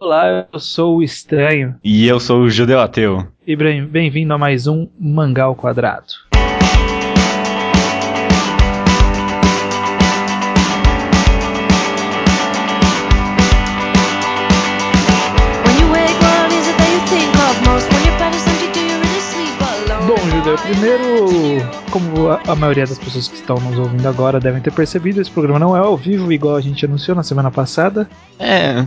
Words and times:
Olá, 0.00 0.46
eu 0.52 0.60
sou 0.60 0.98
o 0.98 1.02
Estranho. 1.02 1.74
E 1.82 2.06
eu 2.06 2.20
sou 2.20 2.42
o 2.42 2.48
Judeu 2.48 2.78
Ateu. 2.78 3.26
E 3.44 3.56
bem-vindo 3.56 4.32
a 4.32 4.38
mais 4.38 4.68
um 4.68 4.88
Mangá 4.96 5.42
ao 5.42 5.56
Quadrado. 5.56 6.06
Primeiro, 20.68 21.26
como 21.90 22.28
a, 22.28 22.42
a, 22.46 22.54
maioria 22.54 22.86
das 22.86 22.98
pessoas 22.98 23.26
que 23.26 23.36
estão 23.36 23.56
nos 23.56 23.78
ouvindo 23.78 24.06
agora 24.06 24.38
devem 24.38 24.60
ter 24.60 24.72
percebido, 24.72 25.20
esse 25.20 25.30
programa 25.30 25.58
não 25.58 25.74
é 25.74 25.80
ao 25.80 25.96
vivo, 25.96 26.30
igual 26.30 26.56
a 26.56 26.60
gente 26.60 26.84
anunciou 26.84 27.16
na 27.16 27.22
semana 27.22 27.50
passada. 27.50 28.08
É. 28.38 28.86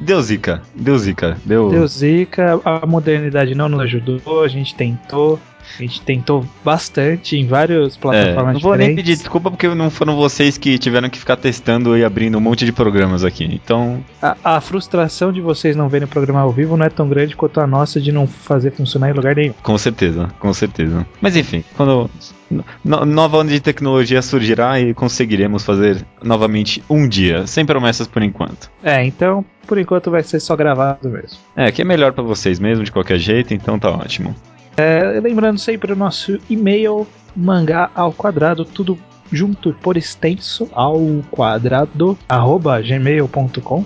Deu 0.00 0.22
zica. 0.22 0.62
Deu 0.74 0.96
zica. 0.96 1.36
Deu, 1.44 1.70
deu 1.70 1.86
zica. 1.88 2.60
A 2.64 2.86
modernidade 2.86 3.54
não 3.54 3.68
nos 3.68 3.80
ajudou, 3.80 4.44
a 4.44 4.48
gente 4.48 4.74
tentou. 4.74 5.40
A 5.78 5.82
gente 5.82 6.00
tentou 6.02 6.44
bastante 6.64 7.36
em 7.36 7.46
várias 7.46 7.96
plataformas 7.96 8.50
é, 8.50 8.52
não 8.54 8.60
vou 8.60 8.76
nem 8.76 8.94
pedir 8.94 9.16
desculpa 9.16 9.50
porque 9.50 9.68
não 9.68 9.90
foram 9.90 10.16
vocês 10.16 10.56
que 10.56 10.78
tiveram 10.78 11.08
que 11.08 11.18
ficar 11.18 11.36
testando 11.36 11.96
e 11.96 12.04
abrindo 12.04 12.38
um 12.38 12.40
monte 12.40 12.64
de 12.64 12.72
programas 12.72 13.24
aqui. 13.24 13.44
Então. 13.44 14.04
A, 14.20 14.36
a 14.56 14.60
frustração 14.60 15.32
de 15.32 15.40
vocês 15.40 15.76
não 15.76 15.88
verem 15.88 16.06
o 16.06 16.08
programa 16.08 16.40
ao 16.40 16.52
vivo 16.52 16.76
não 16.76 16.86
é 16.86 16.90
tão 16.90 17.08
grande 17.08 17.36
quanto 17.36 17.60
a 17.60 17.66
nossa 17.66 18.00
de 18.00 18.12
não 18.12 18.26
fazer 18.26 18.70
funcionar 18.70 19.10
em 19.10 19.12
lugar 19.12 19.34
nenhum. 19.34 19.54
Com 19.62 19.76
certeza, 19.78 20.28
com 20.38 20.52
certeza. 20.52 21.06
Mas 21.20 21.36
enfim, 21.36 21.64
quando 21.76 22.10
no, 22.50 23.04
nova 23.04 23.38
onda 23.38 23.50
de 23.50 23.60
tecnologia 23.60 24.22
surgirá 24.22 24.78
e 24.80 24.94
conseguiremos 24.94 25.64
fazer 25.64 26.04
novamente 26.22 26.82
um 26.88 27.08
dia, 27.08 27.46
sem 27.46 27.64
promessas 27.66 28.06
por 28.06 28.22
enquanto. 28.22 28.70
É, 28.82 29.04
então 29.04 29.44
por 29.66 29.78
enquanto 29.78 30.10
vai 30.10 30.22
ser 30.22 30.40
só 30.40 30.54
gravado 30.54 31.08
mesmo. 31.08 31.38
É, 31.56 31.72
que 31.72 31.82
é 31.82 31.84
melhor 31.84 32.12
para 32.12 32.22
vocês 32.22 32.58
mesmo 32.60 32.84
de 32.84 32.92
qualquer 32.92 33.18
jeito, 33.18 33.54
então 33.54 33.78
tá 33.78 33.90
ótimo. 33.90 34.34
É, 34.76 35.20
lembrando 35.20 35.58
sempre 35.58 35.92
o 35.92 35.96
nosso 35.96 36.38
e-mail, 36.50 37.06
mangá 37.34 37.90
ao 37.94 38.12
quadrado, 38.12 38.64
tudo 38.64 38.98
junto 39.30 39.72
por 39.74 39.96
extenso 39.96 40.68
ao 40.72 41.00
quadrado, 41.30 42.18
arroba 42.28 42.80
gmail.com. 42.80 43.84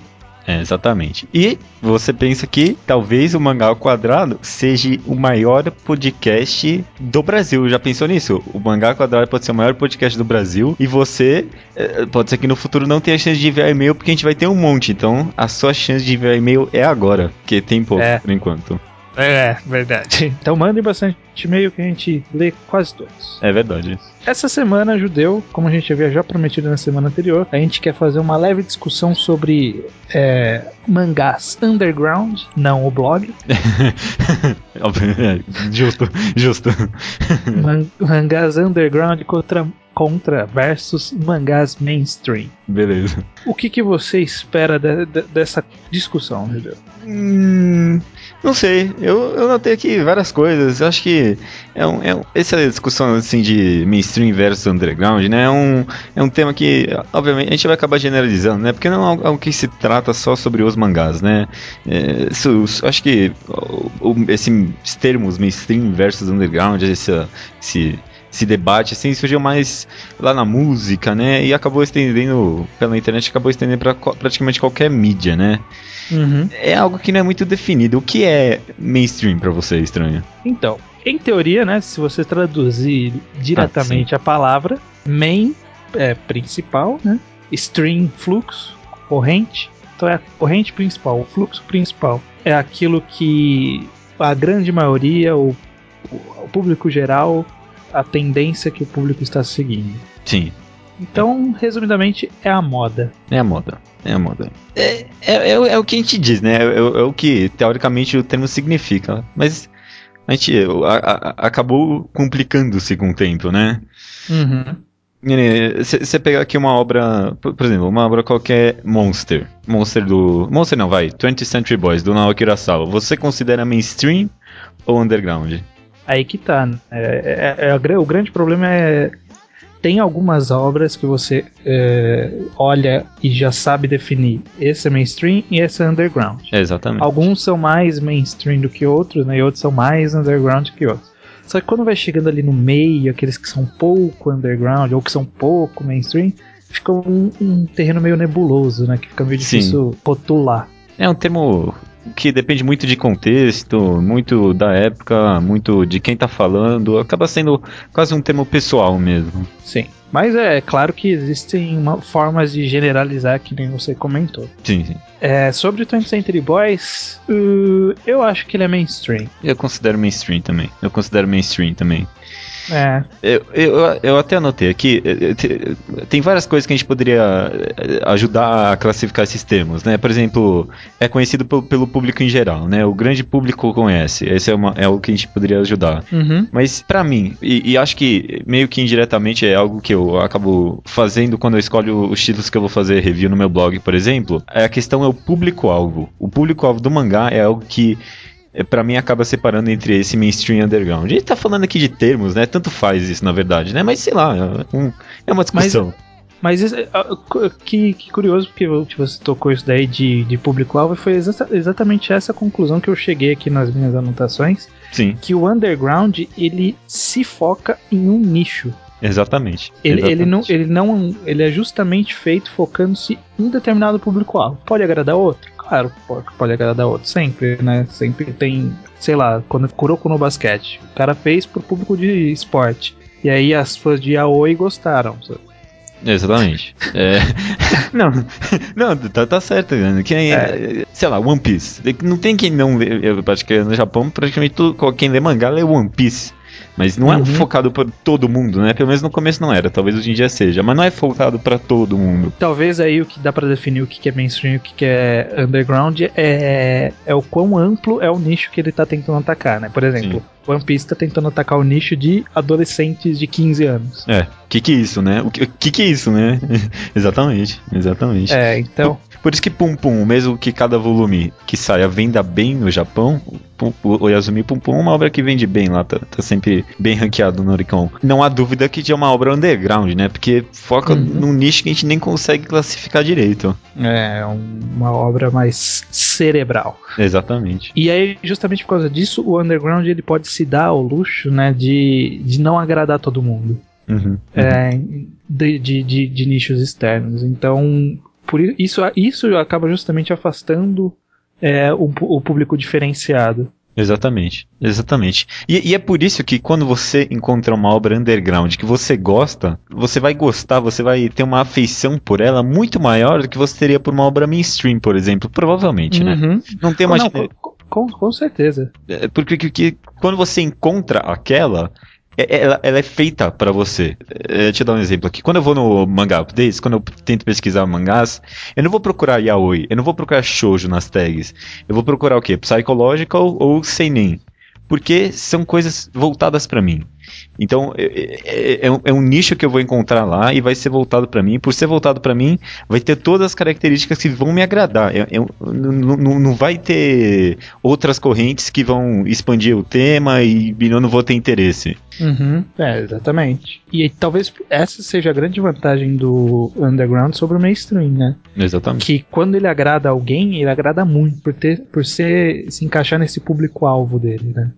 É, 0.48 0.62
exatamente. 0.62 1.28
E 1.32 1.58
você 1.82 2.10
pensa 2.10 2.46
que 2.46 2.74
talvez 2.86 3.34
o 3.34 3.40
Mangá 3.40 3.66
ao 3.66 3.76
Quadrado 3.76 4.38
seja 4.40 4.98
o 5.06 5.14
maior 5.14 5.70
podcast 5.70 6.86
do 6.98 7.22
Brasil. 7.22 7.68
Já 7.68 7.78
pensou 7.78 8.08
nisso? 8.08 8.42
O 8.54 8.58
Mangá 8.58 8.88
ao 8.88 8.96
Quadrado 8.96 9.28
pode 9.28 9.44
ser 9.44 9.50
o 9.50 9.54
maior 9.54 9.74
podcast 9.74 10.16
do 10.16 10.24
Brasil 10.24 10.74
e 10.80 10.86
você 10.86 11.46
é, 11.76 12.06
pode 12.06 12.30
ser 12.30 12.38
que 12.38 12.46
no 12.46 12.56
futuro 12.56 12.86
não 12.86 12.98
tenha 12.98 13.18
chance 13.18 13.38
de 13.38 13.46
enviar 13.46 13.68
e-mail 13.68 13.94
porque 13.94 14.10
a 14.10 14.14
gente 14.14 14.24
vai 14.24 14.34
ter 14.34 14.46
um 14.46 14.56
monte. 14.56 14.90
Então 14.90 15.28
a 15.36 15.48
sua 15.48 15.74
chance 15.74 16.02
de 16.02 16.14
enviar 16.14 16.34
e-mail 16.34 16.66
é 16.72 16.82
agora, 16.82 17.30
porque 17.40 17.60
tem 17.60 17.84
pouco 17.84 18.02
é. 18.02 18.18
por 18.18 18.30
enquanto. 18.30 18.80
É, 19.18 19.56
verdade. 19.66 20.32
Então 20.40 20.54
mandem 20.54 20.82
bastante 20.82 21.16
e-mail 21.44 21.70
que 21.70 21.82
a 21.82 21.84
gente 21.84 22.24
lê 22.32 22.52
quase 22.68 22.94
todos. 22.94 23.38
É 23.42 23.52
verdade. 23.52 23.98
Essa 24.24 24.48
semana, 24.48 24.98
Judeu, 24.98 25.42
como 25.52 25.68
a 25.68 25.70
gente 25.70 25.92
havia 25.92 26.10
já 26.10 26.22
prometido 26.22 26.70
na 26.70 26.76
semana 26.76 27.08
anterior, 27.08 27.46
a 27.50 27.56
gente 27.56 27.80
quer 27.80 27.94
fazer 27.94 28.18
uma 28.18 28.36
leve 28.36 28.62
discussão 28.62 29.14
sobre 29.14 29.84
é, 30.14 30.62
mangás 30.86 31.58
underground, 31.60 32.40
não 32.56 32.86
o 32.86 32.90
blog. 32.90 33.34
É, 34.78 35.40
justo, 35.72 36.08
justo. 36.36 36.70
Man 37.60 37.86
mangás 37.98 38.56
underground 38.56 39.22
contra 39.24 39.66
contra 39.98 40.46
versus 40.46 41.12
mangás 41.12 41.76
mainstream. 41.80 42.48
Beleza. 42.68 43.24
O 43.44 43.52
que, 43.52 43.68
que 43.68 43.82
você 43.82 44.20
espera 44.20 44.78
de, 44.78 45.04
de, 45.06 45.22
dessa 45.22 45.64
discussão, 45.90 46.48
Judeu? 46.52 46.76
Hum, 47.04 48.00
não 48.42 48.54
sei, 48.54 48.92
eu, 49.00 49.34
eu 49.34 49.48
notei 49.48 49.72
aqui 49.72 49.98
várias 49.98 50.30
coisas. 50.30 50.80
Eu 50.80 50.86
acho 50.86 51.02
que 51.02 51.36
é 51.74 51.86
um, 51.86 52.02
é 52.02 52.14
um, 52.14 52.22
essa 52.34 52.56
discussão 52.56 53.14
assim 53.14 53.42
de 53.42 53.84
mainstream 53.86 54.32
versus 54.32 54.66
underground, 54.66 55.24
né? 55.26 55.44
É 55.44 55.50
um, 55.50 55.84
é 56.14 56.22
um 56.22 56.28
tema 56.28 56.54
que, 56.54 56.88
obviamente, 57.12 57.48
a 57.48 57.50
gente 57.50 57.66
vai 57.66 57.74
acabar 57.74 57.98
generalizando, 57.98 58.62
né? 58.62 58.72
Porque 58.72 58.88
não 58.88 59.02
é 59.02 59.26
algo 59.26 59.38
que 59.38 59.52
se 59.52 59.66
trata 59.66 60.14
só 60.14 60.36
sobre 60.36 60.62
os 60.62 60.76
mangás, 60.76 61.20
né? 61.20 61.48
É, 61.86 62.28
isso, 62.30 62.64
acho 62.84 63.02
que 63.02 63.32
o, 64.00 64.14
esses 64.28 64.94
termos 65.00 65.36
mainstream 65.36 65.92
versus 65.92 66.28
underground, 66.28 66.80
esse, 66.82 67.12
esse 67.60 67.98
esse 68.32 68.44
debate 68.44 68.94
assim 68.94 69.14
surgiu 69.14 69.40
mais 69.40 69.88
lá 70.20 70.34
na 70.34 70.44
música, 70.44 71.14
né? 71.14 71.44
E 71.44 71.54
acabou 71.54 71.82
estendendo 71.82 72.66
pela 72.78 72.96
internet, 72.96 73.30
acabou 73.30 73.50
estendendo 73.50 73.78
para 73.78 73.94
praticamente 73.94 74.60
qualquer 74.60 74.90
mídia, 74.90 75.34
né? 75.34 75.60
Uhum. 76.10 76.48
É 76.52 76.74
algo 76.74 76.98
que 76.98 77.12
não 77.12 77.20
é 77.20 77.22
muito 77.22 77.44
definido. 77.44 77.98
O 77.98 78.02
que 78.02 78.24
é 78.24 78.60
mainstream 78.78 79.38
para 79.38 79.50
você, 79.50 79.78
estranho? 79.78 80.22
Então, 80.44 80.78
em 81.04 81.18
teoria, 81.18 81.64
né, 81.64 81.80
se 81.80 82.00
você 82.00 82.24
traduzir 82.24 83.12
diretamente 83.40 84.14
ah, 84.14 84.16
a 84.16 84.20
palavra, 84.20 84.78
main 85.06 85.54
é 85.94 86.14
principal, 86.14 87.00
né? 87.02 87.18
Stream, 87.50 88.10
fluxo, 88.16 88.76
corrente. 89.08 89.70
Então 89.96 90.08
é 90.08 90.14
a 90.14 90.20
corrente 90.38 90.72
principal, 90.72 91.20
o 91.20 91.24
fluxo 91.24 91.62
principal. 91.66 92.22
É 92.44 92.54
aquilo 92.54 93.00
que 93.00 93.88
a 94.18 94.34
grande 94.34 94.70
maioria, 94.70 95.36
o, 95.36 95.56
o 96.10 96.48
público 96.52 96.90
geral, 96.90 97.44
a 97.92 98.02
tendência 98.02 98.70
que 98.70 98.82
o 98.82 98.86
público 98.86 99.22
está 99.22 99.42
seguindo. 99.42 99.98
Sim. 100.24 100.52
Então, 101.00 101.52
resumidamente, 101.52 102.30
é 102.42 102.50
a 102.50 102.60
moda. 102.60 103.12
É 103.30 103.38
a 103.38 103.44
moda. 103.44 103.78
É 104.04 104.12
a 104.12 104.18
moda. 104.18 104.50
É, 104.74 105.06
é, 105.20 105.50
é, 105.50 105.52
é 105.52 105.78
o 105.78 105.84
que 105.84 105.96
a 105.96 105.98
gente 105.98 106.18
diz, 106.18 106.40
né? 106.40 106.56
É, 106.56 106.76
é, 106.76 106.80
o 106.80 107.12
que, 107.12 107.48
teoricamente, 107.50 108.16
o 108.16 108.22
termo 108.22 108.48
significa. 108.48 109.24
Mas 109.36 109.68
a 110.26 110.32
gente 110.32 110.52
a, 110.84 110.94
a, 110.94 111.46
acabou 111.46 112.10
complicando-se 112.12 112.96
com 112.96 113.10
o 113.10 113.14
tempo, 113.14 113.52
né? 113.52 113.80
Uhum. 114.28 114.76
Você 115.78 116.18
pegar 116.18 116.40
aqui 116.40 116.56
uma 116.56 116.72
obra, 116.72 117.36
por 117.40 117.66
exemplo, 117.66 117.88
uma 117.88 118.06
obra 118.06 118.22
qualquer 118.22 118.80
Monster. 118.84 119.48
Monster 119.66 120.04
do. 120.04 120.48
Monster 120.50 120.78
não, 120.78 120.88
vai. 120.88 121.10
20th 121.10 121.44
Century 121.44 121.76
Boys, 121.76 122.04
do 122.04 122.14
Naoki 122.14 122.44
Urasawa. 122.44 122.86
Você 122.86 123.16
considera 123.16 123.64
mainstream 123.64 124.30
ou 124.86 125.00
underground? 125.00 125.60
Aí 126.08 126.24
que 126.24 126.38
tá. 126.38 126.64
Né? 126.64 126.78
É, 126.90 127.56
é, 127.58 127.68
é, 127.68 127.98
o 127.98 128.06
grande 128.06 128.32
problema 128.32 128.66
é 128.66 129.10
tem 129.82 130.00
algumas 130.00 130.50
obras 130.50 130.96
que 130.96 131.06
você 131.06 131.44
é, 131.64 132.32
olha 132.56 133.06
e 133.22 133.30
já 133.30 133.52
sabe 133.52 133.86
definir. 133.86 134.40
Esse 134.58 134.88
é 134.88 134.90
mainstream 134.90 135.44
e 135.50 135.60
esse 135.60 135.82
é 135.82 135.88
underground. 135.88 136.40
Exatamente. 136.50 137.04
Alguns 137.04 137.44
são 137.44 137.56
mais 137.56 138.00
mainstream 138.00 138.60
do 138.60 138.68
que 138.68 138.84
outros, 138.84 139.24
né? 139.24 139.36
E 139.38 139.42
outros 139.42 139.60
são 139.60 139.70
mais 139.70 140.14
underground 140.14 140.70
que 140.70 140.86
outros. 140.86 141.12
Só 141.46 141.60
que 141.60 141.66
quando 141.66 141.84
vai 141.84 141.94
chegando 141.94 142.28
ali 142.28 142.42
no 142.42 142.52
meio, 142.52 143.10
aqueles 143.10 143.38
que 143.38 143.48
são 143.48 143.64
pouco 143.64 144.32
underground 144.32 144.92
ou 144.92 145.00
que 145.00 145.12
são 145.12 145.24
pouco 145.24 145.84
mainstream, 145.84 146.32
fica 146.68 146.90
um, 146.90 147.30
um 147.40 147.66
terreno 147.66 148.00
meio 148.00 148.16
nebuloso, 148.16 148.86
né? 148.86 148.98
Que 148.98 149.08
fica 149.08 149.24
meio 149.24 149.38
difícil 149.38 149.92
Sim. 149.92 149.98
rotular. 150.04 150.68
É 150.98 151.08
um 151.08 151.14
termo 151.14 151.72
que 152.14 152.32
depende 152.32 152.64
muito 152.64 152.86
de 152.86 152.96
contexto, 152.96 154.00
muito 154.00 154.52
da 154.54 154.72
época, 154.74 155.40
muito 155.40 155.84
de 155.86 156.00
quem 156.00 156.16
tá 156.16 156.28
falando, 156.28 156.98
acaba 156.98 157.26
sendo 157.26 157.62
quase 157.92 158.14
um 158.14 158.20
termo 158.20 158.44
pessoal 158.44 158.98
mesmo. 158.98 159.46
Sim. 159.64 159.86
Mas 160.10 160.34
é 160.34 160.60
claro 160.60 160.92
que 160.92 161.08
existem 161.08 161.76
uma, 161.76 162.00
formas 162.00 162.52
de 162.52 162.66
generalizar, 162.66 163.38
que 163.40 163.54
nem 163.54 163.70
você 163.70 163.94
comentou. 163.94 164.48
Sim, 164.64 164.84
sim. 164.84 164.96
É, 165.20 165.52
sobre 165.52 165.82
o 165.82 165.86
20th 165.86 166.06
Century 166.06 166.40
Boys, 166.40 167.20
uh, 167.28 167.94
eu 168.06 168.22
acho 168.22 168.46
que 168.46 168.56
ele 168.56 168.64
é 168.64 168.68
mainstream. 168.68 169.28
Eu 169.44 169.54
considero 169.54 169.98
mainstream 169.98 170.40
também. 170.40 170.70
Eu 170.80 170.90
considero 170.90 171.28
mainstream 171.28 171.74
também. 171.74 172.06
É. 172.70 173.04
Eu, 173.22 173.42
eu, 173.52 173.76
eu 174.02 174.18
até 174.18 174.36
anotei 174.36 174.70
aqui, 174.70 175.02
eh, 175.04 175.30
eh, 175.32 176.04
tem 176.08 176.20
várias 176.20 176.46
coisas 176.46 176.66
que 176.66 176.72
a 176.72 176.76
gente 176.76 176.84
poderia 176.84 177.22
eh, 177.76 178.00
ajudar 178.06 178.72
a 178.72 178.76
classificar 178.76 179.22
esses 179.22 179.42
termos, 179.42 179.84
né? 179.84 179.96
Por 179.96 180.10
exemplo, 180.10 180.68
é 181.00 181.08
conhecido 181.08 181.44
pelo, 181.44 181.62
pelo 181.62 181.86
público 181.86 182.22
em 182.22 182.28
geral, 182.28 182.68
né? 182.68 182.84
O 182.84 182.94
grande 182.94 183.24
público 183.24 183.72
conhece, 183.72 184.26
esse 184.26 184.50
é, 184.50 184.54
uma, 184.54 184.74
é 184.76 184.88
o 184.88 184.98
que 184.98 185.10
a 185.10 185.14
gente 185.14 185.28
poderia 185.28 185.60
ajudar. 185.60 186.04
Uhum. 186.12 186.46
Mas 186.52 186.82
para 186.82 187.02
mim, 187.02 187.36
e, 187.40 187.72
e, 187.72 187.78
acho 187.78 187.96
que 187.96 188.42
meio 188.46 188.68
que 188.68 188.80
indiretamente 188.80 189.46
é 189.46 189.54
algo 189.54 189.80
que 189.80 189.94
eu 189.94 190.18
acabo 190.20 190.82
fazendo 190.84 191.38
quando 191.38 191.54
eu 191.54 191.60
escolho 191.60 192.10
os 192.10 192.22
títulos 192.22 192.50
que 192.50 192.56
eu 192.56 192.62
vou 192.62 192.70
fazer 192.70 193.00
review 193.00 193.30
no 193.30 193.36
meu 193.36 193.48
blog, 193.48 193.78
por 193.80 193.94
exemplo, 193.94 194.42
é 194.52 194.64
a 194.64 194.68
questão 194.68 195.02
é 195.02 195.08
o 195.08 195.14
público-alvo. 195.14 196.08
O 196.18 196.28
público-alvo 196.28 196.80
do 196.80 196.90
mangá 196.90 197.28
é 197.30 197.42
algo 197.42 197.62
que 197.66 197.98
para 198.68 198.82
mim 198.82 198.96
acaba 198.96 199.24
separando 199.24 199.70
entre 199.70 199.98
esse 199.98 200.16
mainstream 200.16 200.60
e 200.60 200.64
underground. 200.64 201.06
A 201.06 201.08
gente 201.08 201.24
tá 201.24 201.36
falando 201.36 201.64
aqui 201.64 201.78
de 201.78 201.88
termos, 201.88 202.34
né? 202.34 202.46
Tanto 202.46 202.70
faz 202.70 203.08
isso, 203.08 203.24
na 203.24 203.32
verdade, 203.32 203.74
né? 203.74 203.82
Mas 203.82 204.00
sei 204.00 204.14
lá, 204.14 204.36
é, 204.36 204.76
um, 204.76 204.92
é 205.26 205.32
uma 205.32 205.44
discussão. 205.44 205.92
Mas, 206.40 206.62
mas 206.62 206.72
que, 207.64 207.92
que, 207.94 208.10
curioso, 208.10 208.48
porque 208.48 208.66
você 208.66 209.18
tocou 209.22 209.50
isso 209.52 209.66
daí 209.66 209.86
de, 209.86 210.24
de 210.24 210.38
público-alvo, 210.38 210.94
e 210.94 210.96
foi 210.96 211.14
exa 211.14 211.48
exatamente 211.50 212.12
essa 212.12 212.32
conclusão 212.32 212.80
que 212.80 212.88
eu 212.88 212.96
cheguei 212.96 213.32
aqui 213.32 213.50
nas 213.50 213.72
minhas 213.74 213.94
anotações. 213.94 214.68
Sim. 214.92 215.16
Que 215.20 215.34
o 215.34 215.50
underground, 215.50 216.20
ele 216.36 216.76
se 216.86 217.24
foca 217.24 217.78
em 217.90 218.08
um 218.08 218.18
nicho. 218.18 218.72
Exatamente. 219.00 219.72
Ele, 219.84 220.00
exatamente. 220.00 220.12
ele, 220.12 220.26
não, 220.26 220.42
ele 220.48 220.66
não. 220.66 221.16
Ele 221.24 221.42
é 221.42 221.50
justamente 221.50 222.14
feito 222.14 222.50
focando-se 222.50 223.18
em 223.38 223.48
determinado 223.48 223.98
público-alvo. 223.98 224.58
Pode 224.64 224.82
agradar 224.82 225.16
outro? 225.16 225.50
Claro, 225.68 225.92
pode, 226.06 226.26
pode 226.36 226.52
agradar 226.52 226.86
outro, 226.86 227.08
sempre, 227.08 227.58
né? 227.62 227.86
Sempre 227.90 228.32
tem, 228.32 228.72
sei 228.98 229.14
lá, 229.14 229.42
quando 229.48 229.68
Kuroko 229.68 230.08
no 230.08 230.18
basquete, 230.18 230.80
o 230.90 230.94
cara 230.94 231.14
fez 231.14 231.44
pro 231.46 231.60
público 231.60 231.96
de 231.96 232.32
esporte. 232.32 232.96
E 233.22 233.28
aí 233.28 233.52
as 233.52 233.76
fãs 233.76 234.00
de 234.00 234.16
Aoi 234.16 234.54
gostaram. 234.54 235.16
Sabe? 235.22 235.40
Exatamente. 236.06 236.76
é, 236.94 237.18
não, 237.92 238.10
não, 238.76 238.96
tá, 238.96 239.26
tá 239.26 239.40
certo. 239.40 239.74
Né? 239.74 240.02
Quem, 240.04 240.32
é. 240.32 240.84
Sei 240.92 241.08
lá, 241.08 241.18
One 241.18 241.40
Piece. 241.40 241.82
Não 242.02 242.16
tem 242.16 242.36
quem 242.36 242.50
não 242.50 242.76
lê. 242.76 243.00
Eu 243.02 243.22
acho 243.26 243.44
que 243.44 243.58
no 243.60 243.74
Japão, 243.74 244.08
praticamente 244.08 244.54
tudo, 244.54 244.92
quem 244.92 245.08
lê 245.08 245.20
mangá 245.20 245.50
lê 245.50 245.62
One 245.62 245.88
Piece. 245.88 246.32
Mas 246.78 246.96
não 246.96 247.12
é 247.12 247.16
uhum. 247.16 247.26
focado 247.26 247.72
para 247.72 247.88
todo 248.04 248.28
mundo, 248.28 248.62
né? 248.62 248.72
Pelo 248.72 248.86
menos 248.86 249.02
no 249.02 249.10
começo 249.10 249.42
não 249.42 249.52
era, 249.52 249.68
talvez 249.68 249.96
hoje 249.96 250.12
em 250.12 250.14
dia 250.14 250.28
seja, 250.28 250.62
mas 250.62 250.76
não 250.76 250.84
é 250.84 250.92
focado 250.92 251.36
para 251.36 251.58
todo 251.58 251.98
mundo. 251.98 252.32
Talvez 252.38 252.78
aí 252.78 253.02
o 253.02 253.06
que 253.06 253.18
dá 253.18 253.32
para 253.32 253.48
definir 253.48 253.82
o 253.82 253.86
que 253.86 254.08
é 254.08 254.12
mainstream 254.12 254.54
e 254.54 254.56
o 254.58 254.60
que 254.60 254.84
é 254.84 255.34
underground 255.36 256.00
é, 256.16 256.92
é 257.04 257.14
o 257.14 257.20
quão 257.20 257.58
amplo 257.58 258.00
é 258.00 258.08
o 258.08 258.16
nicho 258.16 258.52
que 258.52 258.60
ele 258.60 258.70
tá 258.70 258.86
tentando 258.86 259.18
atacar, 259.18 259.60
né? 259.60 259.68
Por 259.68 259.82
exemplo, 259.82 260.20
Sim. 260.20 260.52
One 260.52 260.62
Piece 260.62 260.86
tá 260.86 260.94
tentando 260.94 261.28
atacar 261.28 261.58
o 261.58 261.64
nicho 261.64 261.96
de 261.96 262.24
adolescentes 262.32 263.18
de 263.18 263.26
15 263.26 263.64
anos. 263.64 264.04
É, 264.08 264.20
o 264.20 264.48
que 264.48 264.60
que 264.60 264.72
é 264.72 264.76
isso, 264.76 265.02
né? 265.02 265.20
O 265.20 265.30
que, 265.30 265.46
que 265.46 265.70
que 265.72 265.82
é 265.82 265.86
isso, 265.86 266.12
né? 266.12 266.40
exatamente, 266.94 267.60
exatamente. 267.72 268.32
É, 268.32 268.58
então... 268.58 268.98
Por, 269.22 269.32
isso 269.32 269.42
que 269.42 269.50
Pum 269.50 269.74
Pum, 269.76 270.04
mesmo 270.04 270.36
que 270.36 270.52
cada 270.52 270.78
volume 270.78 271.32
que 271.46 271.56
saia 271.56 271.88
venda 271.88 272.22
bem 272.22 272.54
no 272.54 272.70
Japão, 272.70 273.20
o, 273.60 273.72
o 274.04 274.08
Yasumi 274.08 274.42
Pum 274.42 274.58
Pum 274.58 274.76
é 274.76 274.80
uma 274.80 274.92
obra 274.92 275.10
que 275.10 275.22
vende 275.22 275.46
bem 275.46 275.68
lá, 275.68 275.84
tá, 275.84 275.98
tá, 275.98 276.22
sempre 276.22 276.64
bem 276.78 276.94
ranqueado 276.94 277.42
no 277.42 277.52
Oricon. 277.52 277.90
Não 278.02 278.22
há 278.22 278.28
dúvida 278.28 278.68
que 278.68 278.90
é 278.90 278.94
uma 278.94 279.12
obra 279.12 279.34
underground, 279.34 279.92
né? 279.94 280.08
Porque 280.08 280.44
foca 280.52 280.94
uhum. 280.94 281.00
num 281.00 281.32
nicho 281.32 281.62
que 281.62 281.70
a 281.70 281.72
gente 281.72 281.86
nem 281.86 281.98
consegue 281.98 282.46
classificar 282.46 283.02
direito. 283.02 283.56
É, 283.78 284.24
uma 284.24 284.92
obra 284.92 285.30
mais 285.30 285.84
cerebral. 285.90 286.78
Exatamente. 286.98 287.72
E 287.74 287.90
aí, 287.90 288.18
justamente 288.22 288.64
por 288.64 288.70
causa 288.70 288.90
disso, 288.90 289.22
o 289.26 289.40
underground 289.40 289.86
ele 289.86 290.02
pode 290.02 290.28
se 290.28 290.44
dar 290.44 290.66
ao 290.66 290.82
luxo, 290.82 291.30
né, 291.30 291.52
de, 291.52 292.20
de 292.24 292.40
não 292.40 292.58
agradar 292.58 292.98
todo 292.98 293.22
mundo. 293.22 293.60
Uhum, 293.88 293.96
uhum. 293.96 294.18
É, 294.34 294.78
de, 295.28 295.58
de, 295.58 295.82
de, 295.82 296.06
de, 296.06 296.26
nichos 296.26 296.60
externos. 296.60 297.22
Então, 297.22 297.98
por 298.28 298.40
isso, 298.40 298.82
isso 298.94 299.34
acaba 299.36 299.68
justamente 299.68 300.12
afastando 300.12 300.94
é, 301.40 301.72
o, 301.72 301.90
o 302.02 302.20
público 302.20 302.56
diferenciado. 302.56 303.50
Exatamente, 303.74 304.48
exatamente. 304.60 305.26
E, 305.48 305.70
e, 305.70 305.74
é 305.74 305.78
por 305.78 306.02
isso 306.02 306.24
que 306.24 306.40
quando 306.40 306.66
você 306.66 307.06
encontra 307.12 307.54
uma 307.54 307.72
obra 307.72 307.96
underground 307.96 308.56
que 308.56 308.66
você 308.66 308.96
gosta, 308.96 309.58
você 309.70 310.00
vai 310.00 310.14
gostar, 310.14 310.58
você 310.58 310.82
vai 310.82 311.08
ter 311.08 311.22
uma 311.22 311.40
afeição 311.40 311.96
por 311.96 312.20
ela 312.20 312.42
muito 312.42 312.80
maior 312.80 313.22
do 313.22 313.28
que 313.28 313.38
você 313.38 313.56
teria 313.56 313.78
por 313.78 313.94
uma 313.94 314.02
obra 314.02 314.26
mainstream, 314.26 314.80
por 314.80 314.96
exemplo. 314.96 315.30
Provavelmente, 315.30 316.02
né? 316.02 316.14
uhum. 316.14 316.34
né? 316.34 316.42
Não 316.60 316.74
tem 316.74 316.88
mais. 316.88 317.04
Não, 317.04 317.28
com, 317.70 317.86
com, 317.86 318.12
certeza. 318.12 318.72
É, 318.88 319.06
porque 319.06 319.36
que, 319.36 319.48
que, 319.48 319.78
quando 320.00 320.16
você 320.16 320.42
encontra 320.42 320.98
aquela, 320.98 321.70
ela, 322.18 322.58
ela, 322.62 322.78
é 322.78 322.82
feita 322.82 323.30
para 323.30 323.52
você. 323.52 323.96
É, 324.28 324.48
eu 324.48 324.64
dar 324.64 324.74
um 324.74 324.78
exemplo 324.78 325.06
aqui. 325.06 325.22
Quando 325.22 325.36
eu 325.36 325.42
vou 325.42 325.54
no 325.54 325.86
Manga 325.86 326.20
Updates, 326.20 326.58
quando 326.58 326.74
eu 326.74 326.80
tento 327.04 327.24
pesquisar 327.24 327.64
mangás, 327.64 328.20
eu 328.56 328.62
não 328.64 328.70
vou 328.70 328.80
procurar 328.80 329.18
yaoi, 329.18 329.66
eu 329.70 329.76
não 329.76 329.84
vou 329.84 329.94
procurar 329.94 330.22
shoujo 330.22 330.68
nas 330.68 330.90
tags. 330.90 331.32
Eu 331.68 331.74
vou 331.74 331.84
procurar 331.84 332.16
o 332.16 332.22
quê? 332.22 332.36
Psychological 332.36 333.36
ou 333.38 333.62
seinen. 333.62 334.20
Porque 334.66 335.12
são 335.12 335.44
coisas 335.44 335.88
voltadas 335.94 336.46
para 336.46 336.60
mim. 336.60 336.84
Então 337.38 337.72
é, 337.76 337.84
é, 338.24 338.66
é, 338.66 338.70
um, 338.70 338.80
é, 338.84 338.92
um, 338.92 339.00
nicho 339.00 339.36
que 339.36 339.46
eu 339.46 339.50
vou 339.50 339.60
encontrar 339.60 340.04
lá 340.04 340.34
e 340.34 340.40
vai 340.40 340.54
ser 340.54 340.68
voltado 340.68 341.06
para 341.06 341.22
mim. 341.22 341.38
Por 341.38 341.54
ser 341.54 341.66
voltado 341.66 342.00
para 342.00 342.14
mim, 342.14 342.38
vai 342.68 342.80
ter 342.80 342.96
todas 342.96 343.26
as 343.26 343.34
características 343.34 343.98
que 343.98 344.08
vão 344.08 344.32
me 344.32 344.42
agradar. 344.42 344.94
É, 344.94 345.00
é 345.00 345.18
não, 345.40 346.18
não 346.18 346.34
vai 346.34 346.58
ter 346.58 347.38
outras 347.62 347.98
correntes 347.98 348.50
que 348.50 348.64
vão 348.64 349.06
expandir 349.06 349.56
o 349.56 349.62
tema 349.62 350.22
e 350.22 350.54
eu 350.58 350.80
não 350.80 350.88
vou 350.88 351.02
ter 351.02 351.14
interesse. 351.14 351.76
Uhum, 352.00 352.44
é, 352.58 352.80
exatamente. 352.80 353.60
E 353.72 353.88
talvez 353.90 354.32
essa 354.48 354.82
seja 354.82 355.10
a 355.10 355.12
grande 355.12 355.40
vantagem 355.40 355.96
do 355.96 356.52
underground 356.56 357.14
sobre 357.14 357.36
o 357.36 357.40
mainstream, 357.40 357.90
né? 357.90 358.16
Exatamente. 358.36 358.86
Que 358.86 359.06
quando 359.10 359.34
ele 359.34 359.46
agrada 359.46 359.88
alguém, 359.88 360.40
ele 360.40 360.50
agrada 360.50 360.84
muito 360.84 361.20
por 361.20 361.34
ter, 361.34 361.60
por 361.72 361.84
ser 361.84 362.50
se 362.50 362.64
encaixar 362.64 362.98
nesse 362.98 363.20
público-alvo 363.20 363.98
dele, 363.98 364.32
né? 364.34 364.52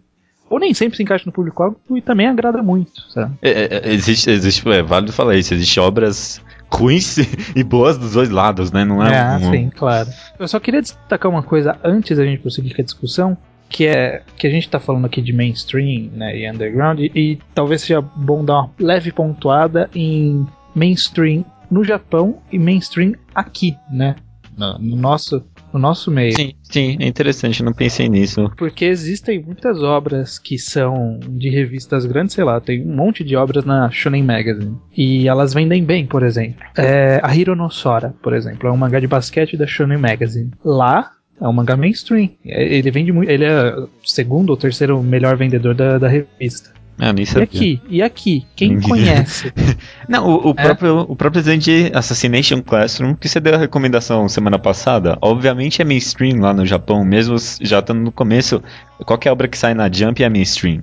Ou 0.51 0.59
nem 0.59 0.75
sempre 0.75 0.97
se 0.97 1.03
encaixa 1.03 1.25
no 1.25 1.33
público-alvo 1.33 1.79
e 1.93 2.03
também 2.03 2.27
agrada 2.27 2.61
muito, 2.61 3.01
sabe? 3.09 3.35
É, 3.41 3.51
é, 3.51 3.89
é 3.89 3.93
existe, 3.93 4.29
existe, 4.29 4.69
é 4.69 4.83
válido 4.83 5.13
falar 5.13 5.37
isso, 5.37 5.55
existem 5.55 5.81
obras 5.81 6.43
ruins 6.69 7.19
e 7.55 7.63
boas 7.63 7.97
dos 7.97 8.15
dois 8.15 8.29
lados, 8.29 8.73
né? 8.73 8.85
Não 8.85 9.01
é? 9.01 9.17
É, 9.17 9.37
um... 9.37 9.51
sim, 9.51 9.71
claro. 9.71 10.11
Eu 10.39 10.49
só 10.49 10.59
queria 10.59 10.83
destacar 10.83 11.31
uma 11.31 11.43
coisa 11.43 11.79
antes 11.85 12.19
da 12.19 12.25
gente 12.25 12.41
prosseguir 12.41 12.75
com 12.75 12.83
a 12.83 12.85
discussão, 12.85 13.39
que 13.69 13.87
é 13.87 14.23
que 14.37 14.47
a 14.49 14.51
gente 14.51 14.65
está 14.65 14.81
falando 14.81 15.05
aqui 15.05 15.23
de 15.23 15.33
mainstream 15.33 16.11
né, 16.13 16.37
e 16.37 16.51
underground, 16.51 16.99
e, 16.99 17.13
e 17.15 17.39
talvez 17.55 17.83
seja 17.83 18.01
bom 18.01 18.45
dar 18.45 18.63
uma 18.63 18.71
leve 18.81 19.13
pontuada 19.13 19.89
em 19.95 20.45
mainstream 20.75 21.45
no 21.71 21.85
Japão 21.85 22.39
e 22.51 22.59
mainstream 22.59 23.15
aqui, 23.33 23.77
né? 23.89 24.17
No, 24.59 24.79
no 24.79 24.97
nosso 24.97 25.45
no 25.73 25.79
nosso 25.79 26.11
meio. 26.11 26.35
Sim, 26.35 26.53
sim, 26.63 26.97
é 27.01 27.07
interessante, 27.07 27.63
não 27.63 27.73
pensei 27.73 28.09
nisso. 28.09 28.51
Porque 28.57 28.85
existem 28.85 29.43
muitas 29.43 29.83
obras 29.83 30.39
que 30.39 30.59
são 30.59 31.19
de 31.29 31.49
revistas 31.49 32.07
grandes, 32.07 32.35
sei 32.35 32.45
lá, 32.45 32.61
tem 32.61 32.83
um 32.83 32.95
monte 32.95 33.25
de 33.25 33.37
obras 33.37 33.65
na 33.65 33.91
Shonen 33.91 34.23
Magazine. 34.23 34.77
E 34.97 35.29
elas 35.29 35.55
vendem 35.55 35.85
bem, 35.85 36.07
por 36.07 36.23
exemplo. 36.23 36.65
É, 36.77 37.21
a 37.23 37.35
Hiro 37.35 37.55
no 37.55 37.71
Sora, 37.71 38.15
por 38.23 38.35
exemplo, 38.35 38.69
é 38.69 38.73
um 38.73 38.77
mangá 38.77 39.01
de 39.01 39.07
basquete 39.07 39.57
da 39.57 39.67
Shonen 39.67 39.99
Magazine. 39.99 40.51
Lá, 40.65 41.13
é 41.41 41.49
um 41.49 41.53
mangá 41.53 41.77
mainstream. 41.77 42.31
É, 42.45 42.77
ele 42.77 42.91
vende 42.91 43.13
muito. 43.13 43.31
Ele 43.31 43.45
é 43.45 43.75
o 43.75 43.89
segundo 44.05 44.51
ou 44.51 44.57
terceiro 44.57 45.03
melhor 45.03 45.37
vendedor 45.37 45.75
da, 45.75 45.99
da 45.99 46.09
revista. 46.09 46.71
Ah, 47.01 47.15
nem 47.15 47.25
sabia. 47.25 47.41
E 47.41 47.57
aqui? 47.57 47.81
E 47.89 48.03
aqui? 48.03 48.47
Quem 48.55 48.79
conhece? 48.79 49.51
Não, 50.07 50.29
o, 50.29 50.49
o 50.49 50.51
é? 50.51 50.63
próprio, 50.63 50.99
o 51.09 51.17
próprio 51.17 51.43
de 51.59 51.91
Assassination 51.95 52.61
Classroom, 52.61 53.15
que 53.15 53.27
você 53.27 53.41
deu 53.41 53.55
a 53.55 53.59
recomendação 53.59 54.29
semana 54.29 54.59
passada, 54.59 55.17
obviamente 55.23 55.81
é 55.81 55.85
mainstream 55.85 56.41
lá 56.41 56.53
no 56.53 56.67
Japão, 56.67 57.03
mesmo 57.03 57.37
já 57.63 57.79
estando 57.79 58.03
no 58.03 58.13
começo, 58.13 58.63
qualquer 59.07 59.33
obra 59.33 59.49
que 59.49 59.57
sai 59.57 59.73
na 59.73 59.91
Jump 59.91 60.23
é 60.23 60.29
mainstream. 60.29 60.83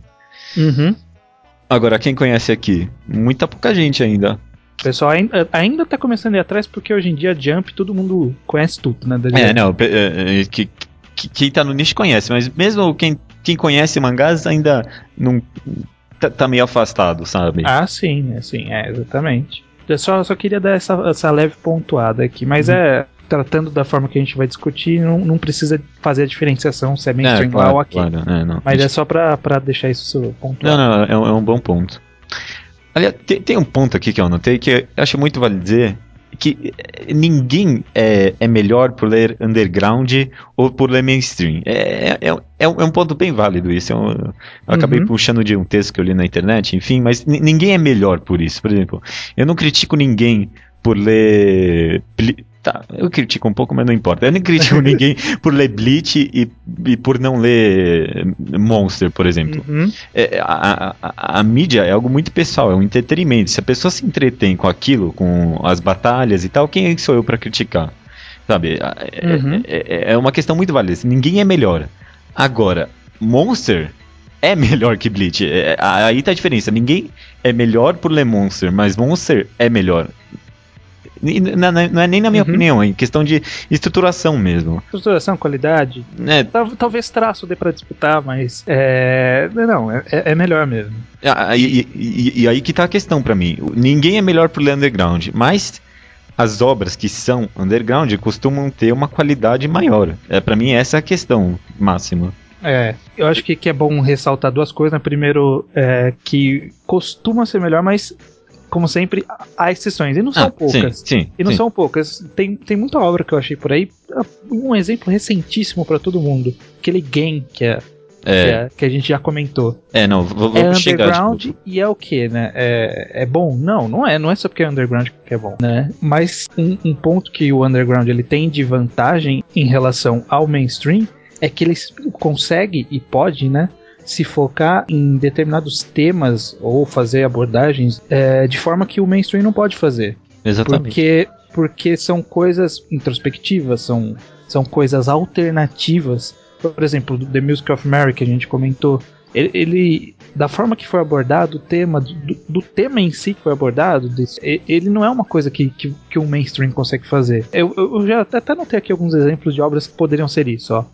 Uhum. 0.58 0.96
Agora, 1.70 2.00
quem 2.00 2.16
conhece 2.16 2.52
aqui? 2.52 2.90
Muita 3.08 3.48
pouca 3.48 3.76
gente 3.76 4.02
ainda. 4.02 4.40
O 4.80 4.84
pessoal 4.84 5.12
ainda, 5.12 5.48
ainda 5.54 5.86
tá 5.86 6.00
começando 6.00 6.34
a 6.34 6.38
ir 6.38 6.42
atrás 6.42 6.66
porque 6.66 6.92
hoje 6.92 7.10
em 7.10 7.16
dia 7.16 7.36
Jump 7.40 7.74
todo 7.76 7.94
mundo 7.94 8.36
conhece 8.48 8.80
tudo, 8.80 9.08
né? 9.08 9.20
é, 9.36 9.54
não, 9.54 9.76
é, 9.80 10.42
é, 10.42 10.46
que, 10.46 10.68
que, 11.16 11.30
quem 11.30 11.52
tá 11.52 11.64
no 11.64 11.74
nicho 11.74 11.94
conhece, 11.94 12.32
mas 12.32 12.50
mesmo 12.50 12.96
quem, 12.96 13.20
quem 13.44 13.56
conhece 13.56 14.00
mangás 14.00 14.48
ainda 14.48 14.84
não 15.16 15.42
tá, 16.20 16.30
tá 16.30 16.48
meio 16.48 16.64
afastado, 16.64 17.26
sabe? 17.26 17.64
Ah, 17.66 17.86
sim, 17.88 18.36
assim, 18.36 18.72
é, 18.72 18.90
exatamente. 18.90 19.64
Eu 19.88 19.98
só, 19.98 20.24
só 20.24 20.36
queria 20.36 20.60
dar 20.60 20.72
essa, 20.72 20.94
essa 21.08 21.32
leve 21.32 21.56
pontuada 21.64 22.24
aqui, 22.24 22.46
mas 22.46 22.68
uhum. 22.68 22.76
é 22.76 23.06
tratando 23.28 23.70
da 23.70 23.84
forma 23.84 24.08
que 24.08 24.18
a 24.18 24.22
gente 24.22 24.38
vai 24.38 24.48
discutir, 24.48 25.02
não, 25.02 25.20
não 25.20 25.38
precisa 25.38 25.82
fazer 26.02 26.24
a 26.24 26.26
diferenciação 26.26 26.96
se 26.96 27.10
é 27.10 27.14
mainstream 27.14 27.50
é, 27.50 27.52
claro, 27.52 27.68
lá 27.68 27.74
ou 27.74 27.80
aqui. 27.80 27.94
Claro, 27.94 28.24
é, 28.26 28.46
não, 28.46 28.62
Mas 28.64 28.76
gente... 28.76 28.86
é 28.86 28.90
só 28.90 29.06
pra, 29.06 29.38
pra 29.38 29.60
deixar 29.60 29.90
isso 29.90 30.34
pontuado. 30.40 30.78
Não, 30.78 30.78
não, 30.78 31.04
é, 31.04 31.30
é 31.30 31.34
um 31.34 31.44
bom 31.44 31.60
ponto. 31.60 32.02
Aliás, 32.96 33.16
tem, 33.26 33.42
tem, 33.42 33.58
um 33.58 33.64
ponto 33.64 33.96
aqui 33.96 34.12
que 34.12 34.20
eu 34.20 34.26
anotei 34.26 34.58
que 34.58 34.72
eu 34.72 35.04
acho 35.04 35.18
muito 35.18 35.40
vale 35.40 35.60
dizer, 35.60 35.98
que 36.40 36.74
eh, 36.78 37.14
ninguém 37.14 37.84
é, 37.94 38.34
é, 38.40 38.48
melhor 38.48 38.92
por 38.92 39.10
ler 39.10 39.38
underground 39.40 40.12
ou 40.56 40.72
por 40.72 40.90
ler 40.92 41.04
mainstream. 41.04 41.62
É, 41.66 42.18
é, 42.22 42.38
é, 42.60 42.68
um, 42.68 42.82
é 42.82 42.86
um 42.86 42.92
ponto 42.92 43.16
bem 43.16 43.32
válido 43.32 43.72
isso. 43.72 43.94
Eu, 43.94 44.00
eu 44.10 44.34
acabei 44.68 45.00
uhum. 45.00 45.08
puxando 45.08 45.44
de 45.44 45.56
um 45.56 45.64
texto 45.64 45.94
que 45.94 46.00
eu 46.00 46.04
li 46.04 46.14
na 46.14 46.26
internet, 46.26 46.76
enfim, 46.76 47.02
mas 47.02 47.26
ninguém 47.26 47.74
é 47.74 47.78
melhor 47.78 48.20
por 48.20 48.42
isso. 48.42 48.62
Por 48.62 48.72
exemplo, 48.72 49.02
eu 49.36 49.46
não 49.46 49.56
critico 49.56 49.96
ninguém 49.96 50.50
por 50.82 50.98
ler 50.98 52.04
Tá, 52.68 52.84
eu 52.98 53.10
critico 53.10 53.48
um 53.48 53.54
pouco, 53.54 53.74
mas 53.74 53.86
não 53.86 53.94
importa. 53.94 54.26
Eu 54.26 54.32
nem 54.32 54.42
critico 54.42 54.82
ninguém 54.84 55.16
por 55.42 55.54
ler 55.54 55.70
Bleach 55.70 56.30
e, 56.34 56.52
e, 56.86 56.98
por 56.98 57.18
não 57.18 57.38
ler 57.38 58.28
Monster, 58.38 59.10
por 59.10 59.26
exemplo. 59.26 59.64
Uhum. 59.66 59.90
É, 60.14 60.38
a, 60.42 60.94
a, 61.02 61.40
a, 61.40 61.44
mídia 61.44 61.86
é 61.86 61.92
algo 61.92 62.10
muito 62.10 62.30
pessoal, 62.30 62.70
é 62.70 62.76
um 62.76 62.82
entretenimento. 62.82 63.52
Se 63.52 63.62
a 63.62 63.64
pessoa 63.64 63.90
se 63.90 64.06
entretém 64.06 64.58
com 64.58 64.68
aquilo, 64.68 65.14
com 65.14 65.62
as 65.64 65.80
batalhas 65.80 66.44
e 66.44 66.50
tal, 66.50 66.68
quem 66.68 66.98
sou 66.98 67.16
eu 67.16 67.24
para 67.24 67.38
criticar? 67.38 67.94
Sabe? 68.46 68.78
É, 68.82 69.26
uhum. 69.28 69.64
é, 69.66 70.10
é, 70.10 70.12
é 70.12 70.18
uma 70.18 70.34
questão 70.34 70.54
muito 70.54 70.74
válida. 70.74 71.00
Ninguém 71.06 71.40
é 71.40 71.46
melhor. 71.46 71.88
Agora, 72.36 72.90
Monster 73.18 73.92
é 74.42 74.58
melhor 74.58 74.98
que 74.98 75.10
Bleach. 75.10 75.50
É, 75.50 75.78
aí 75.80 76.22
tá 76.22 76.32
a 76.32 76.34
diferença. 76.34 76.70
Ninguém 76.70 77.10
é 77.46 77.54
melhor 77.54 77.96
por 77.96 78.12
ler 78.12 78.26
Monster, 78.26 78.74
mas 78.74 78.98
Monster 78.98 79.48
é 79.58 79.70
melhor. 79.70 80.10
Não, 81.22 81.72
não 81.72 82.02
é 82.02 82.08
nem 82.08 82.22
na 82.22 82.30
minha 82.30 82.44
uhum. 82.44 82.50
opinião, 82.50 82.84
é 82.84 82.92
questão 82.94 83.24
de 83.24 83.42
estruturação 83.70 84.38
mesmo. 84.38 84.82
Estruturação, 84.86 85.38
qualidade. 85.38 86.06
É. 86.26 86.44
Talvez 86.78 87.10
traço 87.10 87.48
dê 87.48 87.56
pra 87.56 87.72
disputar, 87.72 88.22
mas 88.22 88.64
é. 88.68 89.50
Não, 89.54 89.92
é, 89.92 90.04
é 90.12 90.36
melhor 90.36 90.66
mesmo. 90.68 90.94
Ah, 91.24 91.56
e, 91.58 91.88
e, 91.96 92.44
e, 92.44 92.48
aí 92.48 92.62
que 92.62 92.74
tá 92.74 92.84
a 92.84 92.88
questão 92.88 93.22
para 93.22 93.36
mim. 93.36 93.58
Ninguém 93.76 94.18
é 94.18 94.22
melhor 94.22 94.50
pro 94.50 94.62
underground, 94.62 95.30
mas 95.34 95.82
as 96.38 96.62
obras 96.62 96.96
que 96.96 97.10
são 97.10 97.50
underground 97.58 98.14
costumam 98.18 98.70
ter 98.70 98.92
uma 98.92 99.08
qualidade 99.08 99.68
maior. 99.68 100.14
É, 100.30 100.40
para 100.40 100.56
mim, 100.56 100.72
essa 100.72 100.98
é 100.98 101.00
a 101.00 101.02
questão 101.02 101.60
máxima. 101.80 102.32
É, 102.64 102.96
eu 103.18 103.28
acho 103.28 103.44
que, 103.44 103.56
que 103.56 103.70
é 103.70 103.74
bom 103.74 104.00
ressaltar 104.02 104.52
duas 104.52 104.72
coisas. 104.72 104.94
Né? 104.94 105.00
Primeiro, 105.00 105.68
é, 105.76 106.14
que 106.24 106.72
costuma 106.86 107.46
ser 107.46 107.60
melhor, 107.60 107.82
mas 107.82 108.16
como 108.78 108.88
sempre, 108.88 109.26
há 109.58 109.72
exceções. 109.72 110.16
E 110.16 110.22
não 110.22 110.32
são 110.32 110.44
Ah, 110.46 110.52
poucas. 110.52 111.00
sim, 111.00 111.22
sim, 111.22 111.32
e 111.40 111.44
não 111.44 111.50
sim. 111.50 111.58
são 111.58 111.72
poucas. 111.72 112.24
Tem, 112.36 112.56
tem 112.56 112.78
muita 112.78 113.00
obra 113.00 113.24
que 113.24 113.34
eu 113.34 113.38
achei 113.40 113.56
por 113.58 113.72
aí. 113.74 113.90
Um 114.52 114.76
exemplo 114.76 115.12
recentíssimo 115.12 115.84
pra 115.84 115.98
todo 115.98 116.22
mundo. 116.22 116.54
Aquele 116.80 117.02
game 117.02 117.44
que, 117.52 117.66
é, 117.66 117.78
que, 118.22 118.30
É, 118.30 118.50
é- 118.50 118.70
que 118.78 118.86
a 118.86 118.90
gente 118.90 119.08
já 119.08 119.18
comentou. 119.18 119.82
é, 119.92 120.06
não, 120.06 120.22
vou, 120.22 120.56
É 120.56 120.66
vou 120.66 120.76
chegar. 120.76 121.06
underground 121.08 121.42
tipo, 121.42 121.58
e 121.66 121.80
é 121.80 121.88
o 121.88 121.96
que, 121.96 122.28
né? 122.30 122.52
É, 122.54 123.24
é 123.24 123.26
bom? 123.26 123.56
Não, 123.58 123.88
não 123.88 124.06
é. 124.08 124.20
Não 124.20 124.30
é 124.30 124.36
só 124.36 124.48
porque 124.48 124.62
é 124.62 124.70
underground 124.70 125.08
que 125.26 125.34
é 125.34 125.38
bom, 125.40 125.58
né? 125.60 125.90
Mas 126.00 126.46
um, 126.56 126.78
um 126.86 126.94
ponto 126.94 127.32
que 127.32 127.52
o 127.52 127.66
underground 127.66 128.08
ele 128.08 128.22
tem 128.22 128.48
de 128.48 128.64
vantagem 128.64 129.44
em 129.56 129.66
relação 129.66 130.24
ao 130.30 130.46
mainstream 130.46 131.08
é 131.42 131.50
que 131.50 131.64
ele 131.64 131.74
consegue 132.14 132.86
e 132.92 133.00
pode, 133.00 133.50
né? 133.50 133.70
Se 134.08 134.24
focar 134.24 134.86
em 134.88 135.18
determinados 135.18 135.84
temas 135.84 136.56
ou 136.62 136.86
fazer 136.86 137.24
abordagens 137.24 138.02
é, 138.10 138.48
de 138.48 138.58
forma 138.58 138.86
que 138.86 139.02
o 139.02 139.06
mainstream 139.06 139.44
não 139.44 139.52
pode 139.54 139.76
fazer. 139.76 140.18
exatamente. 140.46 140.84
Porque, 140.84 141.28
porque 141.54 141.98
são 141.98 142.24
coisas 142.24 142.82
introspectivas, 142.90 143.82
são, 143.82 144.16
são 144.48 144.64
coisas 144.64 145.10
alternativas. 145.10 146.34
Por 146.62 146.82
exemplo, 146.84 147.18
The 147.20 147.42
Music 147.42 147.72
of 147.72 147.88
Mary 147.88 148.14
que 148.14 148.24
a 148.24 148.28
gente 148.28 148.48
comentou, 148.48 149.02
ele, 149.34 149.52
ele- 149.54 150.16
da 150.36 150.48
forma 150.48 150.76
que 150.76 150.88
foi 150.88 151.00
abordado 151.00 151.58
o 151.58 151.60
tema, 151.60 152.00
do, 152.00 152.14
do 152.48 152.62
tema 152.62 153.02
em 153.02 153.12
si 153.12 153.34
que 153.34 153.42
foi 153.42 153.52
abordado, 153.52 154.10
ele 154.42 154.90
não 154.90 155.04
é 155.04 155.10
uma 155.10 155.26
coisa 155.26 155.52
que, 155.52 155.70
que, 155.70 155.94
que 156.10 156.18
o 156.18 156.26
mainstream 156.26 156.72
consegue 156.72 157.08
fazer. 157.08 157.46
Eu, 157.52 157.74
eu 157.76 158.08
já 158.08 158.22
até, 158.22 158.38
até 158.38 158.56
notei 158.56 158.80
aqui 158.80 158.92
alguns 158.92 159.14
exemplos 159.14 159.54
de 159.54 159.62
obras 159.62 159.86
que 159.88 159.94
poderiam 159.98 160.28
ser 160.28 160.48
isso, 160.48 160.74
ó. 160.74 160.86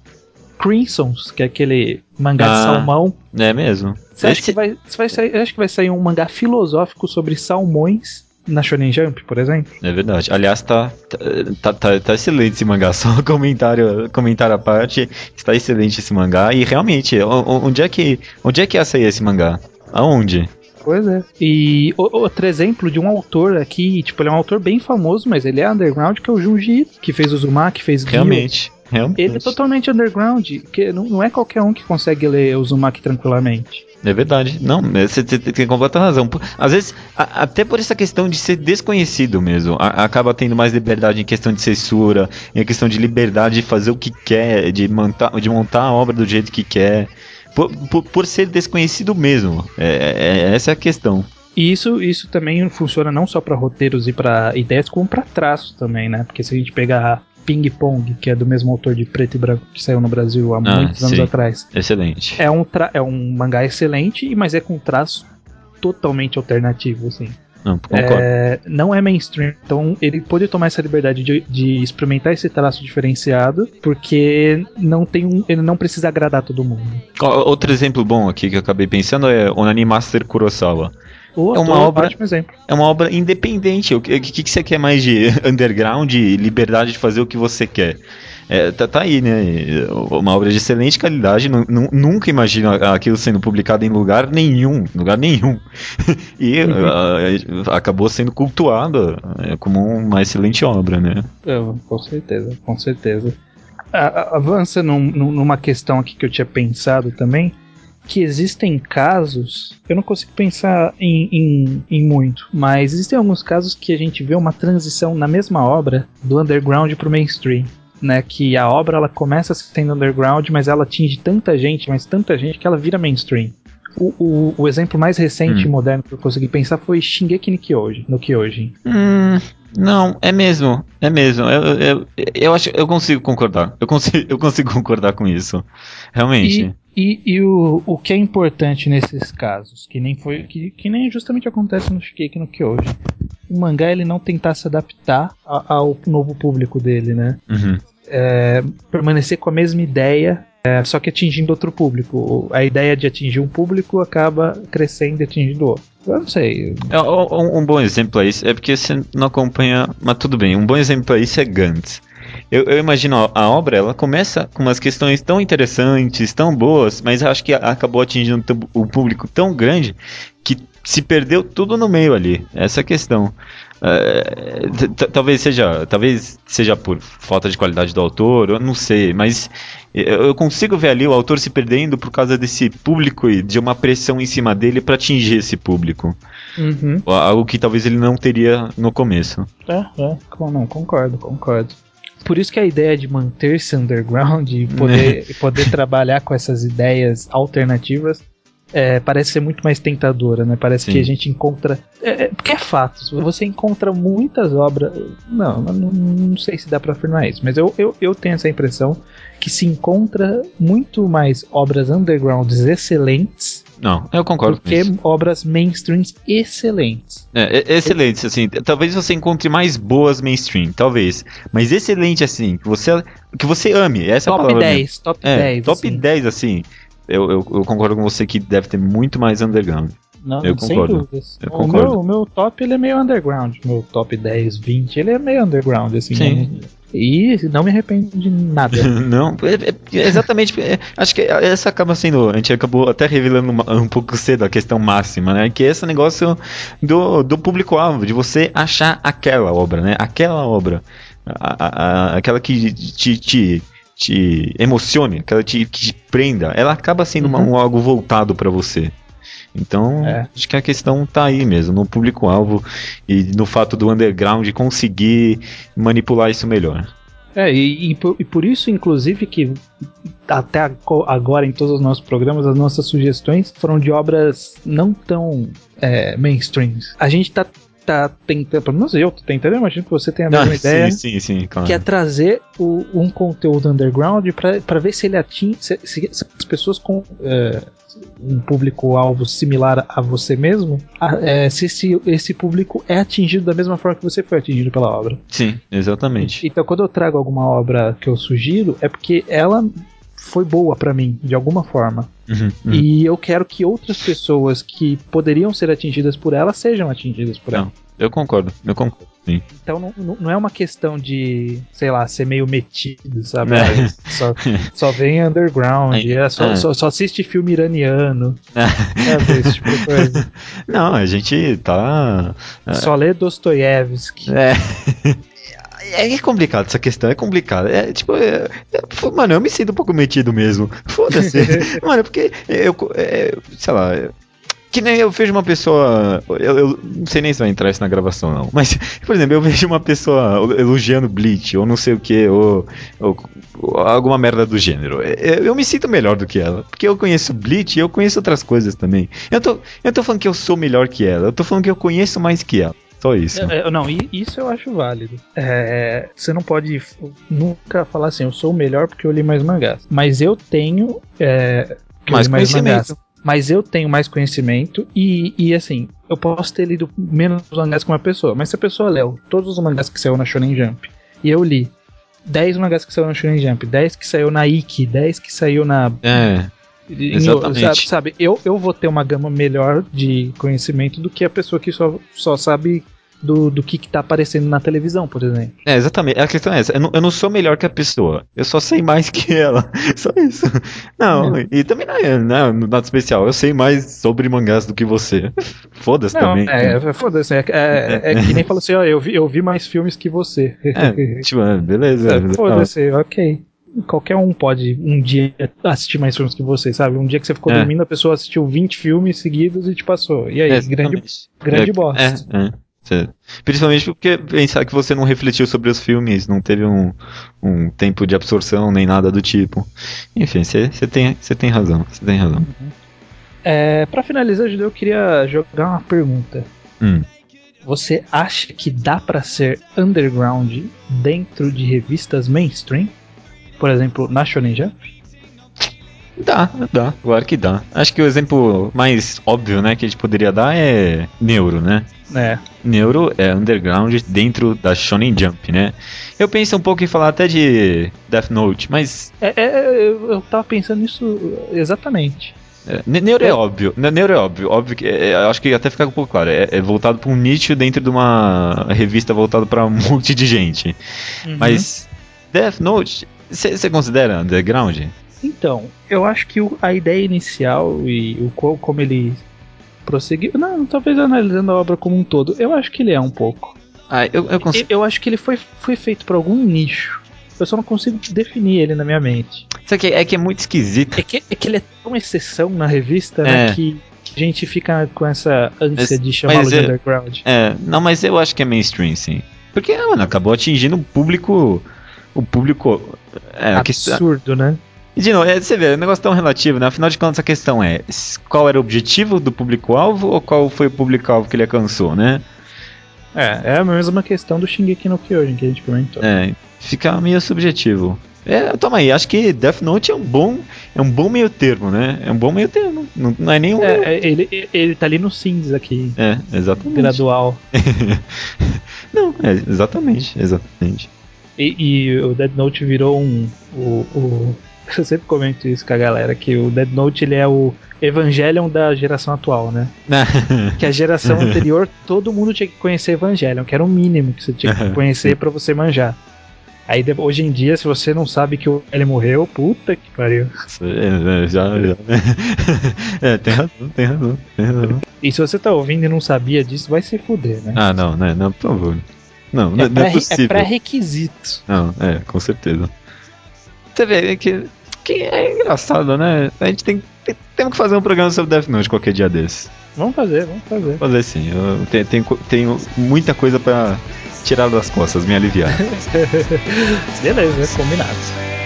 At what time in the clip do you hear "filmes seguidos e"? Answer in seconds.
408.77-409.73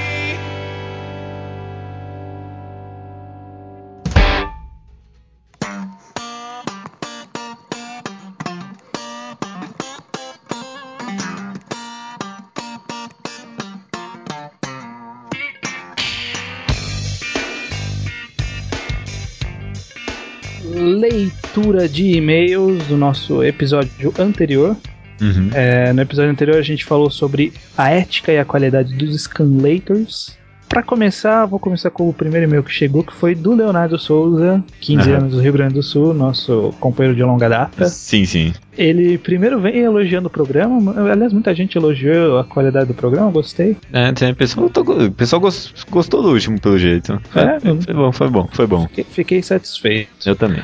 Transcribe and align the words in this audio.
Leitura 20.76 21.88
de 21.88 22.18
e-mails 22.18 22.84
do 22.88 22.98
nosso 22.98 23.44
episódio 23.44 24.14
anterior. 24.20 24.76
Uhum. 25.22 25.50
É, 25.54 25.92
no 25.94 26.02
episódio 26.02 26.32
anterior 26.32 26.58
a 26.58 26.62
gente 26.62 26.86
falou 26.86 27.10
sobre 27.10 27.52
a 27.78 27.90
ética 27.90 28.32
e 28.32 28.38
a 28.38 28.46
qualidade 28.46 28.94
dos 28.96 29.24
scanlators. 29.24 30.38
Para 30.68 30.84
começar, 30.84 31.46
vou 31.46 31.60
começar 31.60 31.90
com 31.90 32.10
o 32.10 32.14
primeiro 32.14 32.46
e-mail 32.46 32.64
que 32.64 32.72
chegou, 32.72 33.04
que 33.04 33.14
foi 33.14 33.34
do 33.34 33.56
Leonardo 33.56 33.98
Souza, 33.98 34.64
15 34.82 35.10
uhum. 35.10 35.18
anos 35.18 35.34
do 35.34 35.42
Rio 35.42 35.54
Grande 35.54 35.76
do 35.76 35.84
Sul, 35.84 36.14
nosso 36.14 36.74
companheiro 36.80 37.16
de 37.16 37.24
longa 37.24 37.48
data. 37.48 37.86
Sim, 37.86 38.26
sim. 38.26 38.54
Ele 38.78 39.18
primeiro 39.18 39.60
vem 39.60 39.78
elogiando 39.78 40.28
o 40.28 40.32
programa, 40.32 40.94
aliás, 41.12 41.34
muita 41.34 41.56
gente 41.56 41.78
elogiou 41.78 42.38
a 42.38 42.44
qualidade 42.44 42.88
do 42.88 42.94
programa, 42.94 43.32
gostei. 43.32 43.78
É, 43.92 44.12
tem 44.12 44.34
pessoal, 44.34 44.68
o 44.68 45.12
pessoal 45.12 45.42
gostou 45.90 46.22
do 46.22 46.30
último, 46.32 46.60
pelo 46.60 46.78
jeito. 46.78 47.20
É, 47.34 47.60
foi, 47.60 47.82
foi 47.82 47.94
bom, 47.94 48.12
foi 48.12 48.30
bom, 48.30 48.50
foi 48.52 48.68
bom. 48.68 48.88
Fiquei, 48.88 49.06
fiquei 49.10 49.42
satisfeito. 49.42 50.10
Eu 50.26 50.36
também. 50.36 50.64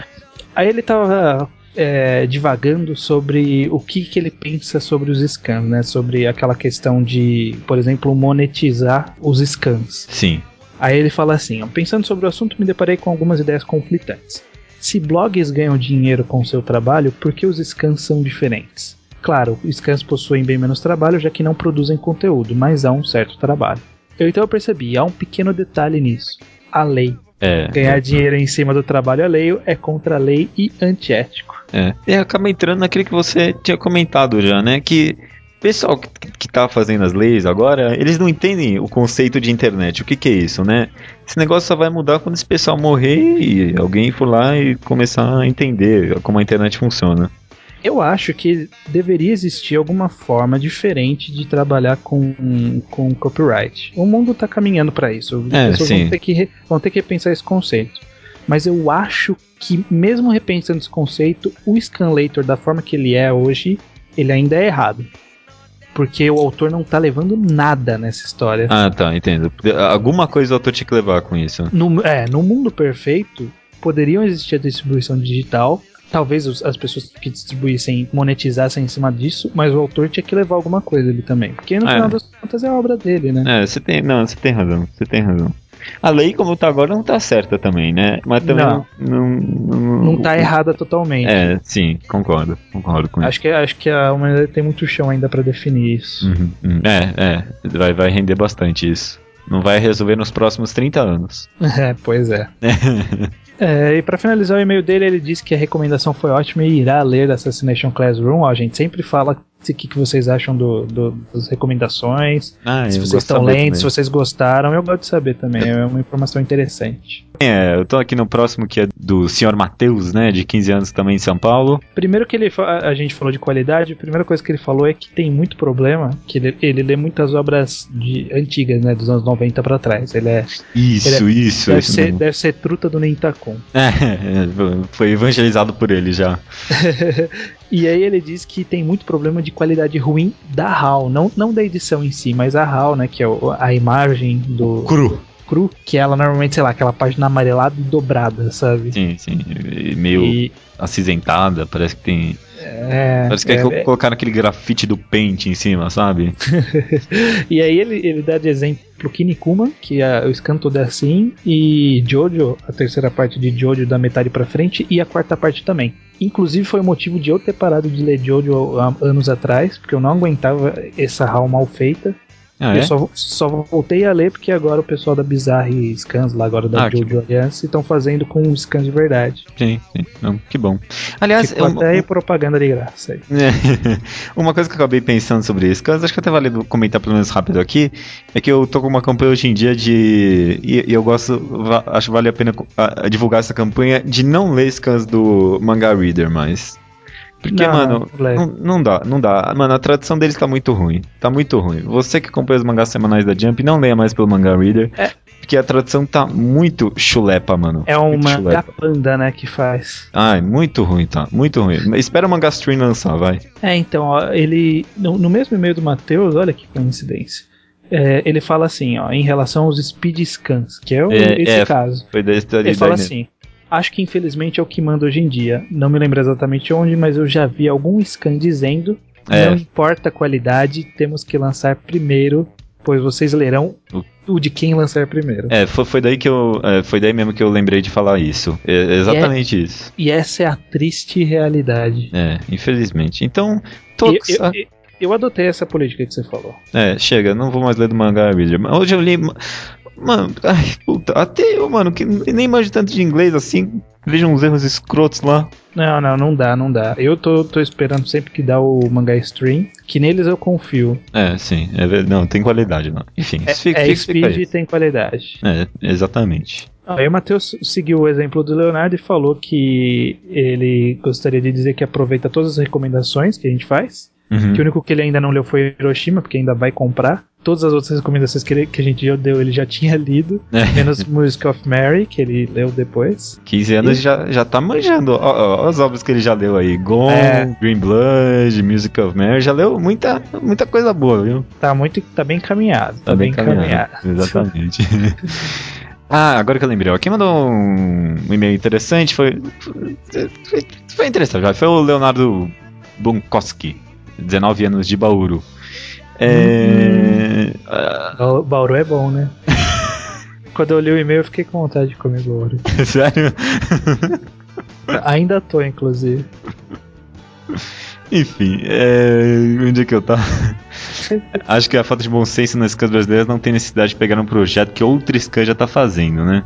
Aí 0.56 0.68
ele 0.68 0.82
tava 0.82 1.50
é, 1.76 2.26
divagando 2.28 2.96
sobre 2.96 3.68
o 3.72 3.80
que, 3.80 4.04
que 4.06 4.20
ele 4.20 4.32
pensa 4.32 4.80
sobre 4.80 5.12
os 5.12 5.20
scans, 5.32 5.68
né? 5.68 5.84
Sobre 5.84 6.28
aquela 6.28 6.56
questão 6.56 7.02
de, 7.02 7.56
por 7.68 7.78
exemplo, 7.78 8.14
monetizar 8.16 9.16
os 9.20 9.40
scans. 9.40 10.08
Sim. 10.10 10.42
Aí 10.80 10.98
ele 10.98 11.10
fala 11.10 11.34
assim: 11.34 11.66
pensando 11.68 12.06
sobre 12.06 12.26
o 12.26 12.30
assunto, 12.30 12.56
me 12.60 12.66
deparei 12.66 12.98
com 12.98 13.10
algumas 13.10 13.40
ideias 13.40 13.64
conflitantes. 13.64 14.44
Se 14.80 15.00
blogs 15.00 15.50
ganham 15.50 15.78
dinheiro 15.78 16.24
com 16.24 16.42
o 16.42 16.46
seu 16.46 16.62
trabalho, 16.62 17.12
por 17.12 17.32
que 17.32 17.46
os 17.46 17.58
scans 17.58 18.02
são 18.02 18.22
diferentes? 18.22 18.98
Claro, 19.22 19.58
os 19.64 19.78
scans 19.78 20.04
possuem 20.04 20.44
bem 20.44 20.58
menos 20.58 20.82
trabalho, 20.82 21.20
já 21.20 21.30
que 21.30 21.42
não 21.42 21.56
produzem 21.56 21.96
conteúdo, 21.96 22.54
mas 22.54 22.84
há 22.84 22.92
um 22.92 23.04
certo 23.04 23.38
trabalho. 23.38 23.82
Eu 24.20 24.28
então 24.28 24.46
percebi, 24.48 24.98
há 24.98 25.04
um 25.04 25.10
pequeno 25.10 25.54
detalhe 25.54 26.02
nisso. 26.02 26.38
A 26.70 26.84
lei. 26.84 27.16
É, 27.40 27.68
Ganhar 27.70 27.98
é. 27.98 28.02
dinheiro 28.02 28.36
em 28.36 28.46
cima 28.46 28.74
do 28.74 28.84
trabalho 28.84 29.24
alheio 29.24 29.62
é 29.66 29.76
contra 29.76 30.16
a 30.16 30.18
lei 30.18 30.50
e 30.58 30.72
antiético. 30.82 31.53
É. 31.74 31.94
E 32.08 32.14
acaba 32.14 32.50
entrando 32.50 32.80
naquele 32.80 33.04
que 33.04 33.12
você 33.12 33.52
tinha 33.64 33.76
comentado 33.76 34.40
já, 34.42 34.62
né? 34.62 34.80
Que 34.80 35.18
o 35.58 35.62
pessoal 35.62 35.98
que, 35.98 36.10
que 36.38 36.48
tá 36.48 36.70
fazendo 36.70 37.04
as 37.04 37.14
leis 37.14 37.46
agora, 37.46 38.00
eles 38.00 38.20
não 38.20 38.30
entendem 38.30 38.80
o 38.80 38.88
conceito 38.88 39.42
de 39.42 39.50
internet. 39.50 40.04
O 40.04 40.06
que, 40.06 40.16
que 40.16 40.30
é 40.30 40.34
isso, 40.34 40.64
né? 40.64 40.90
Esse 41.28 41.38
negócio 41.38 41.68
só 41.68 41.76
vai 41.76 41.90
mudar 41.90 42.20
quando 42.20 42.36
esse 42.36 42.46
pessoal 42.46 42.78
morrer 42.78 43.40
e 43.40 43.76
alguém 43.78 44.12
for 44.12 44.26
lá 44.26 44.56
e 44.56 44.76
começar 44.76 45.40
a 45.40 45.48
entender 45.48 46.20
como 46.22 46.38
a 46.38 46.44
internet 46.44 46.78
funciona. 46.78 47.32
Eu 47.84 48.02
acho 48.02 48.34
que 48.34 48.70
deveria 48.88 49.34
existir 49.34 49.76
alguma 49.76 50.08
forma 50.08 50.58
diferente 50.58 51.34
de 51.34 51.46
trabalhar 51.46 51.98
com, 51.98 52.82
com 52.90 53.14
copyright. 53.14 53.92
O 53.96 54.06
mundo 54.06 54.32
está 54.32 54.48
caminhando 54.48 54.92
para 54.92 55.12
isso. 55.12 55.46
As 55.48 55.54
é, 55.54 55.70
pessoas 55.72 55.90
vão 55.90 56.10
ter, 56.10 56.20
que, 56.20 56.50
vão 56.70 56.80
ter 56.80 56.90
que 56.92 57.00
repensar 57.00 57.34
esse 57.34 57.44
conceito. 57.44 58.00
Mas 58.48 58.66
eu 58.66 58.92
acho 58.92 59.36
que, 59.60 59.86
mesmo 59.90 60.30
repensando 60.30 60.80
esse 60.80 60.90
conceito, 60.90 61.52
o 61.66 61.80
Scanlator, 61.80 62.44
da 62.44 62.58
forma 62.58 62.82
que 62.82 62.96
ele 62.96 63.16
é 63.16 63.32
hoje, 63.32 63.80
ele 64.18 64.32
ainda 64.32 64.56
é 64.56 64.66
errado. 64.66 65.06
Porque 65.94 66.30
o 66.30 66.40
autor 66.40 66.72
não 66.72 66.84
tá 66.84 66.98
levando 66.98 67.38
nada 67.38 67.98
nessa 67.98 68.26
história. 68.26 68.68
Ah, 68.70 68.90
tá, 68.90 69.16
entendo. 69.16 69.52
Alguma 69.90 70.28
coisa 70.28 70.54
o 70.54 70.56
autor 70.56 70.74
tinha 70.74 70.88
que 70.88 70.94
levar 70.94 71.22
com 71.22 71.38
isso. 71.38 71.64
No, 71.72 72.02
é, 72.02 72.26
no 72.28 72.42
mundo 72.42 72.72
perfeito, 72.72 73.52
poderiam 73.80 74.24
existir 74.24 74.56
a 74.56 74.58
distribuição 74.58 75.18
digital, 75.18 75.82
talvez 76.12 76.48
as 76.64 76.76
pessoas 76.76 77.10
que 77.10 77.30
distribuíssem 77.30 78.08
monetizassem 78.12 78.84
em 78.84 78.88
cima 78.88 79.12
disso, 79.12 79.52
mas 79.54 79.74
o 79.74 79.80
autor 79.80 80.10
tinha 80.10 80.24
que 80.24 80.34
levar 80.34 80.56
alguma 80.56 80.82
coisa 80.82 81.10
ali 81.10 81.22
também. 81.22 81.54
Porque 81.54 81.80
no 81.80 81.88
é. 81.88 81.94
final 81.94 82.10
das 82.10 82.24
contas 82.24 82.64
é 82.64 82.68
a 82.68 82.74
obra 82.74 82.98
dele, 82.98 83.32
né? 83.32 83.62
É, 83.62 83.66
você 83.66 83.80
tem. 83.80 84.02
Não, 84.02 84.26
você 84.26 84.36
tem 84.36 84.52
razão, 84.52 84.88
você 84.92 85.06
tem 85.06 85.22
razão. 85.22 85.54
A 86.02 86.10
lei, 86.10 86.34
como 86.34 86.56
tá 86.56 86.68
agora, 86.68 86.94
não 86.94 87.04
tá 87.04 87.20
certa 87.20 87.58
também, 87.58 87.94
né? 87.94 88.20
Mas 88.26 88.44
também 88.44 88.66
não, 88.66 88.86
não, 89.00 89.30
não, 89.30 90.04
não 90.04 90.22
tá 90.22 90.38
errada 90.38 90.74
totalmente. 90.74 91.30
É, 91.30 91.60
sim, 91.64 92.00
concordo, 92.08 92.58
concordo 92.72 93.10
com 93.10 93.22
acho 93.22 93.30
isso. 93.30 93.42
Que, 93.42 93.48
acho 93.50 93.76
que 93.76 93.90
a 93.90 94.12
humanidade 94.14 94.48
tem 94.48 94.64
muito 94.64 94.86
chão 94.88 95.10
ainda 95.10 95.30
para 95.30 95.42
definir 95.42 95.96
isso. 95.96 96.28
Uhum, 96.28 96.52
uhum. 96.64 96.82
É, 96.84 97.14
é, 97.18 97.68
vai, 97.78 97.94
vai 97.94 98.10
render 98.10 98.36
bastante 98.36 98.90
isso. 98.90 99.22
Não 99.50 99.62
vai 99.62 99.78
resolver 99.78 100.16
nos 100.16 100.32
próximos 100.32 100.74
30 100.74 101.02
anos. 101.02 101.50
É, 101.78 101.96
pois 102.04 102.30
é. 102.30 102.48
É, 103.60 103.96
e 103.96 104.02
para 104.02 104.18
finalizar 104.18 104.58
o 104.58 104.62
e-mail 104.62 104.82
dele, 104.82 105.06
ele 105.06 105.20
disse 105.20 105.44
que 105.44 105.54
a 105.54 105.58
recomendação 105.58 106.12
foi 106.12 106.32
ótima 106.32 106.64
e 106.64 106.82
irá 106.82 107.02
ler 107.04 107.32
Assassination 107.32 107.92
Classroom. 107.92 108.42
Ó, 108.42 108.50
a 108.50 108.54
gente 108.54 108.76
sempre 108.76 109.04
fala 109.04 109.38
o 109.72 109.76
que, 109.76 109.88
que 109.88 109.98
vocês 109.98 110.28
acham 110.28 110.56
do, 110.56 110.86
do, 110.86 111.12
das 111.34 111.48
recomendações, 111.48 112.58
ah, 112.66 112.90
se 112.90 113.00
vocês 113.00 113.24
estão 113.24 113.42
lendo, 113.44 113.56
também. 113.56 113.74
se 113.76 113.84
vocês 113.84 114.08
gostaram. 114.08 114.74
Eu 114.74 114.84
gosto 114.84 115.02
de 115.02 115.08
saber 115.08 115.36
também, 115.36 115.70
é 115.70 115.86
uma 115.86 116.00
informação 116.00 116.42
interessante. 116.42 117.26
É, 117.40 117.76
eu 117.76 117.86
tô 117.86 117.98
aqui 117.98 118.16
no 118.16 118.26
próximo 118.26 118.68
que 118.68 118.82
é 118.82 118.88
do 118.96 119.28
senhor 119.28 119.56
Matheus, 119.56 120.14
né, 120.14 120.32
de 120.32 120.44
15 120.44 120.72
anos 120.72 120.92
também 120.92 121.16
em 121.16 121.20
São 121.20 121.38
Paulo. 121.38 121.80
Primeiro 121.96 122.26
que 122.26 122.36
ele 122.36 122.52
a 122.58 122.94
gente 122.94 123.14
falou 123.14 123.32
de 123.32 123.40
qualidade, 123.40 123.94
a 123.94 123.96
primeira 123.96 124.24
coisa 124.24 124.44
que 124.44 124.52
ele 124.52 124.60
falou 124.60 124.88
é 124.88 124.94
que 124.94 125.10
tem 125.10 125.32
muito 125.32 125.58
problema, 125.58 126.12
que 126.28 126.38
ele, 126.38 126.56
ele 126.62 126.84
lê 126.84 126.96
muitas 126.96 127.34
obras 127.34 127.88
de, 127.92 128.30
antigas, 128.34 128.82
né, 128.82 128.96
dos 128.96 129.10
anos 129.10 129.24
90 129.24 129.62
para 129.64 129.80
trás. 129.80 130.14
Ele 130.16 130.30
é 130.30 130.46
Isso, 130.76 131.08
ele 131.08 131.16
é, 131.16 131.34
isso, 131.34 131.70
deve 131.70 131.80
isso 131.80 131.92
ser, 131.92 132.12
deve 132.12 132.38
ser 132.38 132.54
truta 132.54 132.90
do 132.90 133.00
Nentacon. 133.00 133.58
É, 134.04 134.48
foi 134.92 135.12
evangelizado 135.12 135.74
por 135.74 135.92
ele 135.92 136.12
já. 136.12 136.40
E 137.74 137.88
aí 137.88 138.04
ele 138.04 138.22
diz 138.22 138.46
que 138.46 138.64
tem 138.64 138.84
muito 138.84 139.04
problema 139.04 139.42
de 139.42 139.50
qualidade 139.54 139.98
ruim 139.98 140.34
da 140.50 140.68
HAL, 140.68 141.10
não, 141.10 141.32
não 141.36 141.54
da 141.54 141.64
edição 141.64 142.04
em 142.04 142.12
si, 142.12 142.34
mas 142.34 142.56
a 142.56 142.64
HAL, 142.64 142.96
né, 142.96 143.08
que 143.08 143.24
é 143.24 143.28
a 143.60 143.74
imagem 143.74 144.38
do 144.40 144.84
cru. 144.84 145.22
Cru, 145.48 145.70
que 145.86 145.98
ela 145.98 146.16
normalmente, 146.16 146.56
sei 146.56 146.64
lá, 146.64 146.70
aquela 146.70 146.94
página 146.94 147.26
amarelada 147.26 147.76
e 147.78 147.84
dobrada, 147.84 148.52
sabe? 148.52 148.94
Sim, 148.94 149.16
sim. 149.18 149.40
Meio 149.96 150.24
e... 150.24 150.52
acinzentada, 150.80 151.66
parece 151.66 151.96
que 151.96 152.02
tem 152.02 152.38
é, 152.64 153.26
Parece 153.28 153.46
que 153.46 153.52
é, 153.52 153.56
é, 153.56 153.84
colocaram 153.84 154.14
aquele 154.14 154.32
grafite 154.32 154.88
do 154.88 154.98
Paint 154.98 155.48
em 155.48 155.56
cima, 155.56 155.90
sabe? 155.90 156.34
e 157.50 157.62
aí 157.62 157.80
ele, 157.80 157.96
ele 158.08 158.22
dá 158.22 158.38
de 158.38 158.48
exemplo 158.48 159.10
Kinnikuman, 159.12 159.72
que 159.82 160.02
é, 160.02 160.26
o 160.26 160.34
scan 160.34 160.58
todo 160.58 160.78
é 160.78 160.84
assim, 160.84 161.34
e 161.46 162.04
Jojo, 162.08 162.58
a 162.68 162.72
terceira 162.72 163.12
parte 163.12 163.40
de 163.40 163.50
Jojo 163.58 163.86
da 163.86 163.98
metade 163.98 164.30
para 164.30 164.46
frente, 164.46 164.86
e 164.90 165.02
a 165.02 165.06
quarta 165.06 165.36
parte 165.36 165.64
também. 165.64 165.94
Inclusive 166.24 166.66
foi 166.66 166.80
o 166.80 166.84
motivo 166.84 167.20
de 167.20 167.30
eu 167.30 167.38
ter 167.38 167.54
parado 167.54 167.90
de 167.90 168.02
ler 168.04 168.18
Jojo 168.18 168.78
anos 169.02 169.28
atrás, 169.28 169.78
porque 169.78 169.94
eu 169.94 170.00
não 170.00 170.12
aguentava 170.12 170.74
essa 170.98 171.26
HAL 171.26 171.48
mal 171.48 171.66
feita. 171.66 172.16
Ah, 172.64 172.74
eu 172.76 172.80
é? 172.80 172.82
só, 172.84 173.10
só 173.14 173.48
voltei 173.50 174.06
a 174.06 174.14
ler 174.14 174.32
porque 174.32 174.50
agora 174.50 174.80
o 174.80 174.84
pessoal 174.84 175.18
da 175.18 175.22
Bizarre 175.22 175.94
Scans, 175.98 176.34
lá 176.34 176.46
agora 176.46 176.70
da 176.70 176.86
ah, 176.86 176.90
Jojo 176.90 177.20
Alliance, 177.20 177.66
estão 177.66 177.84
fazendo 177.84 178.26
com 178.26 178.56
scans 178.56 178.86
de 178.86 178.92
verdade. 178.92 179.44
Sim, 179.58 179.82
sim. 179.92 180.06
Não, 180.22 180.40
que 180.50 180.58
bom. 180.58 180.80
Aliás, 181.20 181.50
Ficou 181.50 181.68
eu, 181.68 181.76
até 181.76 182.02
propaganda 182.02 182.58
de 182.58 182.70
graça 182.70 183.14
aí. 183.14 183.20
É, 183.32 183.52
uma 184.40 184.54
coisa 184.54 184.70
que 184.70 184.76
eu 184.76 184.78
acabei 184.78 185.02
pensando 185.02 185.44
sobre 185.44 185.68
eu 185.68 185.94
acho 185.96 186.14
que 186.14 186.20
até 186.20 186.32
vale 186.32 186.50
comentar 186.70 187.02
pelo 187.02 187.14
menos 187.14 187.30
rápido 187.30 187.60
aqui, 187.60 187.92
é 188.34 188.40
que 188.40 188.50
eu 188.50 188.66
tô 188.66 188.80
com 188.80 188.88
uma 188.88 189.02
campanha 189.02 189.32
hoje 189.32 189.50
em 189.50 189.54
dia 189.54 189.76
de. 189.76 190.58
E, 190.64 190.86
e 190.88 190.94
eu 190.94 191.04
gosto, 191.04 191.42
acho 191.88 192.08
que 192.08 192.14
vale 192.14 192.30
a 192.30 192.34
pena 192.34 192.54
divulgar 193.12 193.42
essa 193.42 193.54
campanha 193.54 194.02
de 194.02 194.24
não 194.24 194.54
ler 194.54 194.72
scans 194.72 195.06
do 195.06 195.60
Manga 195.62 195.94
Reader 195.94 196.30
mais. 196.30 196.82
Porque, 197.44 197.68
não, 197.68 197.74
mano, 197.74 198.10
não, 198.18 198.48
não, 198.48 198.84
dá, 198.84 199.02
não 199.06 199.20
dá. 199.20 199.54
Mano, 199.56 199.74
a 199.74 199.80
tradução 199.80 200.18
deles 200.18 200.36
tá 200.36 200.48
muito 200.48 200.72
ruim. 200.72 201.02
Tá 201.20 201.30
muito 201.30 201.60
ruim. 201.60 201.82
Você 201.82 202.22
que 202.22 202.30
acompanha 202.30 202.60
os 202.60 202.64
mangás 202.64 202.88
semanais 202.88 203.26
da 203.26 203.34
Jump, 203.34 203.62
não 203.62 203.80
leia 203.80 203.96
mais 203.96 204.14
pelo 204.14 204.30
Manga 204.30 204.56
Reader. 204.56 204.90
É, 204.98 205.12
porque 205.42 205.58
a 205.58 205.64
tradução 205.64 206.06
tá 206.06 206.26
muito 206.26 206.94
chulepa, 206.96 207.58
mano. 207.58 207.84
É 207.86 207.98
uma 207.98 208.30
chulepa. 208.30 208.72
panda, 208.72 209.18
né, 209.18 209.30
que 209.30 209.46
faz. 209.46 210.08
Ai, 210.14 210.42
muito 210.42 210.84
ruim, 210.84 211.06
tá? 211.06 211.28
Muito 211.34 211.62
ruim. 211.62 211.98
Espera 211.98 212.26
o 212.26 212.30
Manga 212.30 212.48
Stream 212.48 212.80
lançar, 212.80 213.18
vai. 213.18 213.40
É, 213.62 213.76
então, 213.76 214.06
ó, 214.06 214.32
ele. 214.32 214.86
No, 214.96 215.18
no 215.18 215.30
mesmo 215.30 215.58
e-mail 215.58 215.76
do 215.76 215.82
Matheus, 215.82 216.34
olha 216.36 216.54
que 216.54 216.66
coincidência. 216.68 217.46
É, 217.92 218.24
ele 218.26 218.40
fala 218.40 218.66
assim, 218.66 218.98
ó, 218.98 219.12
em 219.12 219.22
relação 219.22 219.66
aos 219.66 219.86
speed 219.86 220.26
scans, 220.26 220.80
que 220.80 220.96
é, 220.96 221.06
o, 221.06 221.12
É, 221.12 221.42
esse 221.42 221.52
é, 221.52 221.66
caso. 221.66 222.08
Foi 222.10 222.24
desse 222.24 222.48
Ele 222.56 222.74
fala 222.74 222.94
assim: 222.94 223.28
Acho 223.78 223.92
que 223.92 224.02
infelizmente 224.02 224.60
é 224.60 224.64
o 224.64 224.66
que 224.66 224.82
manda 224.82 225.06
hoje 225.06 225.20
em 225.20 225.28
dia. 225.28 225.66
Não 225.72 225.90
me 225.90 225.98
lembro 226.00 226.20
exatamente 226.20 226.74
onde, 226.74 226.96
mas 226.96 227.18
eu 227.18 227.26
já 227.28 227.46
vi 227.48 227.68
algum 227.68 228.00
scan 228.04 228.38
dizendo: 228.38 228.98
É. 229.30 229.48
Não 229.50 229.56
importa 229.56 230.10
a 230.10 230.12
qualidade, 230.12 230.84
temos 230.98 231.24
que 231.24 231.38
lançar 231.38 231.76
primeiro, 231.76 232.48
pois 232.84 233.02
vocês 233.02 233.34
lerão 233.34 233.76
O- 233.94 234.04
o 234.36 234.40
de 234.40 234.50
quem 234.50 234.74
lançar 234.74 235.08
primeiro. 235.08 235.48
É, 235.50 235.66
foi, 235.66 235.86
foi 235.86 236.02
daí 236.02 236.18
que 236.18 236.28
eu. 236.30 236.60
é, 236.64 236.84
foi 236.84 237.00
daí 237.00 237.14
mesmo 237.14 237.34
que 237.34 237.42
eu 237.42 237.50
lembrei 237.50 237.82
de 237.82 237.90
falar 237.90 238.20
isso. 238.20 238.58
É 238.68 238.96
exatamente 238.96 239.62
isso. 239.64 239.92
E 239.98 240.12
essa 240.12 240.44
é 240.44 240.46
a 240.46 240.56
triste 240.56 241.24
realidade. 241.24 242.10
É, 242.14 242.40
infelizmente. 242.52 243.26
Então, 243.26 243.62
E 243.66 243.98
todos. 243.98 244.30
eu, 244.30 244.38
eu, 244.46 244.52
eu 245.02 245.14
adotei 245.14 245.48
essa 245.48 245.66
política 245.66 246.06
que 246.06 246.14
você 246.14 246.24
falou. 246.24 246.54
É, 246.74 246.98
chega, 247.00 247.34
não 247.34 247.50
vou 247.52 247.62
mais 247.64 247.76
ler 247.78 247.88
do 247.88 247.96
mangá 247.96 248.30
Reader. 248.32 248.60
Hoje 248.76 248.94
eu 248.96 249.02
li. 249.02 249.18
Ma- 249.98 250.18
Mano, 250.18 250.34
ai, 250.44 250.76
puta, 250.86 251.14
até 251.14 251.44
eu, 251.58 251.70
mano, 251.70 251.92
que 251.92 252.06
nem 252.06 252.48
manjo 252.48 252.72
tanto 252.72 252.92
de 252.94 253.02
inglês 253.02 253.34
assim, 253.36 253.82
vejo 254.06 254.28
uns 254.28 254.44
erros 254.44 254.64
escrotos 254.64 255.22
lá. 255.22 255.48
Não, 255.76 256.00
não, 256.02 256.18
não 256.18 256.36
dá, 256.36 256.56
não 256.56 256.72
dá. 256.72 256.94
Eu 256.98 257.18
tô, 257.18 257.44
tô 257.44 257.60
esperando 257.60 258.08
sempre 258.08 258.32
que 258.32 258.44
dá 258.44 258.60
o 258.60 258.88
mangá 258.92 259.16
stream, 259.18 259.66
que 259.88 260.00
neles 260.00 260.28
eu 260.28 260.38
confio. 260.38 261.00
É, 261.14 261.38
sim, 261.38 261.70
é 261.76 261.88
verdade. 261.88 262.10
Não, 262.10 262.28
tem 262.28 262.42
qualidade, 262.44 262.92
não. 262.92 263.04
Enfim, 263.18 263.38
É, 263.46 263.54
fica, 263.56 263.80
é 263.82 263.86
fica- 263.86 263.96
speed 263.96 264.26
fica 264.28 264.42
e 264.42 264.46
tem 264.46 264.66
qualidade. 264.66 265.40
É, 265.44 265.68
exatamente. 265.82 266.68
Aí 266.86 267.08
o 267.08 267.12
Matheus 267.12 267.56
seguiu 267.64 268.00
o 268.02 268.08
exemplo 268.10 268.44
do 268.44 268.54
Leonardo 268.56 268.94
e 268.96 268.98
falou 269.00 269.36
que 269.36 270.20
ele 270.30 271.00
gostaria 271.02 271.40
de 271.42 271.50
dizer 271.52 271.74
que 271.74 271.84
aproveita 271.84 272.30
todas 272.30 272.52
as 272.52 272.58
recomendações 272.58 273.38
que 273.38 273.48
a 273.48 273.52
gente 273.52 273.66
faz. 273.66 274.12
Uhum. 274.30 274.52
Que 274.54 274.60
o 274.60 274.64
único 274.64 274.82
que 274.84 274.92
ele 274.92 275.02
ainda 275.04 275.22
não 275.22 275.30
leu 275.30 275.44
foi 275.44 275.76
Hiroshima, 275.80 276.22
porque 276.22 276.38
ainda 276.38 276.54
vai 276.54 276.72
comprar. 276.72 277.24
Todas 277.44 277.64
as 277.64 277.74
outras 277.74 278.00
recomendações 278.00 278.44
que, 278.44 278.54
ele- 278.54 278.66
que 278.66 278.80
a 278.80 278.84
gente 278.84 279.06
já 279.06 279.16
deu, 279.16 279.42
ele 279.42 279.52
já 279.52 279.66
tinha 279.66 279.98
lido. 279.98 280.42
É. 280.52 280.66
Menos 280.74 281.04
Music 281.04 281.46
of 281.48 281.60
Mary, 281.68 282.06
que 282.06 282.22
ele 282.22 282.50
leu 282.54 282.72
depois. 282.72 283.40
15 283.44 283.76
anos 283.76 283.98
já, 284.00 284.32
já 284.32 284.46
tá 284.46 284.62
manjando. 284.62 285.12
Ó, 285.12 285.18
ó, 285.18 285.66
ó 285.66 285.68
as 285.70 285.80
obras 285.80 286.02
que 286.02 286.12
ele 286.12 286.22
já 286.22 286.34
leu 286.34 286.56
aí. 286.56 286.78
Gone, 286.78 287.12
É. 287.14 287.58
Green 287.60 287.78
Blood, 287.78 288.64
Music 288.64 289.00
of 289.02 289.18
Mary. 289.18 289.42
Já 289.42 289.52
leu 289.52 289.80
muita, 289.80 290.22
muita 290.42 290.66
coisa 290.66 290.94
boa, 290.94 291.22
viu? 291.24 291.46
Tá 291.60 291.74
muito. 291.76 292.00
tá 292.16 292.24
bem 292.24 292.38
encaminhado. 292.38 293.00
Tá, 293.02 293.16
bem 293.16 293.32
encaminhado. 293.32 293.92
Exatamente. 294.08 294.88
ah, 296.10 296.38
agora 296.38 296.60
que 296.60 296.66
eu 296.66 296.70
lembrei. 296.70 296.94
Ó, 296.94 296.98
quem 296.98 297.12
mandou 297.12 297.50
um, 297.50 298.16
e-mail 298.30 298.56
interessante 298.56 299.14
foi. 299.16 299.42
Foi, 299.70 300.66
foi 300.96 301.08
interessante. 301.08 301.54
Foi 301.58 301.68
o 301.68 301.82
Leonardo 301.82 302.50
Bunkowski, 303.00 303.76
19 304.18 304.66
anos 304.66 304.88
de 304.88 304.96
Bauru. 304.96 305.44
É. 306.24 307.54
ah, 307.68 308.34
O 308.34 308.44
Bauru 308.44 308.76
é 308.76 308.84
bom, 308.84 309.12
né? 309.12 309.30
Quando 310.54 310.72
eu 310.72 310.80
li 310.80 310.92
o 310.92 310.98
e-mail, 310.98 311.22
eu 311.22 311.24
fiquei 311.26 311.44
com 311.44 311.62
vontade 311.62 311.90
de 311.90 311.96
comer 311.96 312.22
Bauru. 312.22 312.58
sério? 312.86 313.34
Ainda 315.04 315.42
tô, 315.42 315.62
inclusive. 315.62 316.26
Enfim, 318.12 318.62
é... 318.64 319.66
onde 319.68 319.82
é 319.82 319.86
que 319.86 319.96
eu 319.96 320.02
tava? 320.02 320.22
Acho 321.48 321.70
que 321.70 321.78
a 321.78 321.84
falta 321.84 322.04
de 322.04 322.10
bom 322.10 322.24
senso 322.26 322.58
nas 322.58 322.72
scans 322.72 322.92
brasileiras 322.92 323.28
não 323.28 323.40
tem 323.40 323.52
necessidade 323.54 323.90
de 323.90 323.96
pegar 323.96 324.20
um 324.20 324.26
projeto 324.26 324.72
que 324.72 324.84
outro 324.84 325.20
scan 325.20 325.44
já 325.44 325.56
tá 325.56 325.66
fazendo, 325.68 326.24
né? 326.24 326.44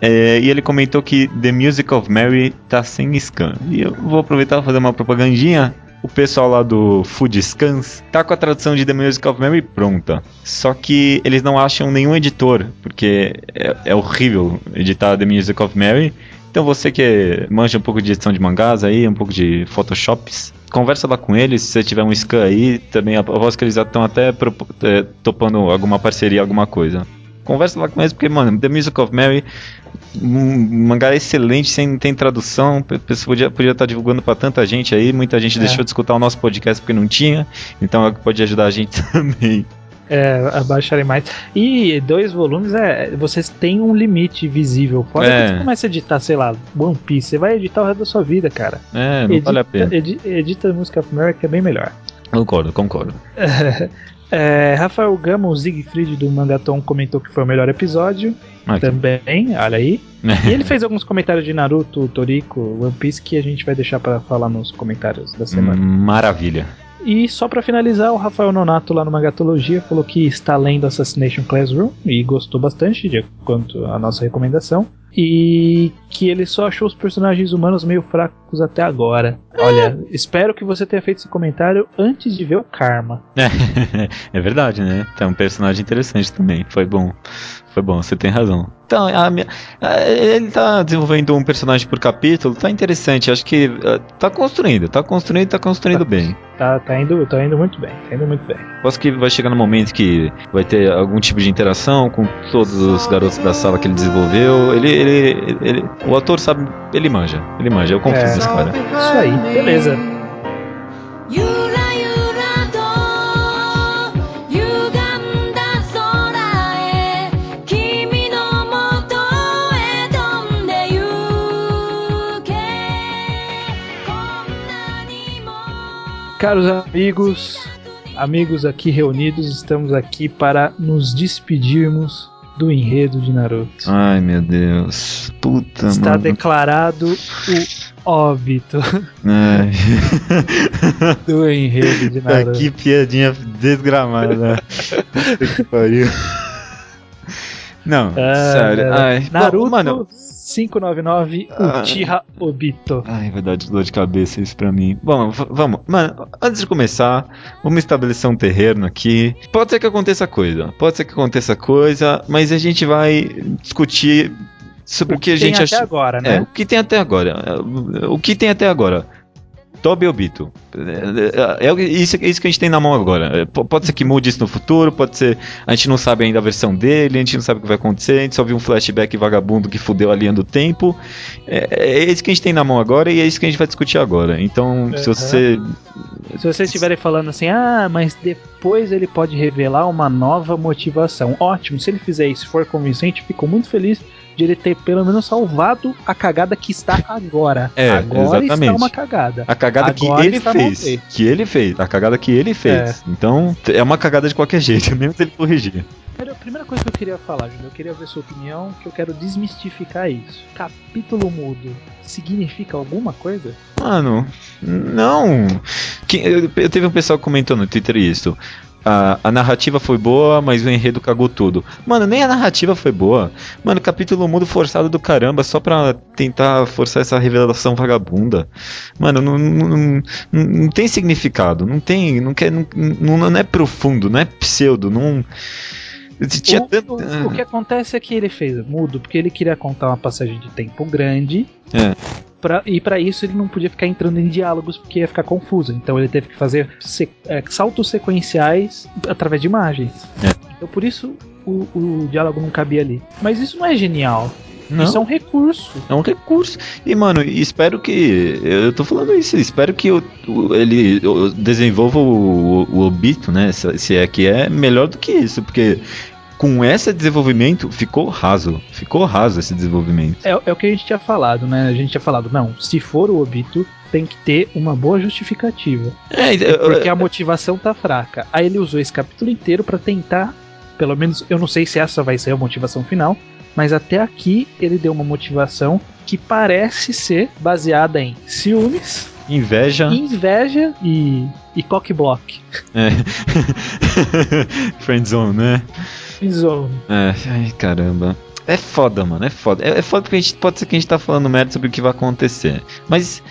É, 0.00 0.40
e 0.40 0.48
ele 0.48 0.62
comentou 0.62 1.02
que 1.02 1.28
The 1.28 1.52
Music 1.52 1.92
of 1.92 2.10
Mary 2.10 2.54
tá 2.68 2.82
sem 2.82 3.18
scan. 3.18 3.54
E 3.68 3.82
eu 3.82 3.94
vou 3.94 4.20
aproveitar 4.20 4.56
para 4.56 4.64
fazer 4.64 4.78
uma 4.78 4.92
propagandinha. 4.92 5.74
O 6.02 6.08
pessoal 6.08 6.48
lá 6.48 6.62
do 6.62 7.04
Food 7.04 7.42
Scans 7.42 8.02
tá 8.10 8.24
com 8.24 8.32
a 8.32 8.36
tradução 8.36 8.74
de 8.74 8.86
The 8.86 8.92
Music 8.92 9.26
of 9.28 9.38
Mary 9.38 9.60
pronta. 9.60 10.22
Só 10.42 10.72
que 10.72 11.20
eles 11.24 11.42
não 11.42 11.58
acham 11.58 11.90
nenhum 11.90 12.16
editor, 12.16 12.66
porque 12.82 13.34
é, 13.54 13.76
é 13.84 13.94
horrível 13.94 14.58
editar 14.74 15.16
The 15.18 15.26
Music 15.26 15.62
of 15.62 15.78
Mary. 15.78 16.12
Então 16.50 16.64
você 16.64 16.90
que 16.90 17.46
manja 17.50 17.78
um 17.78 17.82
pouco 17.82 18.00
de 18.00 18.12
edição 18.12 18.32
de 18.32 18.40
mangás 18.40 18.82
aí, 18.82 19.06
um 19.06 19.14
pouco 19.14 19.32
de 19.32 19.66
photoshops, 19.66 20.52
conversa 20.70 21.06
lá 21.06 21.16
com 21.16 21.36
eles, 21.36 21.62
se 21.62 21.72
você 21.72 21.82
tiver 21.82 22.02
um 22.02 22.12
scan 22.12 22.44
aí, 22.44 22.78
também 22.78 23.16
aposto 23.16 23.58
que 23.58 23.64
eles 23.64 23.76
estão 23.76 24.02
até 24.02 24.30
é, 24.30 25.06
topando 25.22 25.58
alguma 25.70 25.98
parceria, 25.98 26.40
alguma 26.40 26.66
coisa. 26.66 27.06
Conversa 27.44 27.80
lá 27.80 27.88
com 27.88 28.00
eles, 28.00 28.12
porque, 28.12 28.28
mano, 28.28 28.58
The 28.58 28.68
Music 28.68 29.00
of 29.00 29.14
Mary, 29.14 29.42
um 30.20 30.86
mangá 30.86 31.14
excelente, 31.14 31.68
sem 31.70 31.98
tem 31.98 32.14
tradução, 32.14 32.82
pessoa 32.82 33.26
podia, 33.34 33.50
podia 33.50 33.72
estar 33.72 33.86
divulgando 33.86 34.20
pra 34.22 34.34
tanta 34.34 34.64
gente 34.66 34.94
aí, 34.94 35.12
muita 35.12 35.40
gente 35.40 35.56
É. 35.58 35.60
deixou 35.60 35.82
de 35.84 35.90
escutar 35.90 36.14
o 36.14 36.18
nosso 36.18 36.38
podcast 36.38 36.80
porque 36.80 36.92
não 36.92 37.06
tinha, 37.08 37.46
então 37.80 38.06
é 38.06 38.12
que 38.12 38.20
pode 38.20 38.42
ajudar 38.42 38.66
a 38.66 38.70
gente 38.70 39.02
também. 39.12 39.64
É, 40.12 40.50
abaixarem 40.54 41.04
mais. 41.04 41.22
E 41.54 42.00
dois 42.00 42.32
volumes, 42.32 42.74
é, 42.74 43.12
vocês 43.16 43.48
têm 43.48 43.80
um 43.80 43.94
limite 43.94 44.48
visível. 44.48 45.06
Fora 45.12 45.28
É. 45.28 45.42
que 45.46 45.52
você 45.52 45.58
começa 45.60 45.86
a 45.86 45.88
editar, 45.88 46.18
sei 46.18 46.34
lá, 46.34 46.52
One 46.76 46.96
Piece, 46.96 47.28
você 47.28 47.38
vai 47.38 47.54
editar 47.54 47.82
o 47.82 47.86
resto 47.86 48.00
da 48.00 48.04
sua 48.04 48.22
vida, 48.24 48.50
cara. 48.50 48.80
É, 48.92 49.28
não 49.28 49.40
vale 49.40 49.58
a 49.60 49.64
pena. 49.64 49.94
edi- 49.94 50.18
edita 50.24 50.72
Música 50.72 50.98
of 50.98 51.08
America 51.12 51.46
é 51.46 51.48
bem 51.48 51.62
melhor. 51.62 51.92
Concordo, 52.32 52.72
concordo. 52.72 53.14
É, 54.30 54.74
Rafael 54.78 55.16
Gama, 55.16 55.48
o 55.48 55.56
Siegfried 55.56 56.16
do 56.16 56.30
Mangaton, 56.30 56.80
comentou 56.80 57.20
que 57.20 57.30
foi 57.30 57.42
o 57.42 57.46
melhor 57.46 57.68
episódio. 57.68 58.34
Que- 58.64 58.80
Também, 58.80 59.56
olha 59.56 59.76
aí. 59.78 60.00
E 60.46 60.52
ele 60.52 60.64
fez 60.64 60.82
alguns 60.82 61.02
comentários 61.02 61.44
de 61.46 61.52
Naruto, 61.54 62.06
Toriko, 62.08 62.76
One 62.80 62.92
Piece 62.92 63.20
que 63.22 63.36
a 63.38 63.42
gente 63.42 63.64
vai 63.64 63.74
deixar 63.74 63.98
pra 63.98 64.20
falar 64.20 64.48
nos 64.50 64.70
comentários 64.70 65.32
da 65.32 65.46
semana. 65.46 65.80
Maravilha. 65.80 66.66
E 67.02 67.26
só 67.26 67.48
pra 67.48 67.62
finalizar, 67.62 68.12
o 68.12 68.16
Rafael 68.18 68.52
Nonato 68.52 68.92
lá 68.92 69.02
no 69.04 69.10
Magatologia 69.10 69.80
falou 69.80 70.04
que 70.04 70.26
está 70.26 70.56
lendo 70.58 70.86
Assassination 70.86 71.42
Classroom 71.44 71.88
e 72.04 72.22
gostou 72.22 72.60
bastante 72.60 73.08
de 73.08 73.24
quanto 73.46 73.86
à 73.86 73.98
nossa 73.98 74.22
recomendação. 74.22 74.86
E 75.16 75.92
que 76.08 76.28
ele 76.28 76.44
só 76.46 76.66
achou 76.68 76.86
os 76.88 76.94
personagens 76.94 77.52
humanos 77.52 77.84
meio 77.84 78.02
fracos 78.02 78.60
até 78.60 78.82
agora. 78.82 79.38
Olha, 79.58 79.98
espero 80.10 80.54
que 80.54 80.64
você 80.64 80.84
tenha 80.86 81.02
feito 81.02 81.18
esse 81.18 81.28
comentário 81.28 81.86
antes 81.98 82.36
de 82.36 82.44
ver 82.44 82.56
o 82.56 82.64
Karma. 82.64 83.22
é 84.32 84.40
verdade, 84.40 84.82
né? 84.82 85.06
Tem 85.16 85.26
um 85.26 85.32
personagem 85.34 85.82
interessante 85.82 86.32
também. 86.32 86.64
Foi 86.68 86.84
bom. 86.84 87.12
Foi 87.72 87.82
bom, 87.82 88.02
você 88.02 88.16
tem 88.16 88.30
razão. 88.30 88.68
Então, 88.86 89.06
a 89.06 89.30
minha- 89.30 89.46
a- 89.80 90.00
ele 90.08 90.50
tá 90.50 90.82
desenvolvendo 90.82 91.36
um 91.36 91.44
personagem 91.44 91.86
por 91.86 92.00
capítulo, 92.00 92.52
tá 92.56 92.68
interessante. 92.68 93.30
Acho 93.30 93.44
que 93.44 93.70
ah, 93.84 94.00
tá 94.18 94.28
construindo, 94.28 94.88
tá 94.88 95.02
construindo, 95.04 95.48
tá 95.48 95.58
construindo 95.60 96.04
bem. 96.04 96.36
Tá, 96.58 96.80
tá, 96.80 97.00
indo, 97.00 97.24
tá 97.26 97.42
indo 97.44 97.56
muito 97.56 97.80
bem, 97.80 97.92
tá 98.08 98.16
indo 98.16 98.26
muito 98.26 98.44
bem. 98.44 98.56
Aposto 98.80 98.98
que 99.00 99.12
vai 99.12 99.30
chegar 99.30 99.48
no 99.50 99.56
momento 99.56 99.94
que 99.94 100.30
vai 100.52 100.64
ter 100.64 100.90
algum 100.90 101.20
tipo 101.20 101.38
de 101.40 101.48
interação 101.48 102.10
com 102.10 102.26
todos 102.50 102.74
os 102.74 103.06
garotos 103.06 103.38
da 103.38 103.54
sala 103.54 103.78
que 103.78 103.86
ele 103.86 103.94
desenvolveu. 103.94 104.74
Ele, 104.74 104.88
ele, 105.00 105.56
ele, 105.62 105.84
o 106.06 106.16
ator 106.16 106.38
sabe, 106.38 106.68
ele 106.92 107.08
manja, 107.08 107.42
ele 107.58 107.70
manja, 107.70 107.94
eu 107.94 108.00
confio 108.00 108.20
é. 108.20 108.34
nesse 108.34 108.48
cara. 108.48 108.70
Isso 108.70 109.18
aí, 109.18 109.54
beleza. 109.54 109.98
Caros 126.38 126.66
amigos, 126.66 127.68
amigos 128.16 128.64
aqui 128.64 128.90
reunidos, 128.90 129.46
estamos 129.46 129.92
aqui 129.92 130.26
para 130.26 130.72
nos 130.78 131.12
despedirmos 131.12 132.30
do 132.60 132.70
enredo 132.70 133.18
de 133.20 133.32
Naruto. 133.32 133.84
Ai, 133.86 134.20
meu 134.20 134.42
Deus. 134.42 135.32
Puta, 135.40 135.86
Está 135.88 136.10
mano. 136.10 136.22
declarado 136.22 137.06
o 138.04 138.10
óbito 138.10 138.78
Ai. 139.24 139.70
do 141.26 141.48
enredo 141.48 142.10
de 142.10 142.20
Tá, 142.20 142.30
Naruto. 142.34 142.58
que 142.58 142.70
piadinha 142.70 143.32
desgramada. 143.60 144.62
Que 145.56 145.64
pariu. 145.64 146.06
Não, 147.86 148.12
Ah, 148.16 148.52
sério. 148.52 148.92
Ai, 148.92 149.28
Naruto 149.32 149.64
bom, 149.64 149.70
mano. 149.70 150.06
599 150.54 151.48
Ah. 151.50 151.82
Uchiha 151.82 152.22
Obito. 152.38 153.02
Ai, 153.06 153.30
vai 153.30 153.42
dar 153.42 153.56
de 153.56 153.70
dor 153.70 153.82
de 153.82 153.92
cabeça 153.92 154.40
isso 154.40 154.56
pra 154.56 154.72
mim. 154.72 154.98
Bom, 155.02 155.30
vamos. 155.30 155.80
Mano, 155.86 156.26
antes 156.40 156.60
de 156.60 156.66
começar, 156.66 157.26
vamos 157.62 157.78
estabelecer 157.78 158.28
um 158.28 158.36
terreno 158.36 158.84
aqui. 158.86 159.34
Pode 159.52 159.70
ser 159.70 159.78
que 159.78 159.86
aconteça 159.86 160.26
coisa. 160.26 160.72
Pode 160.78 160.96
ser 160.96 161.04
que 161.04 161.12
aconteça 161.12 161.54
coisa, 161.56 162.24
mas 162.28 162.50
a 162.52 162.58
gente 162.58 162.84
vai 162.84 163.28
discutir 163.62 164.32
sobre 164.84 165.16
o, 165.16 165.18
que, 165.20 165.30
a 165.30 165.34
tem 165.38 165.54
gente 165.54 165.62
até 165.62 165.76
achou. 165.76 165.82
agora, 165.86 166.18
É, 166.18 166.22
né? 166.22 166.40
o 166.40 166.46
que 166.46 166.64
tem 166.66 166.78
até 166.78 166.98
agora. 166.98 167.30
É, 168.02 168.06
O 168.06 168.18
que 168.18 168.34
tem 168.34 168.48
até 168.48 168.68
agora. 168.68 169.06
Toby 169.82 170.06
Obito. 170.06 170.52
É, 170.76 171.66
é, 171.66 171.68
é 171.68 171.82
isso, 171.84 172.16
é 172.20 172.26
isso 172.28 172.40
que 172.40 172.46
a 172.46 172.50
gente 172.50 172.60
tem 172.60 172.68
na 172.68 172.78
mão 172.80 172.94
agora. 172.94 173.40
É, 173.40 173.44
p- 173.44 173.64
Pode 173.64 173.86
ser 173.86 173.92
que 173.92 174.04
mude 174.04 174.28
isso 174.28 174.40
no 174.40 174.46
futuro, 174.46 174.92
pode 174.92 175.16
ser. 175.16 175.38
A 175.66 175.74
gente 175.74 175.88
não 175.88 175.96
sabe 175.96 176.24
ainda 176.24 176.38
a 176.38 176.42
versão 176.42 176.74
dele, 176.74 177.16
a 177.16 177.20
gente 177.20 177.34
não 177.36 177.42
sabe 177.42 177.58
o 177.58 177.62
que 177.62 177.68
vai 177.68 177.76
acontecer, 177.76 178.18
a 178.18 178.22
gente 178.22 178.34
só 178.34 178.44
viu 178.44 178.56
um 178.56 178.60
flashback 178.60 179.16
vagabundo 179.16 179.68
que 179.68 179.78
fudeu 179.78 180.10
a 180.10 180.16
linha 180.16 180.32
do 180.32 180.44
tempo. 180.44 180.96
É, 181.46 181.68
é 181.70 182.04
isso 182.04 182.22
que 182.22 182.30
a 182.30 182.34
gente 182.34 182.42
tem 182.42 182.52
na 182.52 182.62
mão 182.64 182.78
agora 182.78 183.10
e 183.10 183.20
é 183.20 183.26
isso 183.26 183.38
que 183.40 183.46
a 183.46 183.48
gente 183.48 183.58
vai 183.58 183.66
discutir 183.66 183.98
agora. 183.98 184.40
Então, 184.40 184.90
se 184.96 185.08
Uhum. 185.08 185.14
você. 185.14 185.60
Se 186.38 186.46
vocês 186.46 186.68
estiverem 186.68 186.96
falando 186.96 187.28
assim, 187.30 187.48
ah, 187.48 187.88
mas 187.90 188.14
depois 188.22 188.92
ele 188.92 189.06
pode 189.06 189.36
revelar 189.36 189.88
uma 189.88 190.08
nova 190.08 190.56
motivação. 190.56 191.36
Ótimo, 191.40 191.80
se 191.80 191.90
ele 191.90 191.98
fizer 191.98 192.28
isso 192.28 192.44
e 192.44 192.48
for 192.48 192.64
convincente, 192.66 193.22
fico 193.22 193.46
muito 193.48 193.68
feliz 193.68 194.00
de 194.40 194.44
ele 194.44 194.56
ter 194.56 194.74
pelo 194.76 195.04
menos 195.04 195.26
salvado 195.26 195.94
a 196.06 196.14
cagada 196.14 196.56
que 196.56 196.72
está 196.72 196.98
agora. 197.06 197.70
É, 197.76 197.90
agora 197.90 198.22
está 198.24 198.54
exatamente. 198.54 198.76
uma 198.76 198.88
cagada. 198.88 199.44
A 199.46 199.54
cagada 199.54 199.92
que 199.92 200.06
Agora 200.06 200.24
ele 200.24 200.36
está 200.38 200.52
fez. 200.52 200.98
Que 201.10 201.24
ele 201.26 201.44
fez. 201.44 201.78
A 201.78 201.86
cagada 201.86 202.16
que 202.16 202.30
ele 202.32 202.54
fez. 202.54 203.02
Então, 203.06 203.54
é 203.68 203.82
uma 203.82 203.98
cagada 203.98 204.26
de 204.28 204.34
qualquer 204.34 204.60
jeito, 204.62 204.96
mesmo 204.96 205.14
se 205.14 205.22
ele 205.24 205.32
corrigir. 205.36 205.84
Primeiro- 206.16 206.32
A 206.32 206.34
primeira 206.40 206.64
coisa 206.66 206.82
que 206.82 206.88
eu 206.88 206.92
queria 206.98 207.18
falar, 207.18 207.48
Júlio, 207.48 207.66
eu 207.66 207.70
queria 207.70 207.92
ver 207.92 208.06
sua 208.06 208.20
opinião, 208.20 208.74
que 208.82 208.86
eu 208.86 208.92
quero 208.92 209.12
desmistificar 209.12 210.10
isso. 210.10 210.42
Capítulo 210.54 211.30
mudo 211.30 211.74
significa 212.02 212.76
alguma 212.76 213.12
coisa? 213.12 213.54
Mano, 213.78 214.26
não. 214.62 215.46
Que- 216.06 216.18
eu, 216.18 216.50
eu 216.56 216.68
teve 216.70 216.86
um 216.86 216.90
pessoal 216.90 217.18
que 217.18 217.24
comentou 217.24 217.56
no 217.56 217.66
Twitter 217.66 217.96
isso. 217.96 218.36
A, 218.84 219.18
a 219.24 219.30
narrativa 219.30 219.78
foi 219.78 219.98
boa, 219.98 220.40
mas 220.40 220.64
o 220.64 220.70
enredo 220.70 221.00
cagou 221.00 221.28
tudo. 221.28 221.64
Mano, 221.86 222.06
nem 222.06 222.22
a 222.22 222.28
narrativa 222.28 222.74
foi 222.74 222.90
boa. 222.90 223.30
Mano, 223.62 223.80
capítulo 223.80 224.26
mudo 224.26 224.46
forçado 224.46 224.88
do 224.88 224.98
caramba, 224.98 225.42
só 225.44 225.60
pra 225.60 225.94
tentar 226.16 226.64
forçar 226.66 227.02
essa 227.02 227.18
revelação 227.18 227.74
vagabunda. 227.74 228.48
Mano, 228.98 229.20
não, 229.20 229.36
não, 229.38 229.68
não, 229.68 230.02
não 230.32 230.68
tem 230.68 230.88
significado. 230.88 231.66
Não 231.66 231.78
tem. 231.80 232.20
Não, 232.20 232.32
quer, 232.32 232.50
não, 232.50 232.66
não, 232.74 233.30
não 233.30 233.38
é 233.38 233.42
profundo, 233.42 234.08
não 234.08 234.18
é 234.20 234.24
pseudo. 234.24 234.90
Não. 234.90 235.24
Tinha 236.42 236.60
o, 236.62 236.66
tanto. 236.66 236.94
o- 236.94 237.26
o 237.28 237.30
que 237.30 237.40
acontece 237.40 237.96
é 237.96 238.00
que 238.00 238.14
ele 238.14 238.28
fez 238.28 238.64
mudo 238.66 239.00
porque 239.00 239.16
ele 239.16 239.30
queria 239.30 239.56
contar 239.56 239.86
uma 239.88 239.96
passagem 239.96 240.38
de 240.38 240.50
tempo 240.50 240.84
grande. 240.84 241.46
É. 241.72 241.94
Pra, 242.40 242.62
e 242.64 242.80
pra 242.80 242.98
isso 242.98 243.24
ele 243.26 243.34
não 243.34 243.46
podia 243.46 243.68
ficar 243.68 243.86
entrando 243.86 244.18
em 244.18 244.28
diálogos 244.28 244.78
porque 244.78 245.00
ia 245.00 245.08
ficar 245.08 245.22
confuso. 245.22 245.72
Então 245.72 245.98
ele 245.98 246.08
teve 246.08 246.28
que 246.28 246.36
fazer 246.36 246.68
se- 246.80 247.08
é, 247.26 247.42
saltos 247.48 247.88
sequenciais 247.90 248.88
através 249.08 249.42
de 249.42 249.46
imagens. 249.48 249.92
É. 250.22 250.30
Então 250.56 250.68
por 250.68 250.82
isso 250.84 251.14
o, 251.46 251.66
o 251.74 252.08
diálogo 252.10 252.40
não 252.40 252.50
cabia 252.50 252.80
ali. 252.80 253.02
Mas 253.20 253.38
isso 253.40 253.58
não 253.58 253.66
é 253.66 253.76
genial. 253.76 254.30
Não. 254.70 254.84
Isso 254.84 254.96
é 254.96 255.00
um 255.00 255.04
recurso. 255.04 255.82
É 255.88 255.94
um 255.94 256.00
recurso. 256.00 256.56
E, 256.86 256.94
mano, 256.94 257.22
espero 257.22 257.80
que. 257.80 258.40
Eu 258.44 258.72
tô 258.72 258.84
falando 258.84 259.12
isso, 259.12 259.36
espero 259.36 259.74
que 259.74 259.90
o- 259.90 260.02
ele 260.54 261.04
o- 261.04 261.28
desenvolva 261.30 261.98
o, 261.98 262.62
o, 262.62 262.76
o 262.76 262.80
Obito, 262.86 263.32
né? 263.32 263.50
Se, 263.50 263.76
se 263.78 263.96
é 263.96 264.06
que 264.06 264.28
é 264.28 264.48
melhor 264.48 264.86
do 264.86 264.96
que 264.96 265.10
isso, 265.10 265.42
porque 265.42 265.80
com 266.40 266.64
esse 266.64 266.90
desenvolvimento 266.90 267.70
ficou 267.70 268.08
raso. 268.08 268.62
Ficou 268.72 269.04
raso 269.04 269.38
esse 269.38 269.52
desenvolvimento. 269.52 270.24
É, 270.24 270.30
é 270.30 270.50
o 270.50 270.56
que 270.56 270.66
a 270.66 270.70
gente 270.70 270.86
tinha 270.86 270.98
falado, 270.98 271.46
né? 271.46 271.68
A 271.68 271.74
gente 271.74 271.90
tinha 271.90 272.00
falado, 272.00 272.30
não, 272.32 272.58
se 272.58 272.80
for 272.80 273.10
o 273.10 273.20
Obito, 273.20 273.66
tem 273.92 274.06
que 274.06 274.16
ter 274.16 274.48
uma 274.54 274.74
boa 274.74 274.98
justificativa. 274.98 275.92
É, 276.08 276.34
Porque 276.56 276.88
a 276.88 276.96
motivação 276.96 277.58
tá 277.58 277.74
fraca. 277.74 278.26
Aí 278.32 278.46
ele 278.46 278.58
usou 278.58 278.80
esse 278.80 278.90
capítulo 278.90 279.30
inteiro 279.30 279.62
pra 279.62 279.76
tentar, 279.76 280.34
pelo 280.78 280.96
menos, 280.96 281.22
eu 281.28 281.38
não 281.38 281.46
sei 281.46 281.66
se 281.66 281.78
essa 281.78 282.02
vai 282.02 282.16
ser 282.16 282.30
a 282.30 282.36
motivação 282.38 282.82
final, 282.82 283.18
mas 283.54 283.70
até 283.70 283.98
aqui 283.98 284.48
ele 284.58 284.78
deu 284.78 284.92
uma 284.92 285.04
motivação 285.04 285.78
que 286.06 286.16
parece 286.16 286.94
ser 286.94 287.28
baseada 287.40 288.00
em 288.00 288.16
ciúmes, 288.26 289.10
inveja. 289.28 289.88
inveja 289.88 290.72
e, 290.82 291.28
e 291.54 291.62
cockblock. 291.62 292.40
É. 292.74 292.88
Friendzone, 294.80 295.36
né? 295.36 295.62
Zone. 296.28 296.74
É, 296.88 297.14
ai, 297.30 297.52
caramba. 297.56 298.16
É 298.46 298.56
foda, 298.56 299.04
mano, 299.04 299.24
é 299.24 299.30
foda. 299.30 299.64
É, 299.64 299.78
é 299.78 299.82
foda 299.82 300.02
porque 300.02 300.16
a 300.16 300.20
gente, 300.20 300.34
pode 300.34 300.58
ser 300.58 300.66
que 300.66 300.74
a 300.74 300.78
gente 300.78 300.88
tá 300.88 300.98
falando 300.98 301.28
merda 301.30 301.52
sobre 301.52 301.68
o 301.68 301.70
que 301.70 301.80
vai 301.80 301.92
acontecer. 301.92 302.62
Mas. 302.88 303.22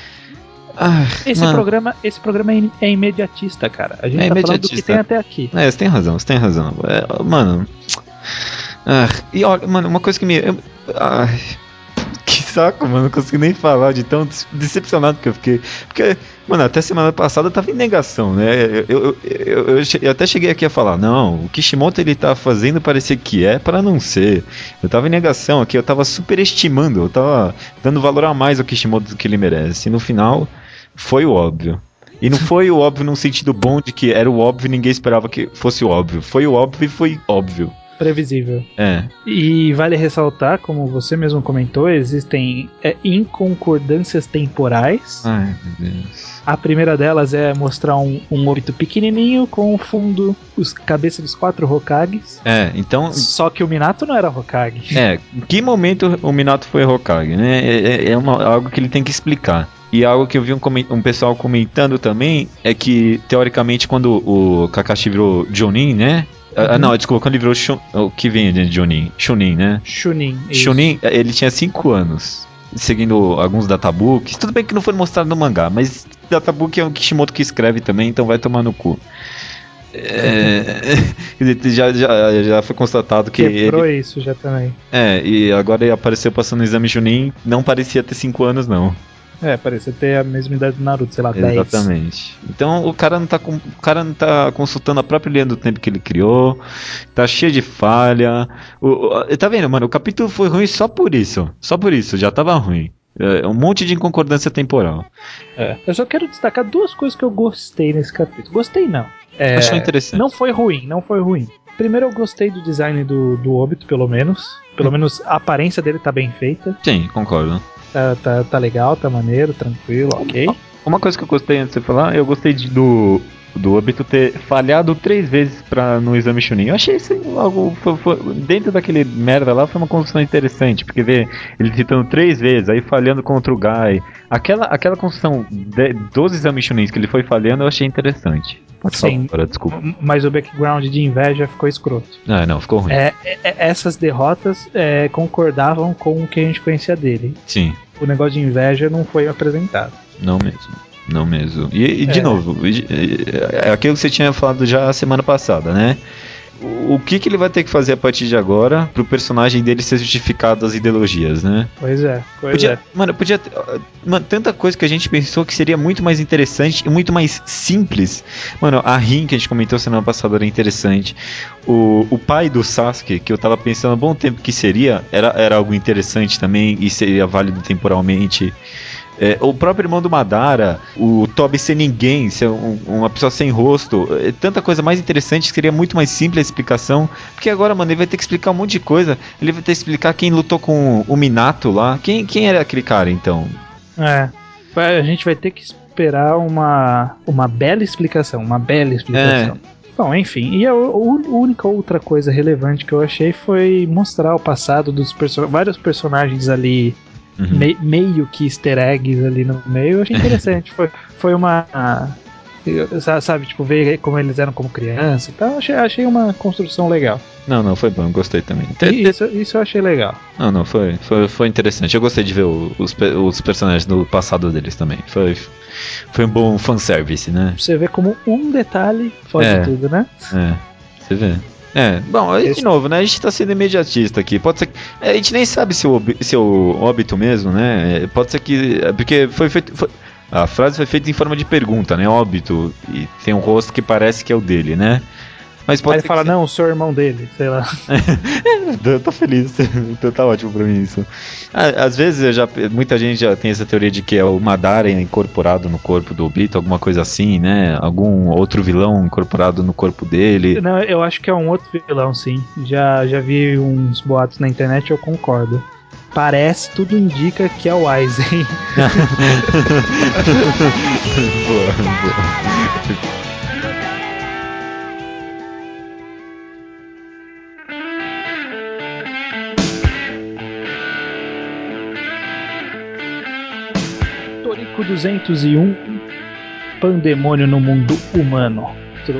Ah, 0.77 1.03
Esse 1.25 1.41
mano. 1.41 1.53
programa, 1.53 1.93
esse 2.03 2.19
programa 2.21 2.53
é 2.53 2.61
é 2.81 2.89
imediatista, 2.89 3.69
cara. 3.69 3.99
A 4.01 4.07
gente 4.07 4.21
É 4.23 4.29
tá 4.29 4.41
falando 4.41 4.61
do 4.61 4.69
que 4.69 4.81
tem 4.81 4.95
até 4.95 5.17
aqui. 5.17 5.49
É, 5.53 5.69
você 5.69 5.77
tem 5.77 5.87
razão, 5.89 6.17
você 6.17 6.25
tem 6.25 6.37
razão. 6.37 6.73
É, 6.85 7.21
mano. 7.23 7.67
Ah, 8.85 9.09
e 9.33 9.43
olha, 9.43 9.67
mano, 9.67 9.89
uma 9.89 9.99
coisa 9.99 10.17
que 10.17 10.25
me. 10.25 10.37
eu- 10.37 10.57
ai, 10.95 11.37
saco, 12.53 12.87
mano. 12.87 13.03
Não 13.03 13.09
consigo 13.09 13.37
nem 13.37 13.53
falar 13.53 13.93
de 13.93 14.03
tão 14.03 14.27
decepcionado 14.51 15.19
que 15.19 15.29
eu 15.29 15.33
fiquei. 15.33 15.61
Porque, 15.87 16.17
mano, 16.47 16.63
até 16.63 16.81
semana 16.81 17.11
passada 17.11 17.47
eu 17.47 17.51
tava 17.51 17.71
em 17.71 17.73
negação, 17.73 18.33
né? 18.33 18.65
Eu, 18.65 18.85
eu, 18.87 19.17
eu, 19.23 19.83
eu 20.01 20.11
até 20.11 20.25
cheguei 20.25 20.49
aqui 20.49 20.65
a 20.65 20.69
falar, 20.69 20.97
não, 20.97 21.45
o 21.45 21.49
Kishimoto 21.49 22.01
ele 22.01 22.15
tá 22.15 22.35
fazendo 22.35 22.81
parecer 22.81 23.17
que 23.17 23.45
é 23.45 23.59
para 23.59 23.81
não 23.81 23.99
ser. 23.99 24.43
Eu 24.81 24.89
tava 24.89 25.07
em 25.07 25.11
negação 25.11 25.61
aqui, 25.61 25.77
eu 25.77 25.83
tava 25.83 26.03
superestimando, 26.03 27.01
eu 27.01 27.09
tava 27.09 27.55
dando 27.83 28.01
valor 28.01 28.25
a 28.25 28.33
mais 28.33 28.59
ao 28.59 28.65
Kishimoto 28.65 29.09
do 29.09 29.15
que 29.15 29.27
ele 29.27 29.37
merece. 29.37 29.89
E 29.89 29.91
no 29.91 29.99
final, 29.99 30.47
foi 30.95 31.25
o 31.25 31.31
óbvio. 31.31 31.81
E 32.21 32.29
não 32.29 32.37
foi 32.37 32.69
o 32.69 32.77
óbvio 32.79 33.05
num 33.05 33.15
sentido 33.15 33.53
bom 33.53 33.79
de 33.79 33.93
que 33.93 34.11
era 34.11 34.29
o 34.29 34.39
óbvio 34.39 34.67
e 34.67 34.69
ninguém 34.69 34.91
esperava 34.91 35.29
que 35.29 35.49
fosse 35.53 35.85
o 35.85 35.89
óbvio. 35.89 36.21
Foi 36.21 36.45
o 36.45 36.53
óbvio 36.53 36.85
e 36.85 36.89
foi 36.89 37.19
óbvio. 37.27 37.71
Previsível. 37.99 38.63
É. 38.77 39.03
E 39.27 39.73
vale 39.73 39.95
ressaltar, 39.97 40.57
como 40.59 40.87
você 40.87 41.15
mesmo 41.17 41.41
comentou, 41.41 41.89
existem 41.89 42.69
é, 42.83 42.95
inconcordâncias 43.03 44.25
temporais. 44.25 45.21
Ai, 45.25 45.53
meu 45.79 45.91
Deus. 45.91 46.39
A 46.45 46.57
primeira 46.57 46.97
delas 46.97 47.33
é 47.33 47.53
mostrar 47.53 47.97
um, 47.97 48.19
um 48.31 48.47
Obito 48.47 48.73
pequenininho 48.73 49.45
com 49.45 49.75
o 49.75 49.77
fundo, 49.77 50.35
os 50.57 50.73
cabeça 50.73 51.21
dos 51.21 51.35
quatro 51.35 51.71
Hokages. 51.71 52.41
É, 52.43 52.71
então. 52.73 53.11
Só 53.13 53.49
que 53.49 53.63
o 53.63 53.67
Minato 53.67 54.05
não 54.05 54.15
era 54.15 54.29
Hokage. 54.29 54.97
É, 54.97 55.19
em 55.35 55.41
que 55.41 55.61
momento 55.61 56.17
o 56.23 56.31
Minato 56.31 56.65
foi 56.67 56.83
Hokage, 56.85 57.35
né? 57.35 57.59
É, 57.63 57.79
é- 58.05 58.11
é 58.11 58.17
uma- 58.17 58.41
algo 58.43 58.69
que 58.69 58.79
ele 58.79 58.89
tem 58.89 59.03
que 59.03 59.11
explicar. 59.11 59.69
E 59.91 60.05
algo 60.05 60.25
que 60.27 60.37
eu 60.37 60.41
vi 60.43 60.53
um, 60.53 60.59
um 60.91 61.01
pessoal 61.01 61.35
comentando 61.35 61.97
também 61.97 62.47
é 62.63 62.73
que, 62.75 63.19
teoricamente, 63.27 63.87
quando 63.87 64.17
o 64.17 64.69
Kakashi 64.69 65.09
virou 65.09 65.47
Jonin, 65.51 65.93
né? 65.95 66.25
Ah, 66.55 66.73
Uhum. 66.73 66.79
não, 66.79 66.97
desculpa, 66.97 67.21
quando 67.23 67.35
ele 67.35 67.39
virou 67.39 67.53
Shun, 67.55 67.77
o 67.93 68.09
que 68.09 68.29
vem 68.29 68.51
de 68.51 68.65
Jonin? 68.71 69.11
Chunin, 69.17 69.55
né? 69.55 69.81
Chunin. 69.83 70.37
isso. 70.49 70.61
Chunin, 70.63 70.99
ele 71.03 71.31
tinha 71.31 71.49
5 71.51 71.91
anos. 71.91 72.47
Seguindo 72.75 73.15
alguns 73.39 73.65
databooks. 73.65 74.35
Tudo 74.37 74.53
bem 74.53 74.63
que 74.63 74.73
não 74.75 74.81
foi 74.81 74.93
mostrado 74.93 75.27
no 75.27 75.35
mangá, 75.35 75.69
mas 75.69 76.05
databook 76.29 76.79
é 76.79 76.83
o 76.83 76.91
Kishimoto 76.91 77.33
que 77.33 77.41
escreve 77.41 77.79
também, 77.81 78.09
então 78.09 78.25
vai 78.25 78.37
tomar 78.37 78.61
no 78.61 78.71
cu. 78.73 78.99
É, 79.91 80.63
já, 81.69 81.91
já, 81.91 82.43
já 82.43 82.61
foi 82.61 82.75
constatado 82.75 83.31
que 83.31 83.47
Quebrou 83.49 83.85
ele, 83.85 83.99
isso 83.99 84.21
já 84.21 84.35
também. 84.35 84.73
é, 84.91 85.19
e 85.25 85.51
agora 85.51 85.83
ele 85.83 85.91
apareceu 85.91 86.31
passando 86.31 86.61
o 86.61 86.63
exame 86.63 86.87
Chunin, 86.87 87.33
não 87.43 87.63
parecia 87.63 88.03
ter 88.03 88.13
5 88.13 88.43
anos 88.43 88.67
não. 88.67 88.95
É, 89.41 89.55
parece 89.57 89.91
ter 89.93 90.17
a 90.17 90.23
mesma 90.23 90.55
idade 90.55 90.77
do 90.77 90.83
Naruto, 90.83 91.13
sei 91.15 91.23
lá, 91.23 91.31
10. 91.31 91.53
Exatamente. 91.53 92.37
Então 92.49 92.85
o 92.85 92.93
cara 92.93 93.19
não 93.19 93.25
tá 93.27 93.39
com, 93.39 93.55
o 93.55 93.81
cara 93.81 94.03
não 94.03 94.13
tá 94.13 94.51
consultando 94.51 94.99
a 94.99 95.03
própria 95.03 95.31
linha 95.31 95.45
do 95.45 95.55
tempo 95.55 95.79
que 95.79 95.89
ele 95.89 95.99
criou. 95.99 96.59
Tá 97.15 97.25
cheio 97.25 97.51
de 97.51 97.61
falha. 97.61 98.47
O, 98.81 98.89
o- 99.17 99.37
tá 99.37 99.47
vendo, 99.47 99.69
mano? 99.69 99.85
O 99.85 99.89
capítulo 99.89 100.27
foi 100.29 100.49
ruim 100.49 100.67
só 100.67 100.87
por 100.87 101.15
isso. 101.15 101.49
Só 101.61 101.77
por 101.77 101.93
isso, 101.93 102.17
já 102.17 102.29
tava 102.31 102.53
ruim. 102.55 102.91
É 103.17 103.45
um 103.47 103.53
monte 103.53 103.85
de 103.85 103.93
inconcordância 103.93 104.49
temporal. 104.51 105.05
É. 105.57 105.77
Eu 105.85 105.93
só 105.93 106.05
quero 106.05 106.27
destacar 106.27 106.63
duas 106.63 106.93
coisas 106.93 107.17
que 107.17 107.23
eu 107.25 107.29
gostei 107.31 107.91
nesse 107.93 108.13
capítulo. 108.13 108.53
Gostei 108.53 108.87
não. 108.87 109.05
É, 109.37 109.55
Achou 109.55 109.77
interessante. 109.77 110.19
Não 110.19 110.29
foi 110.29 110.51
ruim, 110.51 110.85
não 110.87 111.01
foi 111.01 111.19
ruim. 111.21 111.47
Primeiro 111.77 112.07
eu 112.07 112.13
gostei 112.13 112.49
do 112.51 112.61
design 112.61 113.03
do, 113.05 113.37
do 113.37 113.53
Obito, 113.55 113.85
pelo 113.85 114.07
menos. 114.07 114.45
Pelo 114.75 114.91
menos 114.91 115.21
a 115.25 115.35
aparência 115.35 115.81
dele 115.81 115.99
tá 115.99 116.11
bem 116.11 116.29
feita. 116.39 116.77
Sim, 116.83 117.09
concordo. 117.13 117.61
Tá, 117.91 118.15
tá, 118.15 118.43
tá 118.43 118.57
legal, 118.57 118.95
tá 118.95 119.09
maneiro, 119.09 119.53
tranquilo, 119.53 120.11
ok. 120.13 120.47
Uma 120.85 120.99
coisa 120.99 121.17
que 121.17 121.23
eu 121.23 121.27
gostei 121.27 121.57
antes 121.57 121.73
de 121.75 121.81
você 121.81 121.85
falar, 121.85 122.15
eu 122.15 122.25
gostei 122.25 122.53
de- 122.53 122.69
do 122.69 123.21
do 123.55 123.75
Obito 123.75 124.03
ter 124.03 124.33
falhado 124.33 124.93
três 124.95 125.27
vezes 125.29 125.61
pra, 125.69 125.99
no 125.99 126.15
exame 126.15 126.41
Chunin. 126.41 126.67
Eu 126.67 126.75
achei 126.75 126.95
isso 126.95 127.13
algo. 127.37 127.75
foi- 127.81 127.97
foi- 127.97 128.33
dentro 128.35 128.71
daquele 128.71 129.03
merda 129.03 129.53
lá 129.53 129.67
foi 129.67 129.81
uma 129.81 129.87
construção 129.87 130.21
interessante, 130.21 130.85
porque 130.85 131.03
ver 131.03 131.27
ele 131.59 131.71
tentando 131.71 132.05
três 132.05 132.39
vezes, 132.39 132.69
aí 132.69 132.81
falhando 132.81 133.21
contra 133.23 133.53
o 133.53 133.57
Guy. 133.57 134.01
Aquela, 134.29 134.65
aquela 134.65 134.95
construção 134.95 135.45
de, 135.49 135.93
dos 136.13 136.33
exames 136.33 136.63
Chunins 136.65 136.91
que 136.91 136.99
ele 136.99 137.07
foi 137.07 137.23
falhando 137.23 137.63
eu 137.63 137.67
achei 137.67 137.85
interessante. 137.87 138.61
Pode 138.79 138.95
falar 138.97 139.11
Sim. 139.11 139.25
agora, 139.27 139.45
desculpa. 139.45 139.81
Mas 139.99 140.23
o 140.23 140.31
background 140.31 140.85
de 140.85 141.01
inveja 141.01 141.47
ficou 141.47 141.67
escroto. 141.67 142.07
Ah, 142.27 142.45
não, 142.45 142.61
ficou 142.61 142.79
ruim. 142.79 142.93
É, 142.93 143.13
é- 143.25 143.39
é- 143.43 143.55
essas 143.57 143.97
derrotas 143.97 144.69
é, 144.73 145.09
concordavam 145.09 145.93
com 145.93 146.23
o 146.23 146.27
que 146.27 146.39
a 146.39 146.43
gente 146.43 146.61
conhecia 146.61 146.95
dele. 146.95 147.35
Sim, 147.45 147.73
O 147.99 148.05
negócio 148.05 148.33
de 148.33 148.39
inveja 148.39 148.89
não 148.89 149.03
foi 149.03 149.27
apresentado. 149.27 149.91
não 150.21 150.37
mesmo. 150.41 150.59
Não 151.11 151.25
mesmo. 151.25 151.69
E, 151.71 152.03
e 152.03 152.05
de 152.05 152.19
É. 152.19 152.21
novo, 152.21 152.55
é 153.51 153.71
aquilo 153.71 153.93
que 153.93 153.99
você 153.99 154.09
tinha 154.09 154.31
falado 154.33 154.65
já 154.65 154.91
semana 154.93 155.23
passada, 155.23 155.73
né? 155.73 155.97
o 156.61 156.99
que, 156.99 157.19
que 157.19 157.29
ele 157.29 157.37
vai 157.37 157.49
ter 157.49 157.63
que 157.63 157.69
fazer 157.69 157.93
a 157.93 157.97
partir 157.97 158.27
de 158.27 158.35
agora 158.35 158.89
pro 158.93 159.05
personagem 159.05 159.63
dele 159.63 159.81
ser 159.81 159.97
justificado 159.97 160.65
as 160.65 160.75
ideologias, 160.75 161.43
né? 161.43 161.67
Pois 161.79 162.03
é, 162.03 162.21
pois 162.41 162.53
Podia, 162.53 162.71
é. 162.73 162.79
Mano, 162.93 163.13
podia. 163.13 163.39
Mano, 164.05 164.25
tanta 164.27 164.51
coisa 164.51 164.77
que 164.77 164.83
a 164.83 164.87
gente 164.87 165.07
pensou 165.07 165.45
que 165.45 165.53
seria 165.53 165.77
muito 165.77 166.03
mais 166.03 166.19
interessante 166.19 166.83
e 166.85 166.89
muito 166.89 167.13
mais 167.13 167.41
simples. 167.45 168.23
Mano, 168.59 168.81
a 168.83 168.97
Rin 168.97 169.25
que 169.25 169.35
a 169.35 169.37
gente 169.37 169.47
comentou 169.47 169.79
semana 169.79 170.03
passada 170.03 170.35
era 170.35 170.45
interessante. 170.45 171.15
O, 171.65 172.05
o 172.09 172.17
pai 172.17 172.49
do 172.49 172.63
Sasuke, 172.63 173.19
que 173.19 173.31
eu 173.31 173.37
tava 173.37 173.55
pensando 173.55 173.93
há 173.93 173.95
bom 173.95 174.13
tempo 174.13 174.41
que 174.41 174.51
seria, 174.51 175.03
era, 175.11 175.29
era 175.37 175.55
algo 175.55 175.73
interessante 175.73 176.39
também 176.39 176.77
e 176.81 176.89
seria 176.89 177.25
válido 177.25 177.61
temporalmente. 177.61 178.53
É, 179.19 179.37
o 179.41 179.53
próprio 179.53 179.85
irmão 179.85 180.01
do 180.01 180.09
Madara, 180.09 180.79
o 180.95 181.27
Toby 181.35 181.59
ser 181.59 181.75
ninguém, 181.75 182.29
ser 182.29 182.47
um- 182.47 182.79
uma 182.87 183.09
pessoa 183.09 183.29
sem 183.29 183.49
rosto, 183.49 184.07
é, 184.21 184.31
tanta 184.31 184.61
coisa 184.61 184.81
mais 184.81 184.99
interessante 184.99 185.51
seria 185.51 185.71
muito 185.71 185.95
mais 185.95 186.09
simples 186.09 186.37
a 186.37 186.41
explicação. 186.41 187.09
Porque 187.35 187.49
agora, 187.49 187.75
mano, 187.75 187.91
ele 187.91 187.97
vai 187.97 188.07
ter 188.07 188.15
que 188.15 188.23
explicar 188.23 188.51
um 188.51 188.53
monte 188.53 188.71
de 188.71 188.79
coisa. 188.79 189.17
Ele 189.41 189.51
vai 189.51 189.61
ter 189.61 189.73
que 189.73 189.77
explicar 189.77 190.13
quem 190.13 190.31
lutou 190.31 190.57
com 190.57 191.03
o 191.07 191.15
Minato 191.17 191.69
lá. 191.69 191.99
Quem, 192.01 192.25
quem 192.25 192.47
era 192.47 192.61
aquele 192.61 192.81
cara 192.81 193.11
então? 193.11 193.45
É. 193.97 194.29
A 194.75 195.01
gente 195.01 195.25
vai 195.25 195.35
ter 195.35 195.51
que 195.51 195.61
esperar 195.61 196.37
uma, 196.37 197.17
uma 197.27 197.47
bela 197.47 197.83
explicação, 197.83 198.41
uma 198.41 198.57
bela 198.57 198.93
explicação. 198.93 199.57
Bom, 199.97 200.15
enfim, 200.15 200.55
e 200.55 200.65
a, 200.65 200.73
única 200.73 201.67
outra 201.67 201.99
coisa 201.99 202.31
relevante 202.31 202.85
que 202.85 202.93
eu 202.93 203.01
achei 203.01 203.33
foi 203.33 203.85
mostrar 203.91 204.33
o 204.33 204.39
passado 204.39 204.93
dos 204.93 205.11
perso 205.11 205.45
vários 205.45 205.75
personagens 205.75 206.47
ali, 206.47 206.95
Uhum. 207.39 207.47
me- 207.57 207.77
meio 207.81 208.27
que 208.27 208.45
easter 208.45 208.77
eggs 208.77 209.25
ali 209.25 209.45
no 209.45 209.61
meio. 209.65 209.97
Eu 209.97 210.01
achei 210.01 210.15
interessante. 210.17 210.71
foi, 210.75 210.89
foi 211.17 211.33
uma. 211.33 211.65
Sabe, 213.21 213.45
tipo, 213.47 213.63
ver 213.63 213.97
como 213.99 214.19
eles 214.19 214.37
eram 214.37 214.51
como 214.51 214.69
criança 214.69 215.31
e 215.31 215.33
tal. 215.33 215.57
Achei, 215.57 215.73
achei 215.73 216.05
uma 216.05 216.33
construção 216.33 216.87
legal. 216.89 217.19
Não, 217.47 217.63
não, 217.63 217.75
foi 217.75 217.89
bom, 217.89 218.11
gostei 218.11 218.41
também. 218.41 218.67
Isso, 218.91 219.25
isso 219.25 219.57
eu 219.57 219.61
achei 219.61 219.81
legal. 219.81 220.13
Não, 220.37 220.51
não, 220.51 220.65
foi, 220.65 220.95
foi, 221.01 221.27
foi 221.27 221.47
interessante. 221.47 221.95
Eu 221.95 222.01
gostei 222.01 222.23
de 222.23 222.33
ver 222.33 222.43
o- 222.43 222.71
os, 222.77 222.95
os 223.25 223.41
personagens 223.41 223.85
do 223.85 224.05
passado 224.05 224.51
deles 224.51 224.75
também. 224.75 224.99
Foi, 225.07 225.35
foi 226.11 226.25
um 226.25 226.29
bom 226.29 226.57
fanservice, 226.59 227.31
né? 227.31 227.55
Você 227.57 227.75
vê 227.77 227.87
como 227.87 228.15
um 228.27 228.51
detalhe 228.51 229.11
fode 229.29 229.47
É. 229.47 229.59
tudo, 229.61 229.89
né? 229.89 230.05
É, 230.33 230.53
você 231.01 231.15
vê. 231.15 231.35
É, 231.75 231.99
bom, 231.99 232.31
aí 232.31 232.53
de 232.53 232.63
novo, 232.63 232.89
né? 232.89 232.97
A 232.97 233.01
gente 233.01 233.21
tá 233.21 233.29
sendo 233.29 233.51
imediatista 233.51 234.19
aqui. 234.19 234.39
Pode 234.39 234.59
ser 234.59 234.65
que. 234.67 234.79
é, 235.01 235.11
a 235.11 235.13
gente 235.13 235.31
nem 235.33 235.45
sabe 235.45 235.73
se 235.75 235.85
o, 235.87 235.93
Obi- 235.93 236.17
se 236.19 236.35
o 236.35 236.75
óbito 236.81 237.15
mesmo, 237.15 237.51
né? 237.51 238.03
é, 238.03 238.07
Pode 238.07 238.31
ser 238.31 238.39
que. 238.39 238.79
é, 238.83 238.91
Porque 238.91 239.27
foi 239.31 239.49
feito. 239.49 239.75
foi- 239.75 239.89
a 240.31 240.45
frase 240.45 240.77
foi 240.77 240.85
feita 240.85 241.09
em 241.09 241.13
forma 241.13 241.35
de 241.35 241.43
pergunta, 241.43 241.97
né? 241.97 242.07
Óbito. 242.07 242.73
E 242.93 243.07
tem 243.25 243.33
um 243.33 243.39
rosto 243.39 243.73
que 243.73 243.81
parece 243.81 244.23
que 244.23 244.31
é 244.31 244.35
o 244.35 244.41
dele, 244.41 244.75
né? 244.75 245.01
Mas 245.69 245.81
pode 245.81 245.97
Aí 245.97 245.99
ele 246.01 246.07
fala, 246.07 246.23
que 246.23 246.29
não, 246.29 246.47
sou 246.47 246.65
irmão 246.65 246.91
dele, 246.91 247.29
sei 247.37 247.47
lá. 247.47 247.63
Eu 248.83 248.99
tô 248.99 249.11
feliz, 249.11 249.53
então 249.91 250.11
tá 250.11 250.25
ótimo 250.25 250.51
pra 250.51 250.63
mim 250.63 250.81
isso. 250.81 251.05
Ah, 251.53 251.85
Às 251.85 251.95
vezes 251.95 252.23
eu 252.23 252.33
já, 252.33 252.47
muita 252.71 252.97
gente 252.97 253.19
já 253.19 253.35
tem 253.35 253.51
essa 253.51 253.65
teoria 253.65 253.91
de 253.91 254.01
que 254.01 254.17
é 254.17 254.23
o 254.23 254.39
Madara 254.39 254.89
incorporado 254.89 255.69
no 255.69 255.77
corpo 255.77 256.13
do 256.13 256.25
Obito, 256.25 256.57
alguma 256.57 256.79
coisa 256.79 257.01
assim, 257.01 257.39
né? 257.39 257.77
Algum 257.81 258.29
outro 258.29 258.63
vilão 258.63 259.05
incorporado 259.05 259.61
no 259.61 259.73
corpo 259.73 260.05
dele. 260.05 260.59
Não, 260.61 260.79
eu 260.79 261.03
acho 261.03 261.21
que 261.21 261.29
é 261.29 261.33
um 261.33 261.49
outro 261.49 261.67
vilão, 261.87 262.13
sim. 262.13 262.43
Já, 262.63 263.05
já 263.05 263.19
vi 263.19 263.59
uns 263.59 264.01
boatos 264.01 264.39
na 264.39 264.47
internet, 264.47 264.89
eu 264.89 264.97
concordo. 264.97 265.61
Parece, 266.13 266.71
tudo 266.71 266.97
indica 266.97 267.47
que 267.47 267.69
é 267.69 267.73
o 267.73 267.87
Aizen. 267.87 268.25
boa, 271.47 271.71
boa. 272.01 273.28
201, 284.89 285.75
Pandemônio 286.81 287.47
no 287.47 287.59
mundo 287.59 287.95
humano. 288.13 288.67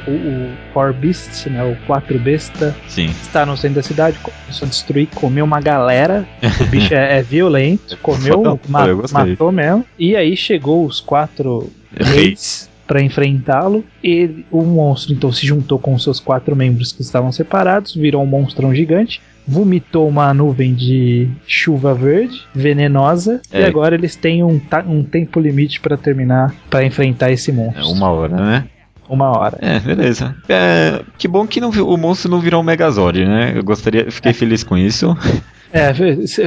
O, 0.07 0.11
o 0.11 0.49
Four 0.73 0.93
Beast, 0.93 1.47
né, 1.47 1.63
o 1.63 1.75
Quatro 1.87 2.19
Besta, 2.19 2.75
Sim. 2.87 3.05
está 3.07 3.43
no 3.45 3.57
centro 3.57 3.77
da 3.77 3.83
cidade, 3.83 4.19
começou 4.19 4.65
a 4.67 4.69
destruir, 4.69 5.07
comeu 5.15 5.43
uma 5.45 5.59
galera. 5.59 6.27
O 6.61 6.65
bicho 6.65 6.93
é, 6.93 7.17
é 7.19 7.21
violento, 7.23 7.97
comeu, 8.03 8.43
Não, 8.43 8.59
ma- 8.67 8.85
matou 9.11 9.51
mesmo. 9.51 9.83
E 9.97 10.15
aí 10.15 10.37
chegou 10.37 10.85
os 10.85 10.99
quatro 10.99 11.71
reis 11.95 12.69
para 12.85 13.01
enfrentá-lo. 13.01 13.83
Ele, 14.03 14.45
o 14.51 14.63
monstro 14.63 15.13
então 15.13 15.31
se 15.31 15.45
juntou 15.47 15.79
com 15.79 15.95
os 15.95 16.03
seus 16.03 16.19
quatro 16.19 16.55
membros 16.55 16.91
que 16.91 17.01
estavam 17.01 17.31
separados, 17.31 17.95
virou 17.95 18.21
um 18.21 18.27
monstrão 18.27 18.73
gigante, 18.75 19.21
vomitou 19.49 20.07
uma 20.07 20.31
nuvem 20.33 20.73
de 20.75 21.27
chuva 21.47 21.93
verde 21.95 22.41
venenosa 22.53 23.41
e 23.51 23.57
É. 23.57 23.65
agora 23.65 23.95
eles 23.95 24.15
têm 24.15 24.43
um, 24.43 24.61
um 24.87 25.03
tempo 25.03 25.39
limite 25.39 25.79
para 25.81 25.97
terminar 25.97 26.53
para 26.69 26.85
enfrentar 26.85 27.31
esse 27.31 27.49
É 27.49 27.53
monstro. 27.53 27.89
uma 27.91 28.09
hora, 28.11 28.35
né? 28.37 28.65
Uma 29.09 29.29
hora. 29.35 29.57
É, 29.59 29.79
beleza. 29.79 30.35
É, 30.47 31.01
que 31.17 31.27
bom 31.27 31.47
que 31.47 31.59
não, 31.59 31.69
o 31.71 31.97
monstro 31.97 32.29
não 32.29 32.39
virou 32.39 32.61
um 32.61 32.63
Megazord, 32.63 33.25
né? 33.25 33.53
Eu 33.55 33.63
gostaria, 33.63 34.11
fiquei 34.11 34.33
feliz 34.33 34.63
com 34.63 34.77
isso. 34.77 35.17
É, 35.71 35.93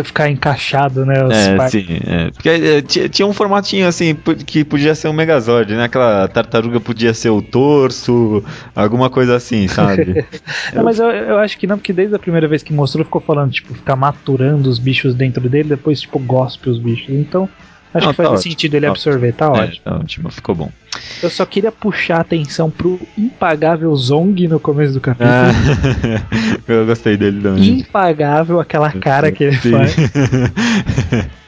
ficar 0.02 0.28
encaixado, 0.30 1.04
né? 1.06 1.24
os 1.24 1.32
É, 1.32 1.56
partes. 1.56 1.84
sim, 1.84 2.00
é. 2.06 2.30
Porque 2.30 2.48
é, 2.48 2.82
ti- 2.82 3.08
tinha 3.08 3.26
um 3.26 3.32
formatinho 3.32 3.86
assim 3.86 4.16
que 4.46 4.64
podia 4.64 4.94
ser 4.94 5.08
um 5.08 5.12
Megazord, 5.12 5.74
né? 5.74 5.84
Aquela 5.84 6.26
tartaruga 6.28 6.80
podia 6.80 7.12
ser 7.14 7.30
o 7.30 7.40
torso, 7.42 8.42
alguma 8.74 9.08
coisa 9.10 9.36
assim, 9.36 9.66
sabe? 9.68 10.24
Não, 10.74 10.82
mas 10.84 10.98
eu, 10.98 11.08
eu 11.08 11.38
acho 11.38 11.56
que 11.58 11.66
não, 11.66 11.76
porque 11.78 11.92
desde 11.92 12.14
a 12.14 12.18
primeira 12.18 12.48
vez 12.48 12.62
que 12.62 12.72
mostrou, 12.72 13.04
ficou 13.04 13.20
falando, 13.20 13.52
tipo, 13.52 13.74
ficar 13.74 13.94
maturando 13.96 14.68
os 14.68 14.78
bichos 14.78 15.14
dentro 15.14 15.48
dele, 15.48 15.68
depois, 15.70 16.00
tipo, 16.00 16.18
gospe 16.18 16.68
os 16.70 16.78
bichos. 16.78 17.10
Então, 17.10 17.48
acho 17.94 18.06
Não, 18.06 18.12
que 18.12 18.16
faz 18.16 18.28
tá 18.28 18.34
ótimo, 18.34 18.42
sentido 18.42 18.74
ele 18.74 18.86
tá 18.86 18.92
absorver, 18.92 19.32
tá 19.32 19.46
É, 19.46 19.48
ótimo. 19.48 19.80
tá 19.84 19.96
ótimo, 19.96 20.30
ficou 20.30 20.54
bom. 20.54 20.70
Eu 21.22 21.30
só 21.30 21.46
queria 21.46 21.72
puxar 21.72 22.18
a 22.18 22.20
atenção 22.20 22.70
pro 22.70 23.00
impagável 23.16 23.94
Zong 23.94 24.46
no 24.48 24.60
começo 24.60 24.94
do 24.94 25.00
capítulo. 25.00 25.30
Ah, 25.30 25.52
eu 26.68 26.86
gostei 26.86 27.16
dele 27.16 27.40
também. 27.40 27.80
Impagável 27.80 28.60
aquela 28.60 28.92
cara 28.92 29.30
que 29.32 29.44
ele 29.44 29.56
Sim. 29.56 29.70
faz. 29.72 29.96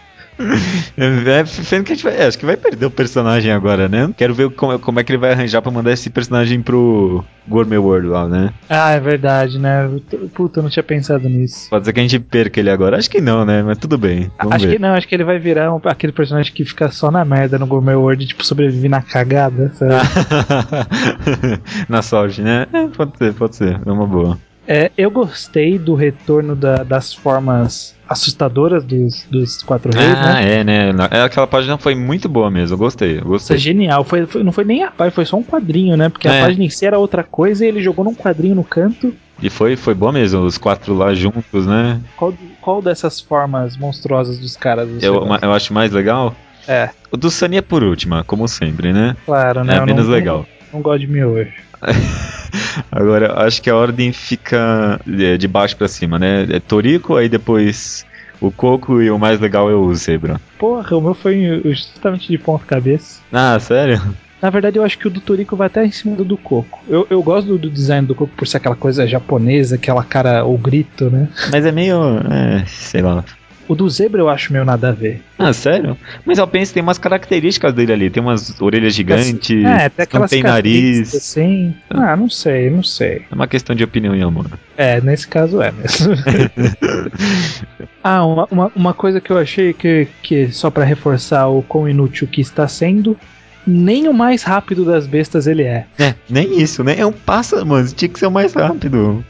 É, 0.97 1.45
sendo 1.47 1.85
que 1.85 1.93
a 1.93 1.95
gente 1.95 2.05
vai, 2.05 2.17
é, 2.17 2.27
acho 2.27 2.39
que 2.39 2.47
vai 2.47 2.57
perder 2.57 2.87
o 2.87 2.91
personagem 2.91 3.51
agora, 3.53 3.89
né? 3.89 4.11
Quero 4.17 4.35
ver 4.35 4.51
como, 4.51 4.79
como 4.79 5.01
é 5.01 5.05
que 5.05 5.13
ele 5.13 5.19
vai 5.19 5.33
arranjar 5.33 5.63
pra 5.63 5.71
mandar 5.71 5.93
esse 5.93 6.11
personagem 6.11 6.61
pro 6.63 7.25
Gourmet 7.49 7.79
World 7.79 8.09
lá, 8.09 8.29
né? 8.29 8.53
Ah, 8.69 8.91
é 8.93 9.01
verdade, 9.01 9.59
né? 9.59 9.89
Puta, 10.35 10.59
eu 10.59 10.63
não 10.63 10.71
tinha 10.71 10.83
pensado 10.83 11.29
nisso. 11.29 11.69
Pode 11.71 11.85
ser 11.85 11.93
que 11.93 12.01
a 12.01 12.03
gente 12.03 12.19
perca 12.19 12.59
ele 12.61 12.71
agora. 12.71 12.97
Acho 12.99 13.11
que 13.11 13.21
não, 13.21 13.45
né? 13.45 13.63
Mas 13.63 13.79
tudo 13.79 13.97
bem. 13.99 14.31
Vamos 14.39 14.57
acho 14.57 14.67
ver. 14.67 14.73
que 14.75 14.79
não, 14.79 14.95
acho 14.95 15.07
que 15.09 15.15
ele 15.15 15.25
vai 15.25 15.39
virar 15.39 15.73
um- 15.75 15.81
aquele 15.85 16.13
personagem 16.13 16.53
que 16.53 16.65
fica 16.65 16.91
só 16.91 17.11
na 17.11 17.25
merda 17.25 17.59
no 17.59 17.67
Gourmet 17.67 17.95
World, 17.95 18.27
tipo, 18.27 18.45
sobrevive 18.45 18.89
na 18.89 19.03
cagada, 19.03 19.73
sabe? 19.75 19.95
Na 21.89 22.03
sorte, 22.03 22.41
né? 22.43 22.67
É, 22.73 22.87
pode 22.89 23.17
ser, 23.19 23.35
pode 23.35 23.57
ser. 23.57 23.81
É 23.85 23.91
uma 23.93 24.07
boa. 24.07 24.39
É, 24.67 24.91
eu 24.97 25.11
gostei 25.11 25.79
do 25.79 25.95
retorno 25.95 26.57
da- 26.57 26.83
das 26.83 27.13
formas 27.13 27.95
assustadoras 28.09 28.85
dos, 28.85 29.27
dos 29.31 29.63
quatro 29.63 29.93
reis, 29.93 30.09
né? 30.09 30.35
Ah, 30.37 30.41
é, 30.41 30.65
né? 30.65 30.89
É, 31.11 31.21
Aquela 31.23 31.47
página 31.47 31.77
foi 31.79 31.95
muito 31.95 32.29
boa 32.29 32.51
mesmo. 32.51 32.75
Eu 32.75 32.79
gostei, 32.79 33.17
eu 33.17 33.21
é 33.21 33.25
gostei. 33.25 33.59
genial. 33.59 34.05
Foi, 34.05 34.27
foi- 34.27 34.43
não 34.43 34.53
foi 34.53 34.65
nem 34.65 34.83
a 34.83 34.91
página, 34.91 35.11
foi 35.15 35.25
só 35.27 35.37
um 35.37 35.43
quadrinho, 35.43 35.97
né? 35.97 36.09
Porque 36.09 36.29
É. 36.29 36.39
a 36.41 36.45
página 36.47 36.65
em 36.65 36.71
si 36.71 36.87
era 36.87 36.99
outra 36.99 37.23
coisa 37.23 37.65
e 37.65 37.69
ele 37.69 37.83
jogou 37.83 38.05
num 38.05 38.15
quadrinho 38.15 38.55
no 38.55 38.65
canto. 38.65 39.15
E 39.43 39.51
foi, 39.51 39.77
foi 39.77 39.95
boa 39.95 40.13
mesmo, 40.13 40.41
os 40.43 40.57
quatro 40.57 40.95
lá 40.95 41.13
juntos, 41.13 41.67
né? 41.67 42.01
Qual, 42.17 42.33
qual 42.61 42.81
dessas 42.81 43.21
formas 43.21 43.77
monstruosas 43.77 44.39
dos 44.39 44.57
caras? 44.57 44.89
Eu, 45.03 45.21
gosta? 45.21 45.45
eu 45.45 45.53
acho 45.53 45.75
mais 45.75 45.93
legal. 45.93 46.35
É, 46.67 46.89
O 47.13 47.17
do 47.19 47.31
Sunny 47.31 47.59
é 47.59 47.63
por 47.63 47.83
última, 47.83 48.25
como 48.25 48.49
sempre, 48.49 48.93
né? 48.93 49.15
claro, 49.27 49.63
né? 49.65 49.77
É 49.77 49.85
menos 49.85 50.07
não, 50.07 50.13
legal. 50.15 50.47
Não, 50.73 50.79
não 50.79 50.83
gosto 50.83 51.01
de 51.01 51.07
miojo. 51.09 51.53
Agora, 52.91 53.45
acho 53.45 53.61
que 53.61 53.71
a 53.71 53.77
ordem 53.77 54.13
fica 54.13 55.01
é, 55.07 55.37
de 55.37 55.49
baixo 55.49 55.77
pra 55.77 55.89
cima, 55.89 56.19
né? 56.19 56.47
É 56.51 56.61
Toriko, 56.61 57.17
aí 57.17 57.29
depois 57.29 58.07
o 58.41 58.51
Coco 58.51 59.01
e 59.01 59.11
o 59.11 59.19
mais 59.19 59.41
legal 59.41 59.71
é 59.71 59.75
o 59.75 59.93
Zebra. 59.95 60.41
Porra, 60.59 60.97
o 60.97 61.01
meu 61.01 61.15
foi 61.15 61.63
justamente 61.65 62.29
de 62.29 62.39
ponta 62.39 62.65
cabeça. 62.65 63.21
Ah, 63.33 63.59
sério? 63.59 64.01
Na 64.41 64.51
verdade, 64.51 64.79
eu 64.79 64.85
acho 64.85 64.99
que 64.99 65.07
o 65.07 65.11
do 65.11 65.21
Toriko 65.21 65.57
vai 65.57 65.69
até 65.69 65.87
em 65.87 65.91
cima 65.91 66.15
do 66.15 66.25
do 66.25 66.37
Coco. 66.37 66.83
Eu, 66.87 67.07
eu 67.09 67.23
gosto 67.23 67.47
do, 67.47 67.59
do 67.59 67.71
design 67.71 68.07
do 68.07 68.15
Coco 68.15 68.35
por 68.37 68.47
ser 68.47 68.59
aquela 68.59 68.77
coisa 68.77 69.07
japonesa, 69.07 69.77
aquela 69.77 70.05
cara, 70.05 70.45
o 70.45 70.59
grito, 70.59 71.09
né? 71.09 71.29
Mas 71.51 71.65
é 71.65 71.73
meio. 71.73 71.97
É, 72.31 72.65
sei 72.67 73.01
lá. 73.01 73.25
O 73.67 73.75
do 73.75 73.89
Zebra 73.89 74.21
eu 74.21 74.29
acho 74.29 74.53
meio 74.53 74.65
nada 74.65 74.91
a 74.91 74.93
ver. 74.93 75.23
Ah, 75.39 75.53
sério? 75.53 75.97
Mas 76.25 76.39
eu 76.39 76.47
penso 76.47 76.71
que 76.71 76.75
tem 76.75 76.83
umas 76.83 76.99
características 76.99 77.73
dele 77.73 77.93
ali. 77.93 78.11
Tem 78.11 78.23
umas 78.23 78.61
orelhas 78.61 78.95
gigantes, 78.95 79.65
É, 79.65 79.89
tem 79.89 80.07
não 80.13 80.27
tem 80.29 80.43
nariz. 80.43 81.15
assim. 81.15 81.75
Ah, 81.91 82.17
não 82.17 82.29
sei, 82.29 82.71
não 82.71 82.83
sei. 82.83 83.23
É 83.31 83.35
uma 83.35 83.49
questão 83.49 83.75
de 83.75 83.83
opinião 83.83 84.15
e 84.15 84.23
amor. 84.23 84.47
É, 84.77 85.01
nesse 85.01 85.27
caso 85.27 85.63
é 85.63 85.73
mesmo. 85.73 86.15
ah, 88.03 88.25
uma, 88.27 88.49
uma, 88.51 88.73
uma 88.75 88.95
coisa 88.95 89.21
que 89.21 89.31
eu 89.31 89.39
achei 89.39 89.73
que, 89.73 90.09
que 90.23 90.53
só 90.53 90.71
pra 90.71 90.85
reforçar 90.85 91.49
o 91.49 91.63
quão 91.63 91.89
inútil 91.89 92.27
que 92.29 92.41
está 92.41 92.69
sendo 92.69 93.17
nem 93.67 94.09
o 94.09 94.13
mais 94.15 94.43
rápido 94.43 94.85
das 94.85 95.07
bestas 95.07 95.47
ele 95.47 95.63
é. 95.63 95.87
É, 95.99 96.15
nem 96.29 96.61
isso, 96.61 96.83
né? 96.85 96.97
É 96.99 97.07
um 97.07 97.13
pássaro, 97.13 97.65
mano. 97.67 97.89
Tinha 97.89 98.09
que 98.09 98.19
ser 98.19 98.27
o 98.27 98.31
mais 98.31 98.53
rápido. 98.55 99.25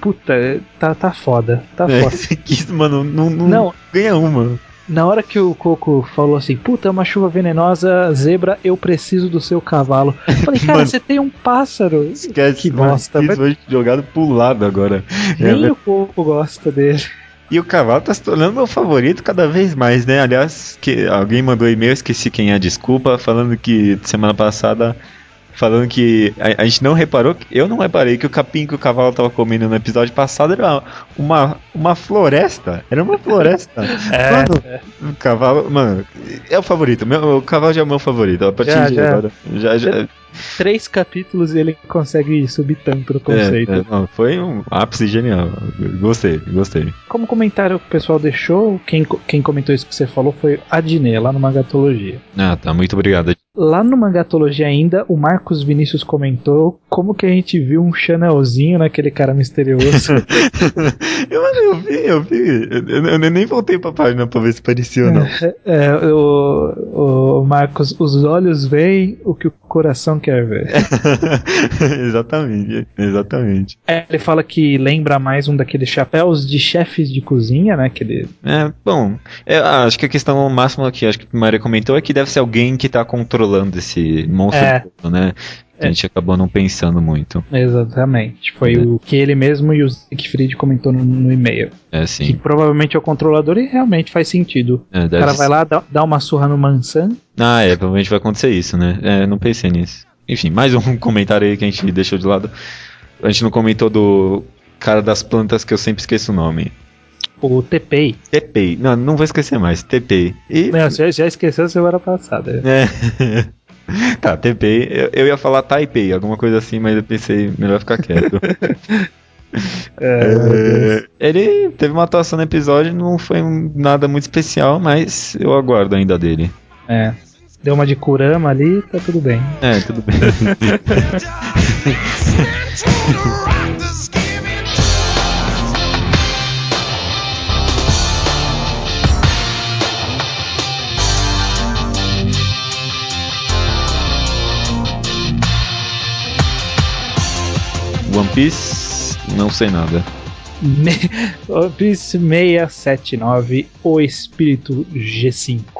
Puta, 0.00 0.60
tá, 0.78 0.94
tá 0.94 1.12
foda. 1.12 1.62
Tá 1.76 1.86
É, 1.90 2.02
foda. 2.02 2.16
isso, 2.48 2.72
mano, 2.74 3.02
não, 3.04 3.30
não, 3.30 3.48
Não. 3.48 3.74
ganha 3.92 4.16
uma. 4.16 4.58
Na 4.88 5.06
hora 5.06 5.22
que 5.22 5.38
o 5.38 5.54
Coco 5.54 6.04
falou 6.16 6.36
assim, 6.36 6.56
puta, 6.56 6.88
é 6.88 6.90
uma 6.90 7.04
chuva 7.04 7.28
venenosa, 7.28 8.12
zebra, 8.12 8.58
eu 8.64 8.76
preciso 8.76 9.28
do 9.28 9.40
seu 9.40 9.60
cavalo. 9.60 10.12
Eu 10.26 10.34
falei, 10.34 10.58
cara, 10.66 10.78
Mano. 10.78 10.86
você 10.90 10.98
tem 10.98 11.20
um 11.20 11.30
pássaro. 11.30 12.02
Esquece, 12.12 12.60
Que 12.62 12.72
mano, 12.72 12.90
bosta, 12.90 13.22
Isso 13.22 13.36
foi 13.36 13.56
jogado 13.68 14.02
pro 14.02 14.28
lado 14.30 14.64
agora. 14.64 15.04
Nem 15.38 15.64
É, 15.66 15.70
o 15.70 15.76
Coco 15.76 16.24
gosta 16.24 16.72
dele. 16.72 17.00
E 17.50 17.58
o 17.58 17.64
cavalo 17.64 18.00
tá 18.00 18.14
se 18.14 18.22
tornando 18.22 18.52
meu 18.52 18.66
favorito 18.66 19.22
cada 19.22 19.48
vez 19.48 19.74
mais, 19.74 20.06
né? 20.06 20.20
Aliás, 20.20 20.78
que 20.80 21.06
alguém 21.08 21.42
mandou 21.42 21.68
e-mail, 21.68 21.92
esqueci 21.92 22.30
quem 22.30 22.52
é, 22.52 22.58
desculpa, 22.58 23.18
falando 23.18 23.56
que 23.56 23.98
semana 24.04 24.32
passada. 24.32 24.96
Falando 25.52 25.88
que 25.88 26.32
a, 26.38 26.62
a 26.62 26.64
gente 26.64 26.82
não 26.82 26.94
reparou, 26.94 27.36
eu 27.50 27.68
não 27.68 27.76
reparei 27.76 28.16
que 28.16 28.24
o 28.24 28.30
capim 28.30 28.66
que 28.66 28.74
o 28.74 28.78
cavalo 28.78 29.12
tava 29.12 29.28
comendo 29.28 29.68
no 29.68 29.74
episódio 29.74 30.14
passado 30.14 30.52
era 30.54 30.82
uma, 31.18 31.56
uma 31.74 31.94
floresta. 31.94 32.84
Era 32.90 33.02
uma 33.02 33.18
floresta. 33.18 33.82
É, 34.10 34.30
Mano, 34.30 34.62
o 35.10 35.14
cavalo, 35.16 35.70
mano, 35.70 36.06
é 36.48 36.58
o 36.58 36.62
favorito. 36.62 37.04
Meu, 37.04 37.38
o 37.38 37.42
cavalo 37.42 37.72
já 37.74 37.80
é 37.80 37.84
o 37.84 37.86
meu 37.86 37.98
favorito. 37.98 38.44
A 38.46 38.52
partir 38.52 38.72
Já, 38.72 38.88
de 38.88 38.94
já. 38.94 39.08
agora. 39.10 39.32
Já, 39.56 39.76
já, 39.76 40.08
Três 40.56 40.86
capítulos 40.88 41.54
e 41.54 41.58
ele 41.60 41.76
consegue 41.88 42.46
subir 42.48 42.76
tanto 42.84 43.14
no 43.14 43.20
conceito. 43.20 43.72
é, 43.72 43.78
é, 43.78 43.84
não, 43.90 44.06
foi 44.06 44.38
um 44.38 44.62
ápice 44.70 45.06
genial. 45.06 45.48
Gostei, 46.00 46.38
gostei. 46.38 46.92
Como 47.08 47.26
comentário 47.26 47.78
que 47.78 47.86
o 47.86 47.90
pessoal 47.90 48.18
deixou, 48.18 48.80
quem, 48.86 49.06
quem 49.26 49.42
comentou 49.42 49.74
isso 49.74 49.86
que 49.86 49.94
você 49.94 50.06
falou 50.06 50.34
foi 50.40 50.60
a 50.70 50.80
Diné, 50.80 51.18
lá 51.18 51.32
no 51.32 51.40
Mangatologia. 51.40 52.18
Ah, 52.36 52.56
tá, 52.56 52.72
muito 52.74 52.92
obrigado. 52.94 53.34
Lá 53.56 53.82
no 53.82 53.96
Mangatologia 53.96 54.66
ainda, 54.66 55.04
o 55.08 55.16
Marcos 55.16 55.62
Vinícius 55.62 56.04
comentou 56.04 56.80
como 56.88 57.12
que 57.14 57.26
a 57.26 57.28
gente 57.28 57.58
viu 57.58 57.82
um 57.82 57.92
Chanelzinho 57.92 58.78
naquele 58.78 59.10
cara 59.10 59.34
misterioso. 59.34 60.12
eu, 61.28 61.42
eu 61.42 61.74
vi, 61.80 62.06
eu 62.06 62.22
vi. 62.22 62.38
Eu, 62.70 62.88
eu- 62.88 63.06
eu 63.24 63.30
nem 63.30 63.46
voltei 63.46 63.76
pra 63.78 63.92
página 63.92 64.26
pra 64.26 64.40
ver 64.40 64.52
se 64.52 64.62
parecia 64.62 65.06
ou 65.06 65.10
não. 65.12 65.26
É, 65.64 65.92
o, 66.12 67.40
o 67.40 67.44
Marcos, 67.44 67.94
os 67.98 68.24
olhos 68.24 68.66
veem 68.66 69.18
o 69.24 69.34
que 69.34 69.48
o 69.48 69.50
coração 69.50 70.18
quer 70.20 70.46
ver. 70.46 70.68
exatamente, 72.06 72.86
exatamente. 72.96 73.78
É, 73.86 74.04
ele 74.08 74.18
fala 74.18 74.42
que 74.42 74.78
lembra 74.78 75.18
mais 75.18 75.48
um 75.48 75.56
daqueles 75.56 75.88
chapéus 75.88 76.48
de 76.48 76.58
chefes 76.58 77.10
de 77.12 77.20
cozinha, 77.20 77.76
né? 77.76 77.86
Aquele, 77.86 78.28
É, 78.44 78.72
bom, 78.84 79.16
é, 79.46 79.58
acho 79.58 79.98
que 79.98 80.06
a 80.06 80.08
questão 80.08 80.48
máxima 80.50 80.90
que 80.92 81.06
acho 81.06 81.18
que 81.18 81.26
a 81.32 81.38
Maria 81.38 81.58
comentou 81.60 81.96
é 81.96 82.00
que 82.00 82.12
deve 82.12 82.30
ser 82.30 82.38
alguém 82.40 82.76
que 82.76 82.88
tá 82.88 83.04
controlando 83.04 83.78
esse 83.78 84.26
monstro, 84.28 84.64
É. 84.64 84.84
todo, 85.00 85.10
né? 85.12 85.32
A 85.82 85.86
gente 85.86 86.04
acabou 86.04 86.36
não 86.36 86.46
pensando 86.46 87.00
muito. 87.00 87.42
exatamente. 87.50 88.52
Foi 88.52 88.74
É. 88.74 88.78
o 88.78 88.98
que 88.98 89.16
ele 89.16 89.34
mesmo 89.34 89.72
e 89.72 89.82
o 89.82 89.88
Siegfried 89.88 90.54
comentou 90.54 90.92
no, 90.92 91.02
no 91.02 91.32
e-mail. 91.32 91.70
É, 91.90 92.02
Que 92.02 92.06
sim. 92.06 92.34
provavelmente 92.36 92.96
é 92.96 92.98
o 92.98 93.02
controlador 93.02 93.56
e 93.56 93.66
realmente 93.66 94.12
faz 94.12 94.28
sentido. 94.28 94.84
É, 94.92 95.06
O 95.06 95.10
cara 95.10 95.28
ser- 95.30 95.38
vai 95.38 95.48
lá, 95.48 95.64
dá, 95.64 95.82
dá 95.90 96.04
uma 96.04 96.20
surra 96.20 96.46
no 96.46 96.58
Mansan. 96.58 97.16
Ah, 97.38 97.62
é, 97.62 97.68
provavelmente 97.76 98.10
vai 98.10 98.18
acontecer 98.18 98.50
isso, 98.50 98.76
né? 98.76 98.98
É, 99.02 99.26
não 99.26 99.38
pensei 99.38 99.70
nisso. 99.70 100.06
Enfim, 100.30 100.48
mais 100.48 100.72
um 100.74 100.80
comentário 100.96 101.46
aí 101.46 101.56
que 101.56 101.64
a 101.64 101.70
gente 101.70 101.90
deixou 101.90 102.16
de 102.16 102.26
lado. 102.26 102.48
A 103.20 103.30
gente 103.30 103.42
não 103.42 103.50
comentou 103.50 103.90
do 103.90 104.44
cara 104.78 105.02
das 105.02 105.22
plantas 105.22 105.64
que 105.64 105.74
eu 105.74 105.78
sempre 105.78 106.00
esqueço 106.00 106.30
o 106.30 106.34
nome. 106.34 106.72
O 107.42 107.62
TPI. 107.62 108.16
TPI. 108.30 108.76
Não, 108.76 108.94
não 108.94 109.16
vou 109.16 109.24
esquecer 109.24 109.58
mais. 109.58 109.82
TPI. 109.82 110.36
E. 110.48 110.70
Não, 110.70 110.88
você 110.88 111.10
já 111.10 111.26
esqueceu 111.26 111.68
semana 111.68 111.98
passada. 111.98 112.62
É. 112.64 113.46
tá, 114.20 114.36
TPI. 114.36 114.88
Eu, 114.90 115.10
eu 115.12 115.26
ia 115.26 115.36
falar 115.36 115.62
Taipei, 115.62 116.12
alguma 116.12 116.36
coisa 116.36 116.58
assim, 116.58 116.78
mas 116.78 116.96
eu 116.96 117.02
pensei, 117.02 117.52
melhor 117.58 117.80
ficar 117.80 117.98
quieto. 117.98 118.40
É, 120.00 121.04
ele 121.18 121.70
teve 121.70 121.92
uma 121.92 122.04
atuação 122.04 122.36
no 122.36 122.44
episódio, 122.44 122.94
não 122.94 123.18
foi 123.18 123.42
nada 123.74 124.06
muito 124.06 124.22
especial, 124.22 124.78
mas 124.78 125.36
eu 125.40 125.52
aguardo 125.52 125.96
ainda 125.96 126.16
dele. 126.16 126.48
É. 126.88 127.12
Deu 127.62 127.74
uma 127.74 127.86
de 127.86 127.94
Kurama 127.94 128.48
ali, 128.48 128.80
tá 128.90 128.98
tudo 129.04 129.20
bem. 129.20 129.38
É, 129.60 129.80
tudo 129.80 130.02
bem. 130.02 130.16
One 148.16 148.28
Piece, 148.34 149.18
não 149.36 149.50
sei 149.50 149.68
nada. 149.68 150.02
Me... 150.62 150.92
One 151.46 151.70
Piece 151.72 152.18
679, 152.18 153.68
O 153.82 154.00
Espírito 154.00 154.86
G5. 154.94 155.79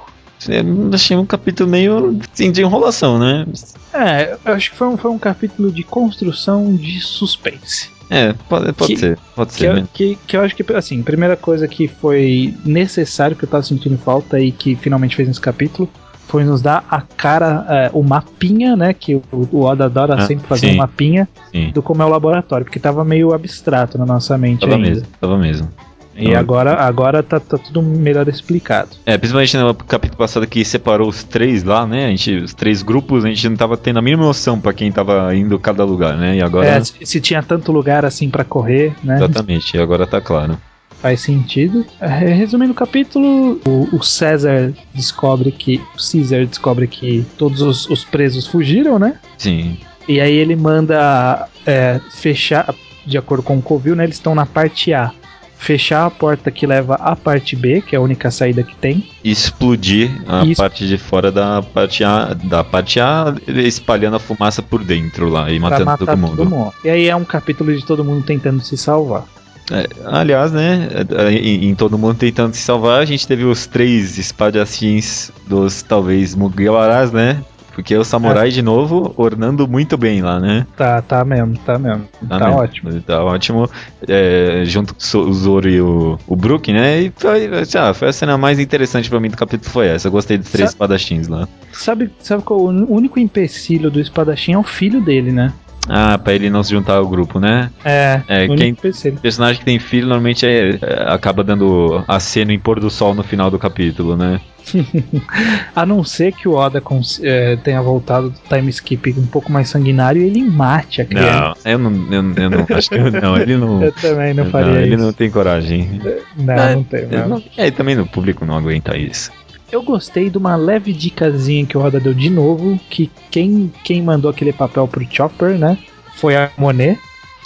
Eu 0.59 0.91
achei 0.93 1.17
um 1.17 1.25
capítulo 1.27 1.69
meio 1.71 2.19
assim, 2.33 2.51
de 2.51 2.63
enrolação, 2.63 3.19
né? 3.19 3.47
É, 3.93 4.37
eu 4.45 4.55
acho 4.55 4.71
que 4.71 4.77
foi 4.77 4.89
um, 4.89 4.97
foi 4.97 5.11
um 5.11 5.19
capítulo 5.19 5.71
de 5.71 5.83
construção 5.83 6.75
de 6.75 7.01
suspense. 7.01 7.89
É, 8.09 8.33
pode, 8.49 8.73
pode 8.73 8.95
Que- 8.95 8.99
ser, 8.99 9.19
pode 9.37 9.53
Que 9.53 9.59
ser, 9.61 9.79
eu, 9.79 9.89
que, 9.95 10.19
que 10.27 10.37
eu 10.37 10.41
acho 10.43 10.57
que, 10.57 10.65
assim, 10.75 11.01
primeira 11.03 11.37
coisa 11.37 11.69
que 11.69 11.87
foi 11.87 12.55
necessário, 12.65 13.37
que 13.37 13.45
eu 13.45 13.49
tava 13.49 13.63
sentindo 13.63 13.97
falta 13.99 14.41
e 14.41 14.51
que 14.51 14.75
finalmente 14.75 15.15
fez 15.15 15.29
nesse 15.29 15.41
capítulo, 15.41 15.89
foi 16.27 16.45
nos 16.45 16.61
dar 16.63 16.85
a 16.91 17.01
cara, 17.01 17.65
é, 17.69 17.91
o 17.93 18.03
mapinha, 18.03 18.75
né? 18.77 18.93
Que 18.95 19.15
o, 19.17 19.23
o 19.33 19.63
Oda 19.63 19.85
adora 19.87 20.15
Ah, 20.15 20.27
sempre 20.27 20.47
fazer 20.47 20.67
sim. 20.69 20.75
um 20.75 20.77
mapinha 20.77 21.29
Sim, 21.53 21.71
do 21.73 21.83
como 21.83 22.03
é 22.03 22.05
o 22.05 22.09
laboratório, 22.09 22.65
porque 22.65 22.79
tava 22.81 23.05
meio 23.05 23.33
abstrato 23.33 23.97
na 23.99 24.07
nossa 24.07 24.37
mente 24.39 24.61
tava 24.61 24.75
ainda. 24.77 24.89
mesmo, 24.89 25.07
tava 25.21 25.39
mesmo. 25.39 25.69
E 26.15 26.35
agora, 26.35 26.75
agora 26.75 27.23
tá, 27.23 27.41
tá 27.41 27.57
tudo 27.57 27.83
melhor 27.83 28.29
explicado. 28.29 28.91
É, 29.07 29.17
principalmente 29.17 29.57
no 29.57 29.75
capítulo 29.75 30.19
passado 30.19 30.47
que 30.47 30.65
separou 30.65 31.09
os 31.09 31.23
três 31.23 31.63
lá, 31.65 31.87
né? 31.87 32.07
A 32.07 32.11
gente, 32.11 32.37
os 32.37 32.55
três 32.55 32.83
grupos, 32.83 33.25
a 33.25 33.29
gente 33.29 33.49
não 33.49 33.57
tava 33.57 33.77
tendo 33.77 33.99
a 33.99 34.03
mínima 34.03 34.25
noção 34.25 34.61
pra 34.61 34.73
quem 34.73 34.91
tava 34.91 35.35
indo 35.35 35.59
cada 35.59 35.85
lugar, 35.85 36.17
né? 36.17 36.37
E 36.37 36.43
agora. 36.43 36.67
É, 36.67 36.85
se, 36.85 37.21
tinha 37.21 37.43
tanto 37.43 37.73
lugar 37.73 38.05
assim 38.05 38.29
pra 38.29 38.45
correr, 38.45 38.93
né? 39.03 39.17
Exatamente, 39.17 39.77
e 39.77 39.81
agora 39.81 40.07
tá 40.07 40.21
claro. 40.21 40.59
Faz 41.01 41.21
sentido. 41.21 41.87
É, 42.01 42.07
resumindo 42.07 42.73
o 42.73 42.75
capítulo, 42.75 43.61
o, 43.67 43.97
o 43.97 44.03
César 44.03 44.75
descobre 44.95 45.51
que. 45.51 45.81
O 45.95 46.13
Caesar 46.13 46.45
descobre 46.45 46.87
que 46.87 47.25
todos 47.39 47.63
os, 47.63 47.89
os 47.89 48.05
presos 48.05 48.47
fugiram, 48.47 48.99
né? 48.99 49.19
Sim. 49.39 49.79
E 50.07 50.21
aí 50.21 50.35
ele 50.35 50.57
manda 50.57 51.49
é, 51.65 52.01
fechar, 52.11 52.75
de 53.07 53.17
acordo 53.17 53.43
com 53.43 53.57
o 53.57 53.63
Covil, 53.63 53.97
né? 53.97 54.05
Eles 54.05 54.17
estão 54.17 54.35
na 54.35 54.45
parte 54.45 54.93
A. 54.93 55.13
Fechar 55.61 56.07
a 56.07 56.11
porta 56.11 56.51
que 56.51 56.67
leva 56.67 56.95
à 56.95 57.15
parte 57.15 57.55
B, 57.55 57.83
que 57.83 57.95
é 57.95 57.99
a 57.99 58.01
única 58.01 58.31
saída 58.31 58.63
que 58.63 58.75
tem. 58.75 59.07
Explodir 59.23 60.11
a 60.27 60.43
Isso. 60.43 60.57
parte 60.61 60.89
de 60.89 60.97
fora 60.97 61.31
da 61.31 61.61
parte 61.61 62.03
A, 62.03 62.33
da 62.33 62.65
parte 62.65 62.99
A, 62.99 63.35
espalhando 63.47 64.17
a 64.17 64.19
fumaça 64.19 64.63
por 64.63 64.83
dentro 64.83 65.29
lá 65.29 65.51
e 65.51 65.61
pra 65.61 65.69
matando 65.69 65.85
matar 65.85 66.07
todo 66.07 66.17
mundo. 66.17 66.73
E 66.83 66.89
aí 66.89 67.09
é 67.09 67.15
um 67.15 67.27
capítulo 67.27 67.77
de 67.77 67.85
todo 67.85 68.03
mundo 68.03 68.25
tentando 68.25 68.63
se 68.63 68.75
salvar. 68.79 69.27
É, 69.71 69.87
aliás, 70.07 70.51
né, 70.51 70.89
é, 71.17 71.33
em, 71.33 71.69
em 71.69 71.75
todo 71.75 71.97
mundo 71.97 72.17
tentando 72.17 72.55
se 72.55 72.63
salvar, 72.63 73.01
a 73.01 73.05
gente 73.05 73.27
teve 73.27 73.45
os 73.45 73.67
três 73.67 74.19
espadachins 74.19 75.31
dos, 75.47 75.83
talvez, 75.83 76.35
Mugiwaras, 76.35 77.13
né? 77.13 77.45
Porque 77.81 77.97
o 77.97 78.05
samurai, 78.05 78.49
É. 78.49 78.51
de 78.51 78.61
novo, 78.63 79.15
ornando 79.17 79.67
muito 79.67 79.97
bem 79.97 80.21
lá, 80.21 80.39
né? 80.39 80.67
Tá, 80.77 81.01
tá 81.01 81.25
mesmo, 81.25 81.57
tá 81.59 81.79
mesmo. 81.79 82.07
Tá, 82.29 82.39
mesmo. 82.39 82.55
ótimo. 82.55 83.01
Tá 83.01 83.25
ótimo. 83.25 83.71
É, 84.07 84.63
junto 84.67 84.95
com 84.95 85.19
o 85.19 85.33
Zoro 85.33 85.69
e 85.69 85.81
o, 85.81 86.19
o 86.27 86.37
Brook, 86.37 86.71
né? 86.73 87.01
E 87.01 87.13
foi, 87.17 87.51
ah, 87.79 87.95
foi 87.95 88.09
a 88.09 88.13
cena 88.13 88.37
mais 88.37 88.59
interessante 88.59 89.09
pra 89.09 89.19
mim 89.19 89.31
do 89.31 89.37
capítulo 89.37 89.71
foi 89.71 89.89
essa. 89.89 90.09
Eu 90.09 90.13
gostei 90.13 90.37
dos 90.37 90.51
três 90.51 90.71
espadachins 90.71 91.27
lá. 91.27 91.49
Sabe, 91.73 92.11
sabe 92.21 92.43
qual 92.43 92.61
o 92.61 92.69
único 92.69 93.19
empecilho 93.19 93.91
do 93.91 93.99
espadachim 93.99 94.53
é 94.53 94.59
o 94.59 94.63
filho 94.63 95.01
dele, 95.01 95.33
né? 95.33 95.53
Ah, 95.89 96.19
pra 96.19 96.35
ele 96.35 96.51
não 96.51 96.63
se 96.63 96.71
juntar 96.71 96.95
ao 96.97 97.09
grupo, 97.09 97.41
né? 97.41 97.71
É, 97.85 98.23
É, 98.29 98.47
quem-. 98.49 98.75
Personagem 99.21 99.59
que 99.59 99.65
tem 99.65 99.79
filho 99.79 100.07
normalmente 100.07 100.47
é, 100.47 100.79
é, 100.81 101.13
acaba 101.13 101.43
dando 101.43 102.05
aceno 102.07 102.53
em 102.53 102.59
pôr 102.59 102.79
do 102.79 102.91
sol 102.91 103.15
no 103.15 103.23
final 103.23 103.51
do 103.51 103.59
capítulo, 103.59 104.17
né? 104.17 104.41
A 105.75 105.85
não 105.87 106.05
ser 106.05 106.33
que 106.33 106.47
o 106.47 106.53
Oda 106.53 106.83
é, 107.23 107.57
tenha 107.57 107.81
voltado 107.83 108.31
do 108.31 108.39
time 108.49 108.69
skip 108.71 109.15
um 109.19 109.27
pouco 109.27 109.51
mais 109.51 109.69
sanguinário 109.69 110.23
e 110.23 110.27
ele 110.27 110.43
mate 110.45 111.01
a 111.01 111.05
criança. 111.05 111.55
Não, 111.65 111.73
eu 111.73 111.79
não, 111.79 111.91
eu, 112.13 112.35
eu 112.37 112.51
não 112.51 112.67
acho 112.77 112.89
que 112.91 112.99
não, 112.99 113.37
ele 113.37 113.57
não. 113.57 113.83
Eu 113.83 113.93
também 113.93 114.35
não 114.35 114.45
faria 114.47 114.81
ele 114.83 114.95
isso. 114.95 115.03
não 115.05 115.13
tem 115.13 115.31
coragem. 115.31 116.01
Não, 116.37 116.55
É, 116.55 116.75
não 116.75 116.85
tem. 116.85 117.01
Ele 117.01 117.17
não. 117.17 117.29
não- 117.31 117.43
É, 117.57 117.71
também 117.71 117.95
no 117.97 118.07
público 118.07 118.45
não 118.45 118.57
aguenta 118.57 118.97
isso. 118.97 119.33
Eu 119.73 119.83
gostei 119.83 120.29
de 120.29 120.37
uma 120.37 120.57
leve 120.57 120.93
dicasinha 120.93 121.65
que 121.65 121.79
o 121.79 121.81
Oda 121.83 122.01
deu 122.01 122.13
de 122.13 122.29
novo, 122.29 122.79
que 122.91 123.11
quem, 123.31 123.73
quem 123.85 124.03
mandou 124.03 124.31
aquele 124.31 124.53
papel 124.53 124.89
pro 124.89 125.07
Chopper, 125.09 125.59
né? 125.59 125.79
Foi 126.17 126.35
a 126.37 126.51
Monet. 126.59 126.99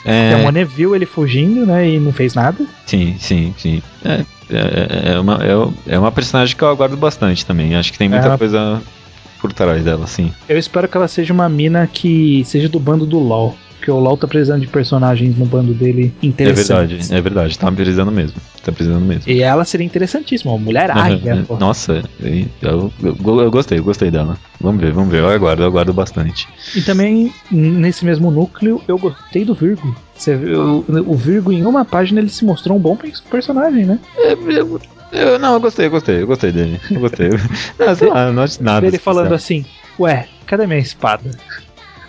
E 0.07 0.09
a 0.09 0.13
É, 0.13 0.43
Monet 0.43 0.65
viu 0.65 0.95
ele 0.97 1.07
fugindo, 1.07 1.67
né? 1.67 1.89
E 1.89 1.99
não 1.99 2.13
fez 2.13 2.35
nada. 2.35 2.65
sim, 2.87 3.17
sim, 3.19 3.55
sim. 3.59 3.83
É, 4.05 4.25
é, 4.51 5.13
é 5.15 5.19
uma, 5.21 5.39
é, 5.45 5.95
é 5.95 5.99
uma 5.99 6.11
personagem 6.13 6.57
que 6.57 6.63
eu 6.63 6.69
aguardo 6.69 6.97
bastante 6.97 7.45
também. 7.45 7.75
Acho 7.75 7.93
que 7.93 7.99
tem 7.99 8.09
muita 8.09 8.33
É. 8.33 8.39
coisa 8.39 8.83
por 9.41 9.53
trás 9.53 9.85
dela, 9.85 10.05
assim. 10.05 10.33
Eu 10.49 10.59
espero 10.59 10.89
que 10.89 10.97
ela 10.97 11.09
seja 11.09 11.33
uma 11.33 11.49
mina 11.49 11.87
que 11.87 12.43
seja 12.47 12.69
do 12.69 12.81
bando 12.81 13.05
do 13.05 13.19
LoL. 13.19 13.55
Porque 13.85 13.91
o 13.91 14.01
LoL 14.01 14.17
tá 14.17 14.27
precisando 14.27 14.63
de 14.63 14.67
personagens 14.67 15.37
no 15.37 15.45
bando 15.45 15.75
dele 15.75 16.11
É 16.23 16.27
interessantes. 16.27 16.69
verdade, 16.69 17.15
é 17.15 17.21
verdade. 17.21 17.59
Tá 17.59 17.71
precisando 17.71 18.11
mesmo. 18.11 18.41
Tá 18.65 18.73
precisando 18.73 19.05
mesmo. 19.05 19.31
E 19.31 19.43
ela 19.43 19.63
seria 19.67 19.85
interessantíssima, 19.85 20.53
uma 20.53 20.59
mulher 20.59 20.91
águia. 20.91 21.45
pô. 21.47 21.59
Nossa, 21.59 22.03
eu, 22.19 22.47
eu, 22.63 22.93
eu- 23.03 23.41
eu 23.43 23.51
gostei, 23.51 23.79
eu 23.79 23.85
gostei 23.85 24.11
dela. 24.11 24.39
Vamos 24.59 24.81
ver, 24.81 24.91
vamos 24.91 25.11
ver. 25.11 25.21
Eu 25.21 25.29
aguardo, 25.29 25.63
eu 25.63 25.67
aguardo 25.67 25.93
bastante. 25.93 26.49
E 26.75 26.81
também, 26.81 27.31
nesse 27.51 28.07
mesmo 28.07 28.31
núcleo, 28.31 28.81
eu 28.89 28.97
gostei 28.97 29.45
do 29.45 29.53
Virgo. 29.55 29.95
Você 30.17 30.35
viu, 30.35 30.83
o, 30.89 31.15
Virgo, 31.15 31.53
em 31.53 31.67
uma 31.67 31.85
página, 31.85 32.21
ele 32.21 32.31
se 32.31 32.43
mostrou 32.43 32.79
um 32.79 32.81
bom 32.81 32.97
pe- 32.97 33.13
personagem, 33.31 33.85
né? 33.85 33.99
Eu, 34.17 34.51
eu- 34.51 34.81
eu- 35.13 35.39
não, 35.39 35.53
eu 35.55 35.61
gostei, 35.61 35.85
eu 35.87 35.91
gostei, 35.91 36.23
eu 36.23 36.27
gostei 36.27 36.53
dele. 36.53 36.81
Eu 36.91 37.01
gostei. 37.01 37.29
não, 37.79 37.95
sei 37.95 38.09
lá, 38.09 38.33
não 38.33 38.43
acho 38.45 38.63
nada. 38.63 38.87
ele 38.87 38.97
falando 38.99 39.35
assim, 39.35 39.63
ué, 40.01 40.27
cadê 40.47 40.67
minha 40.67 40.79
espada? 40.81 41.31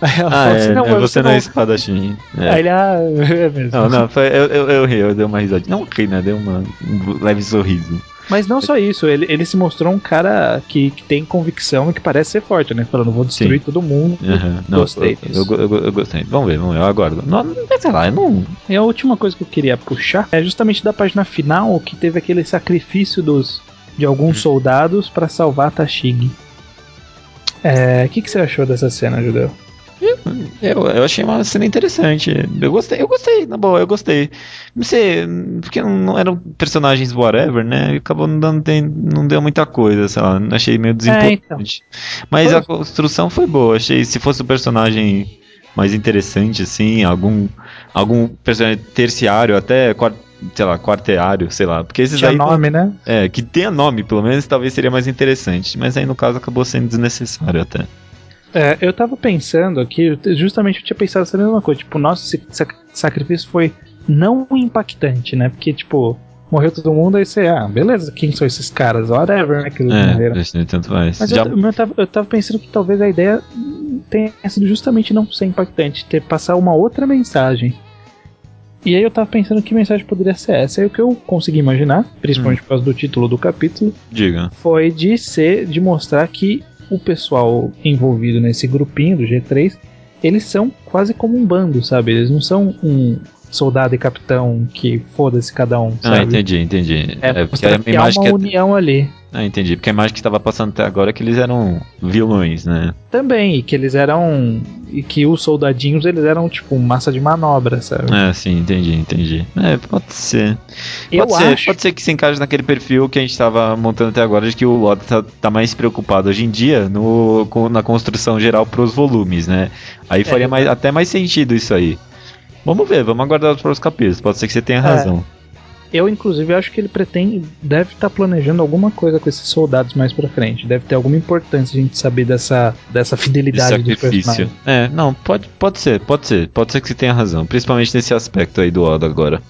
Aí 0.02 0.20
ela 0.20 0.28
Ah, 0.28 0.32
fala 0.32 0.50
é, 0.52 0.58
assim, 0.58 0.74
não, 0.74 0.86
é 0.86 0.92
mas 0.92 1.02
você 1.02 1.22
não 1.24 1.32
é 1.32 1.38
espadachim. 1.38 2.18
É. 2.38 2.50
Aí 2.50 2.60
ele, 2.60 2.70
ah, 2.70 2.96
é 3.00 3.50
mesmo. 3.50 3.70
Não, 3.72 3.90
não, 3.90 4.10
foi, 4.10 4.28
eu, 4.28 4.46
eu, 4.48 4.70
eu 4.70 4.86
ri, 4.86 4.98
eu 4.98 5.16
dei 5.16 5.26
uma 5.26 5.40
risadinha. 5.40 5.76
Não 5.76 5.86
ri, 5.86 6.08
né? 6.08 6.22
Deu 6.22 6.38
uma, 6.38 6.64
um 6.86 7.24
leve 7.24 7.42
sorriso. 7.42 8.02
Mas 8.28 8.48
não 8.48 8.60
só 8.60 8.76
isso, 8.76 9.06
ele, 9.08 9.28
ele 9.30 9.46
se 9.46 9.56
mostrou 9.56 9.94
um 9.94 10.00
cara 10.00 10.60
que, 10.68 10.90
que 10.90 11.04
tem 11.04 11.24
convicção 11.24 11.92
e 11.92 11.94
que 11.94 12.02
parece 12.02 12.32
ser 12.32 12.42
forte, 12.42 12.74
né? 12.74 12.84
Falando, 12.84 13.12
vou 13.12 13.24
destruir 13.24 13.62
todo 13.62 13.84
mundo. 13.84 14.18
Aham, 14.28 14.64
não, 14.68 14.80
Gostei 14.80 15.16
eu, 15.22 15.28
disso. 15.30 15.54
eu, 15.54 15.60
eu, 15.62 15.86
eu 15.86 15.92
gostei. 15.92 16.24
Vamos 16.24 16.48
ver, 16.48 16.58
vamos 16.58 16.74
ver, 16.74 16.82
eu 16.82 16.86
aguardo. 16.86 17.24
Não, 17.24 17.44
não- 17.44 17.56
sei 17.80 17.92
lá, 17.92 18.08
eu 18.08 18.12
não. 18.14 18.44
E 18.68 18.76
a 18.76 18.82
última 18.82 19.16
coisa 19.16 19.36
que 19.38 19.44
eu 19.44 19.48
queria 19.48 19.78
puxar 19.78 20.28
é 20.32 20.42
justamente 20.42 20.84
da 20.84 20.92
página 20.92 21.24
final 21.24 21.80
que 21.80 21.96
teve 21.96 22.18
aquele 22.18 22.44
sacrifício 22.44 23.22
dos 23.22 23.62
de 23.96 24.06
Uhum. 24.06 24.12
alguns 24.12 24.42
soldados 24.42 25.08
pra 25.08 25.28
salvar 25.28 25.72
Tashig. 25.72 26.30
É, 27.64 28.06
O 28.06 28.10
que, 28.10 28.22
que 28.24 28.30
você 28.30 28.40
achou 28.40 28.66
dessa 28.66 28.90
cena, 28.90 29.22
Judeu? 29.22 29.52
Eu, 30.62 30.88
eu 30.88 31.04
achei 31.04 31.24
uma 31.24 31.44
cena 31.44 31.66
interessante. 31.66 32.34
Eu 32.62 32.72
gostei, 32.72 33.02
eu 33.02 33.08
gostei, 33.08 33.46
na 33.46 33.56
boa, 33.58 33.80
eu 33.80 33.88
gostei. 33.88 34.30
Não 34.76 34.84
sei, 34.84 35.26
porque 35.62 35.82
não, 35.82 35.98
não 35.98 36.20
eram 36.20 36.38
personagens 36.58 37.14
whatever, 37.14 37.64
né? 37.64 37.96
Acabou 37.96 38.28
não 38.28 38.40
dando, 38.40 38.64
não 39.14 39.26
deu 39.26 39.42
muita 39.42 39.66
coisa, 39.66 40.08
sei 40.08 40.22
lá. 40.22 40.40
Achei 40.52 40.78
meio 40.78 40.94
desimportante. 40.94 41.84
Mas 42.30 42.50
Foi- 42.52 42.60
a 42.60 42.62
construção 42.62 43.30
foi 43.30 43.48
boa. 43.48 43.78
Achei 43.78 44.04
se 44.04 44.20
fosse 44.20 44.42
um 44.42 44.46
personagem 44.46 45.28
mais 45.76 45.94
interessante, 45.94 46.64
assim, 46.64 47.04
algum, 47.04 47.48
algum 47.94 48.28
personagem 48.28 48.80
terciário, 48.94 49.56
até 49.58 49.94
sei 50.54 50.66
lá, 50.66 50.78
quarteário, 50.78 51.50
sei 51.52 51.66
lá. 51.66 51.84
Porque 51.84 52.02
esses 52.02 52.18
Tinha 52.18 52.32
aí. 52.32 52.38
nome, 52.38 52.70
né? 52.70 52.92
É, 53.06 53.28
que 53.30 53.42
tenha 53.42 53.72
nome, 53.72 54.04
pelo 54.04 54.22
menos, 54.22 54.46
talvez 54.46 54.74
seria 54.74 54.92
mais 54.92 55.08
interessante. 55.08 55.78
Mas 55.78 55.96
aí 55.98 56.06
no 56.06 56.16
caso 56.16 56.38
acabou 56.38 56.64
sendo 56.66 56.88
desnecessário 56.88 57.62
até. 57.62 57.86
É, 58.56 58.78
eu 58.80 58.94
tava 58.94 59.18
pensando 59.18 59.82
aqui, 59.82 60.18
justamente 60.36 60.80
eu 60.80 60.86
tinha 60.86 60.96
pensado 60.98 61.24
essa 61.24 61.38
mesma 61.38 61.62
coisa. 61.62 61.80
Tipo, 61.80 62.00
esse 62.14 62.42
sac- 62.50 62.74
sacrifício 62.94 63.50
foi 63.50 63.74
não 64.08 64.48
impactante, 64.52 65.36
né? 65.36 65.50
Porque, 65.50 65.74
tipo, 65.74 66.18
morreu 66.50 66.72
todo 66.72 66.94
mundo, 66.94 67.18
aí 67.18 67.26
você, 67.26 67.48
ah, 67.48 67.68
beleza, 67.68 68.14
quem 68.14 68.32
são 68.32 68.48
esses 68.48 68.70
caras? 68.70 69.10
Whatever, 69.10 69.64
né? 69.64 69.70
Que 69.70 69.84
eles. 69.84 70.56
É, 70.56 70.64
tanto 70.64 70.88
faz. 70.88 71.20
Mas 71.20 71.30
Já- 71.30 71.44
eu, 71.44 71.60
eu, 71.60 71.74
tava, 71.74 71.94
eu 71.98 72.08
tava 72.08 72.26
pensando 72.28 72.58
que 72.58 72.70
talvez 72.70 73.02
a 73.02 73.10
ideia 73.10 73.42
tenha 74.10 74.32
sido 74.48 74.66
justamente 74.68 75.14
não 75.14 75.30
ser 75.30 75.46
impactante, 75.48 76.06
ter 76.06 76.22
passar 76.22 76.56
uma 76.56 76.74
outra 76.74 77.06
mensagem. 77.06 77.74
E 78.86 78.96
aí 78.96 79.02
eu 79.02 79.10
tava 79.10 79.28
pensando 79.28 79.62
que 79.64 79.74
mensagem 79.74 80.06
poderia 80.06 80.36
ser 80.36 80.54
essa. 80.54 80.80
Aí 80.80 80.88
o 80.88 80.90
que 80.92 81.02
eu 81.02 81.14
consegui 81.26 81.58
imaginar, 81.58 82.06
principalmente 82.22 82.62
por 82.62 82.70
causa 82.70 82.86
do 82.86 82.94
título 82.94 83.28
do 83.28 83.38
capítulo, 83.38 83.92
Diga. 84.12 84.50
foi 84.54 84.92
de 84.92 85.18
ser, 85.18 85.66
de 85.66 85.82
mostrar 85.82 86.26
que 86.28 86.64
o 86.90 87.00
pessoal 87.00 87.72
envolvido 87.84 88.40
nesse 88.40 88.68
grupinho 88.68 89.18
do 89.18 89.24
G3, 89.24 89.76
eles 90.24 90.44
são 90.44 90.72
quase 90.86 91.14
como 91.14 91.38
um 91.38 91.46
bando, 91.46 91.84
sabe? 91.84 92.12
Eles 92.14 92.30
não 92.30 92.42
são 92.42 92.74
um 92.84 93.18
soldado 93.52 93.96
e 93.96 93.98
capitão 93.98 94.68
que 94.74 95.02
foda-se 95.16 95.54
cada 95.54 95.80
um, 95.80 95.94
Ah, 96.04 96.18
sabe? 96.18 96.26
entendi, 96.26 96.58
entendi. 96.60 97.18
É, 97.22 97.30
É, 97.30 97.34
porque 97.46 97.66
mostrar 97.66 97.76
a 97.76 97.80
que 97.80 97.90
há 97.92 97.94
imagem 97.94 98.22
uma 98.22 98.28
que. 98.30 98.34
união 98.46 98.76
ali. 98.76 99.10
Ah, 99.38 99.44
entendi. 99.44 99.76
Porque 99.76 99.90
a 99.90 99.94
imagem 99.94 100.14
que 100.14 100.20
estava 100.20 100.40
passando 100.40 100.70
até 100.70 100.84
agora 100.84 101.10
é 101.10 101.14
que 101.14 101.22
eles 101.22 101.38
eram 101.38 101.82
vilões, 102.02 102.64
né? 102.66 102.94
Também, 103.12 103.56
e 103.58 103.62
que 103.62 103.76
eles 103.76 103.94
eram. 103.94 104.62
E 104.90 105.04
que 105.04 105.26
os 105.26 105.42
soldadinhos 105.44 106.06
eles 106.06 106.24
eram 106.24 106.48
tipo 106.48 106.80
massa 106.80 107.12
de 107.12 107.20
manobra, 107.20 107.82
sabe? 107.82 108.14
É, 108.16 108.32
sim, 108.32 108.60
entendi, 108.60 108.94
entendi. 108.96 109.46
É, 109.58 109.76
pode 109.76 110.06
ser. 110.14 110.58
Eu 111.12 111.28
pode 111.28 111.44
ser, 111.44 111.54
acho. 111.54 111.66
Pode 111.66 111.82
ser 111.82 111.92
que 111.92 112.02
se 112.02 112.12
encaixe 112.14 112.40
naquele 112.40 112.64
perfil 112.64 113.10
que 113.10 113.20
a 113.20 113.22
gente 113.22 113.32
estava 113.32 113.76
montando 113.76 114.12
até 114.12 114.22
agora, 114.22 114.48
de 114.50 114.56
que 114.56 114.66
o 114.66 114.76
Loda 114.78 115.02
tá, 115.06 115.24
tá 115.42 115.52
mais 115.52 115.74
preocupado 115.74 116.30
hoje 116.30 116.46
em 116.46 116.50
dia 116.50 116.88
no, 116.88 117.46
com- 117.50 117.68
na 117.68 117.84
construção 117.84 118.40
geral 118.40 118.66
pros 118.66 118.94
volumes, 118.94 119.48
né? 119.48 119.70
Aí 120.10 120.24
faria 120.24 120.46
É. 120.46 120.48
mais, 120.48 120.66
até 120.68 120.92
mais 120.94 121.10
sentido 121.10 121.54
isso 121.54 121.74
aí. 121.74 121.98
Vamos 122.64 122.88
ver, 122.88 123.04
vamos 123.04 123.24
aguardar 123.24 123.52
os 123.54 123.62
próximos 123.62 123.80
capítulos. 123.80 124.22
Pode 124.22 124.38
ser 124.38 124.48
que 124.48 124.54
você 124.54 124.62
tenha 124.62 124.80
É. 124.80 124.84
Eu, 125.96 126.10
inclusive, 126.10 126.54
acho 126.54 126.72
que 126.72 126.82
ele 126.82 126.88
pretende. 126.88 127.42
Deve 127.62 127.94
estar 127.94 128.10
planejando 128.10 128.62
alguma 128.62 128.92
coisa 128.92 129.20
com 129.20 129.30
esses 129.30 129.48
soldados 129.48 129.94
mais 129.94 130.12
pra 130.12 130.28
frente. 130.28 130.66
Deve 130.68 130.86
ter 130.86 130.96
alguma 130.96 131.16
importância 131.16 131.78
a 131.80 131.82
gente 131.82 131.98
saber 131.98 132.26
dessa, 132.26 132.76
dessa 132.90 133.16
De 133.16 133.22
fidelidade 133.24 133.82
do 133.84 133.90
sacrifício. 133.92 134.10
personagem. 134.22 134.50
É, 134.66 134.88
não, 134.90 135.14
pode, 135.14 135.48
pode 135.60 135.80
ser, 135.80 136.00
pode 136.02 136.28
ser. 136.28 136.50
Pode 136.50 136.72
ser 136.72 136.82
que 136.82 136.88
você 136.88 136.94
tenha 136.94 137.14
razão. 137.14 137.46
Principalmente 137.46 137.96
nesse 137.96 138.14
aspecto 138.14 138.60
aí 138.62 138.70
do 138.72 138.84
Oda 138.84 139.06
agora. 139.06 139.42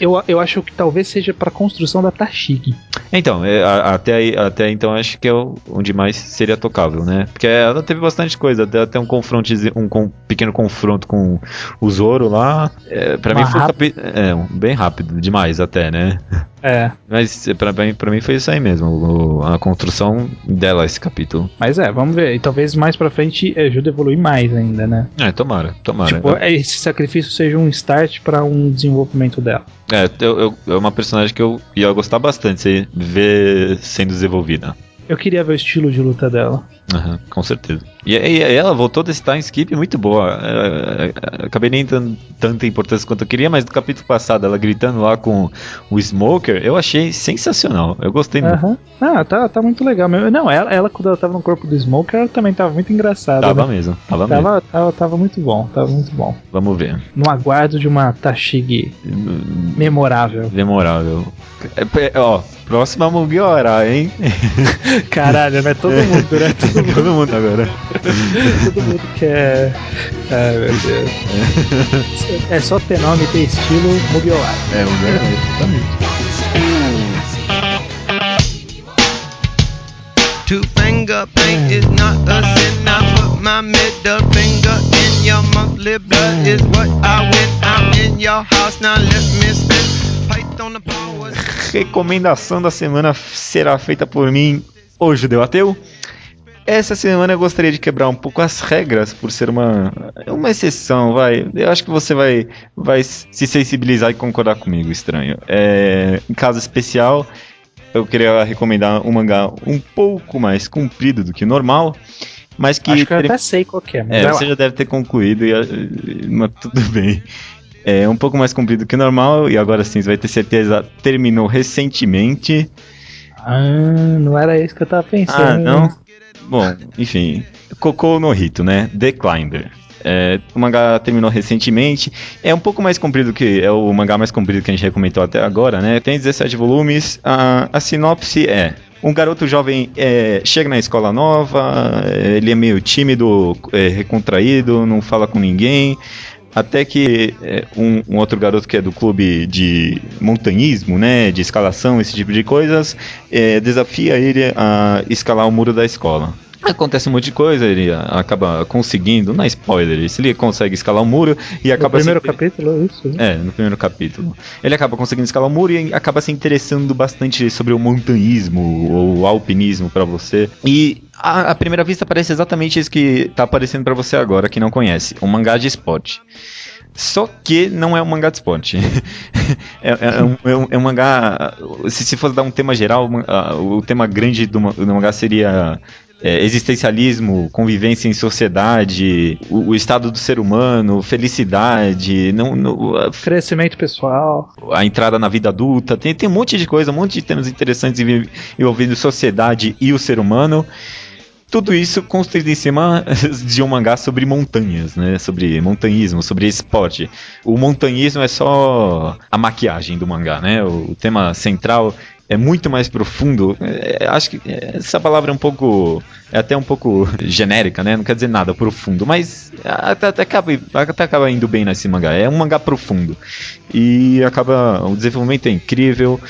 Eu, 0.00 0.22
eu 0.28 0.40
acho 0.40 0.62
que 0.62 0.72
talvez 0.72 1.08
seja 1.08 1.32
pra 1.32 1.50
construção 1.50 2.02
da 2.02 2.10
Tashig. 2.10 2.74
Então, 3.12 3.44
é, 3.44 3.62
a- 3.62 3.94
até, 3.94 4.14
aí, 4.14 4.36
até 4.36 4.70
então 4.70 4.92
acho 4.94 5.18
que 5.18 5.28
é 5.28 5.32
onde 5.70 5.92
mais 5.92 6.16
seria 6.16 6.56
tocável, 6.56 7.04
né? 7.04 7.26
Porque 7.32 7.46
ela 7.46 7.82
teve 7.82 8.00
bastante 8.00 8.36
coisa, 8.36 8.64
até, 8.64 8.80
até 8.80 8.98
um 8.98 9.06
confronto, 9.06 9.52
um 9.76 9.88
com- 9.88 10.10
pequeno 10.28 10.52
confronto 10.52 11.06
com 11.06 11.38
o 11.80 11.90
Zoro 11.90 12.28
lá. 12.28 12.70
É, 12.88 13.16
pra 13.16 13.34
mim 13.34 13.46
foi 13.46 13.60
rápido. 13.60 14.00
é, 14.00 14.34
bem 14.50 14.74
rápido, 14.74 15.20
demais 15.20 15.60
até, 15.60 15.90
né? 15.94 16.18
É, 16.62 16.90
Mas 17.08 17.46
pra, 17.58 17.72
mim, 17.72 17.94
pra 17.94 18.10
mim 18.10 18.20
foi 18.20 18.34
isso 18.36 18.50
aí 18.50 18.58
mesmo, 18.58 19.40
a 19.44 19.58
construção 19.58 20.28
dela, 20.46 20.84
esse 20.84 20.98
capítulo. 20.98 21.48
mas 21.58 21.78
é, 21.78 21.90
vamos 21.92 22.14
ver. 22.14 22.34
E 22.34 22.38
talvez 22.40 22.74
mais 22.74 22.96
pra 22.96 23.10
frente 23.10 23.54
ajude 23.58 23.88
a 23.88 23.92
evoluir 23.92 24.18
mais 24.18 24.54
ainda, 24.54 24.86
né? 24.86 25.06
É, 25.18 25.30
tomara, 25.30 25.74
tomara. 25.82 26.16
Tipo, 26.16 26.36
esse 26.38 26.78
sacrifício 26.78 27.30
seja 27.30 27.56
um 27.58 27.68
start 27.68 28.20
pra 28.22 28.42
um 28.42 28.70
desenvolvimento 28.70 29.40
dela. 29.40 29.64
É, 29.92 30.08
eu, 30.24 30.38
eu- 30.40 30.54
é 30.74 30.76
uma 30.76 30.90
personagem 30.90 31.34
que 31.34 31.42
eu 31.42 31.60
ia 31.76 31.92
gostar 31.92 32.18
bastante 32.18 32.88
de 32.92 33.04
ver 33.04 33.76
sendo 33.78 34.08
desenvolvida. 34.08 34.74
Eu 35.08 35.16
queria 35.16 35.44
ver 35.44 35.52
o 35.52 35.56
estilo 35.56 35.90
de 35.90 36.00
luta 36.00 36.30
dela. 36.30 36.62
Aham, 36.92 37.18
com 37.30 37.42
certeza. 37.42 37.84
E, 38.06 38.14
e- 38.14 38.42
ela 38.42 38.74
voltou 38.74 39.02
desse 39.02 39.22
time 39.22 39.38
skip 39.38 39.74
muito 39.74 39.96
boa. 39.98 40.38
É, 40.42 41.06
é, 41.06 41.46
acabei 41.46 41.70
nem 41.70 41.84
dando 41.84 42.16
tanta 42.38 42.66
importância 42.66 43.06
quanto 43.06 43.22
eu 43.22 43.26
queria, 43.26 43.48
mas 43.48 43.64
no 43.64 43.70
capítulo 43.70 44.06
passado, 44.06 44.44
ela 44.46 44.58
gritando 44.58 45.00
lá 45.00 45.16
com 45.16 45.50
o 45.90 45.98
Smoker, 45.98 46.62
eu 46.64 46.76
achei 46.76 47.12
sensacional. 47.12 47.96
Eu 48.00 48.12
gostei 48.12 48.42
muito. 48.42 48.54
Aham. 48.54 48.78
Ah, 49.00 49.24
tá, 49.24 49.48
tá 49.48 49.60
muito 49.62 49.84
legal 49.84 50.08
mesmo. 50.08 50.30
Não, 50.30 50.50
ela, 50.50 50.70
ela, 50.70 50.90
quando 50.90 51.08
ela 51.08 51.16
tava 51.16 51.32
no 51.32 51.42
corpo 51.42 51.66
do 51.66 51.74
Smoker, 51.74 52.20
ela 52.20 52.28
também 52.28 52.54
tava 52.54 52.72
muito 52.72 52.92
engraçada. 52.92 53.40
Tava 53.40 53.66
né? 53.66 53.74
mesmo, 53.74 53.96
tava, 54.08 54.26
mesmo. 54.26 54.42
Tava, 54.42 54.60
tava, 54.60 54.92
tava 54.92 55.16
muito 55.16 55.40
bom, 55.40 55.68
tava 55.74 55.88
muito 55.88 56.14
bom. 56.14 56.34
Vamos 56.52 56.78
ver. 56.78 57.02
No 57.14 57.30
aguardo 57.30 57.78
de 57.78 57.88
uma 57.88 58.12
Tashig 58.12 58.94
memorável. 59.76 60.48
Demorável. 60.48 61.26
É, 61.76 61.82
é, 61.82 62.12
próxima 62.66 63.10
Mugiwara, 63.10 63.86
hein? 63.88 64.10
Caralho, 65.10 65.62
né? 65.62 65.74
Todo 65.74 65.92
mundo, 65.94 66.36
né? 66.38 66.54
Todo 66.58 66.74
mundo, 66.82 66.94
Todo 66.94 67.10
mundo 67.12 67.36
agora. 67.36 67.68
todo 68.64 68.82
mundo 68.82 69.00
quer. 69.16 69.74
Ai, 70.30 70.58
meu 70.58 70.74
Deus. 70.74 71.10
É 72.50 72.60
só 72.60 72.78
ter 72.80 72.98
nome 73.00 73.24
e 73.24 73.26
ter 73.28 73.44
estilo 73.44 74.00
Mugiwara. 74.12 74.54
É, 74.72 74.84
Mugiwara, 74.84 75.20
exatamente. 75.24 76.04
Two 80.46 80.62
finger 80.76 81.26
paint 81.34 81.72
is 81.72 81.86
not 81.88 82.28
a 82.28 82.42
sin. 82.54 82.86
I 82.86 83.00
put 83.16 83.40
my 83.40 83.62
middle 83.62 84.20
finger 84.30 84.76
in 84.92 85.24
your 85.24 85.42
monthly 85.54 85.96
blood 85.98 86.46
is 86.46 86.60
what 86.64 86.88
I 87.02 87.30
win. 87.32 87.50
I'm 87.62 87.92
in 87.94 88.20
your 88.20 88.42
house 88.42 88.78
now. 88.80 88.96
Let 88.96 89.24
me 89.40 89.54
recomendação 91.72 92.60
da 92.62 92.70
semana 92.70 93.14
será 93.14 93.78
feita 93.78 94.06
por 94.06 94.30
mim, 94.30 94.64
o 94.98 95.14
Judeu 95.14 95.42
Ateu. 95.42 95.76
Essa 96.66 96.96
semana 96.96 97.34
eu 97.34 97.38
gostaria 97.38 97.70
de 97.70 97.78
quebrar 97.78 98.08
um 98.08 98.14
pouco 98.14 98.40
as 98.40 98.60
regras, 98.60 99.12
por 99.12 99.30
ser 99.30 99.50
uma, 99.50 99.92
uma 100.26 100.50
exceção, 100.50 101.12
vai. 101.12 101.46
Eu 101.54 101.70
acho 101.70 101.84
que 101.84 101.90
você 101.90 102.14
vai, 102.14 102.46
vai 102.74 103.02
se 103.02 103.46
sensibilizar 103.46 104.10
e 104.10 104.14
concordar 104.14 104.56
comigo, 104.56 104.90
estranho. 104.90 105.36
É, 105.46 106.22
em 106.28 106.32
caso 106.32 106.58
especial, 106.58 107.26
eu 107.92 108.06
queria 108.06 108.42
recomendar 108.44 109.06
um 109.06 109.12
mangá 109.12 109.48
um 109.66 109.78
pouco 109.78 110.40
mais 110.40 110.66
comprido 110.66 111.22
do 111.22 111.34
que 111.34 111.44
o 111.44 111.46
normal, 111.46 111.94
mas 112.56 112.78
que... 112.78 112.92
Acho 112.92 113.04
que 113.04 113.12
eu 113.12 113.18
até 113.18 113.36
sei 113.36 113.62
qual 113.66 113.82
que 113.82 113.98
é, 113.98 114.06
É, 114.08 114.22
você 114.32 114.44
lá. 114.44 114.48
já 114.50 114.54
deve 114.54 114.74
ter 114.74 114.86
concluído, 114.86 115.44
e, 115.44 115.50
e- 115.50 116.26
mas 116.28 116.50
tudo 116.62 116.80
bem. 116.92 117.22
É 117.84 118.08
um 118.08 118.16
pouco 118.16 118.36
mais 118.38 118.52
comprido 118.52 118.86
que 118.86 118.94
o 118.94 118.98
normal, 118.98 119.50
e 119.50 119.58
agora 119.58 119.84
sim 119.84 120.00
você 120.00 120.08
vai 120.08 120.16
ter 120.16 120.28
certeza, 120.28 120.84
terminou 121.02 121.46
recentemente. 121.46 122.70
Ah, 123.36 123.60
não 124.18 124.38
era 124.38 124.58
isso 124.58 124.74
que 124.74 124.82
eu 124.82 124.86
tava 124.86 125.02
pensando. 125.02 125.42
Ah, 125.42 125.58
não? 125.58 125.94
Bom, 126.48 126.74
enfim, 126.98 127.44
Cocô 127.78 128.18
no 128.18 128.32
Rito, 128.32 128.64
né? 128.64 128.90
The 128.98 129.12
Climber. 129.12 129.70
É, 130.06 130.38
o 130.54 130.58
mangá 130.58 130.98
terminou 130.98 131.30
recentemente. 131.30 132.12
É 132.42 132.54
um 132.54 132.58
pouco 132.58 132.82
mais 132.82 132.98
comprido 132.98 133.32
que. 133.32 133.60
É 133.62 133.70
o 133.70 133.92
mangá 133.92 134.18
mais 134.18 134.30
comprido 134.30 134.62
que 134.62 134.70
a 134.70 134.76
gente 134.76 134.90
comentou 134.90 135.22
até 135.22 135.42
agora, 135.42 135.80
né? 135.80 135.98
Tem 136.00 136.18
17 136.18 136.56
volumes. 136.56 137.18
A, 137.24 137.68
a 137.72 137.80
sinopse 137.80 138.46
é. 138.46 138.74
Um 139.02 139.12
garoto 139.12 139.46
jovem 139.46 139.90
é, 139.96 140.40
chega 140.44 140.66
na 140.66 140.78
escola 140.78 141.12
nova, 141.12 142.02
ele 142.34 142.50
é 142.50 142.54
meio 142.54 142.80
tímido, 142.80 143.54
é, 143.70 143.88
recontraído, 143.88 144.86
não 144.86 145.02
fala 145.02 145.26
com 145.26 145.38
ninguém. 145.38 145.98
Até 146.54 146.84
que 146.84 147.34
é, 147.42 147.64
um, 147.76 148.02
um 148.08 148.18
outro 148.18 148.38
garoto 148.38 148.68
que 148.68 148.76
é 148.76 148.82
do 148.82 148.92
clube 148.92 149.46
de 149.46 150.00
montanhismo, 150.20 150.98
né, 150.98 151.32
de 151.32 151.40
escalação, 151.40 152.00
esse 152.00 152.14
tipo 152.14 152.32
de 152.32 152.44
coisas, 152.44 152.96
é, 153.30 153.58
desafia 153.58 154.16
ele 154.16 154.52
a 154.56 155.04
escalar 155.10 155.48
o 155.48 155.52
muro 155.52 155.72
da 155.72 155.84
escola. 155.84 156.32
Acontece 156.66 157.08
um 157.08 157.12
monte 157.12 157.24
de 157.24 157.32
coisa, 157.32 157.64
ele 157.66 157.90
acaba 157.92 158.64
conseguindo, 158.66 159.32
não 159.34 159.44
é 159.44 159.46
spoiler, 159.46 159.98
ele 160.18 160.34
consegue 160.34 160.74
escalar 160.74 161.02
o 161.02 161.06
muro 161.06 161.36
e 161.62 161.68
No 161.68 161.74
acaba 161.74 161.90
primeiro 161.98 162.20
se- 162.20 162.26
capítulo, 162.26 162.70
é 162.82 162.84
isso. 162.86 163.08
né? 163.08 163.14
é, 163.18 163.36
no 163.36 163.52
primeiro 163.52 163.76
capítulo. 163.76 164.36
Ele 164.62 164.74
acaba 164.74 164.96
conseguindo 164.96 165.24
escalar 165.24 165.48
o 165.48 165.52
muro 165.52 165.72
e 165.72 165.92
acaba 165.92 166.20
se 166.20 166.32
interessando 166.32 166.94
bastante 166.94 167.50
sobre 167.50 167.72
o 167.72 167.78
montanhismo 167.78 168.90
ou 168.90 169.18
o 169.18 169.26
alpinismo 169.26 169.90
pra 169.90 170.04
você. 170.04 170.48
E 170.64 171.02
à, 171.16 171.50
à 171.50 171.54
primeira 171.54 171.84
vista 171.84 172.06
parece 172.06 172.32
exatamente 172.32 172.78
isso 172.78 172.90
que 172.90 173.30
tá 173.36 173.42
aparecendo 173.44 173.84
pra 173.84 173.94
você 173.94 174.16
agora, 174.16 174.48
que 174.48 174.58
não 174.60 174.70
conhece. 174.70 175.14
Um 175.20 175.26
mangá 175.26 175.56
de 175.58 175.66
esporte. 175.66 176.20
Só 176.96 177.28
que 177.42 177.68
não 177.68 177.96
é 177.96 178.00
um 178.02 178.04
mangá 178.06 178.30
de 178.30 178.36
esporte. 178.36 178.78
é, 179.82 179.90
é 180.18 180.22
um, 180.22 180.36
é 180.44 180.56
um- 180.56 180.66
é 180.70 180.78
um 180.78 180.80
mangá. 180.80 181.54
Se, 181.88 182.04
se 182.04 182.16
fosse 182.16 182.34
dar 182.36 182.42
um 182.42 182.52
tema 182.52 182.72
geral, 182.74 183.10
ah, 183.26 183.56
o 183.56 183.82
tema 183.82 184.06
grande 184.06 184.46
do, 184.46 184.60
do 184.60 184.86
mangá 184.86 185.10
seria 185.10 185.80
é, 186.26 186.42
existencialismo, 186.42 187.50
convivência 187.52 188.08
em 188.08 188.14
sociedade, 188.14 189.38
o, 189.50 189.68
o 189.68 189.74
estado 189.74 190.10
do 190.10 190.16
ser 190.16 190.38
humano, 190.38 191.02
felicidade, 191.02 192.32
não, 192.32 192.56
não- 192.56 192.96
a, 192.96 193.10
Crescimento 193.10 193.76
pessoal. 193.76 194.50
a 194.72 194.82
entrada 194.86 195.18
na 195.18 195.28
vida 195.28 195.50
adulta, 195.50 195.98
tem, 195.98 196.14
tem 196.14 196.26
um 196.26 196.32
monte 196.32 196.56
de 196.56 196.66
coisa, 196.66 196.90
um 196.90 196.94
monte 196.94 197.12
de 197.12 197.22
temas 197.22 197.46
interessantes 197.46 198.00
envolvendo 198.58 198.96
sociedade 198.96 199.76
e 199.78 199.92
o 199.92 199.98
ser 199.98 200.18
humano. 200.18 200.64
Tudo 201.50 201.72
isso 201.74 202.02
construído 202.02 202.48
em 202.48 202.54
cima 202.54 203.04
de 203.46 203.62
um 203.62 203.68
mangá 203.68 203.96
sobre 203.96 204.24
montanhas, 204.26 204.96
né? 204.96 205.18
Sobre 205.18 205.60
montanhismo, 205.60 206.22
sobre 206.22 206.48
esporte. 206.48 207.08
O 207.44 207.56
montanhismo 207.56 208.22
é 208.22 208.28
só 208.28 209.16
a 209.30 209.38
maquiagem 209.38 209.96
do 209.98 210.06
mangá, 210.06 210.40
né? 210.40 210.64
O 210.64 210.96
tema 210.98 211.32
central 211.34 211.94
é 212.28 212.36
muito 212.36 212.70
mais 212.70 212.88
profundo. 212.88 213.56
É, 213.60 214.06
acho 214.08 214.30
que 214.30 214.40
essa 214.46 214.98
palavra 215.00 215.30
é 215.30 215.34
um 215.34 215.38
pouco. 215.38 216.02
É 216.32 216.38
até 216.38 216.56
um 216.56 216.62
pouco 216.62 217.08
genérica, 217.22 217.84
né? 217.84 217.96
Não 217.96 218.02
quer 218.04 218.14
dizer 218.14 218.28
nada 218.28 218.52
profundo, 218.54 219.06
mas 219.06 219.52
até, 219.64 220.08
até 220.08 220.22
acaba, 220.22 220.52
até 220.72 221.04
acaba 221.04 221.30
indo 221.30 221.46
bem 221.46 221.64
nesse 221.64 221.86
mangá. 221.86 222.12
É 222.12 222.28
um 222.28 222.36
mangá 222.36 222.58
profundo. 222.58 223.16
E 223.72 224.22
acaba. 224.24 224.82
O 224.86 224.96
desenvolvimento 224.96 225.46
é 225.46 225.50
incrível. 225.50 226.20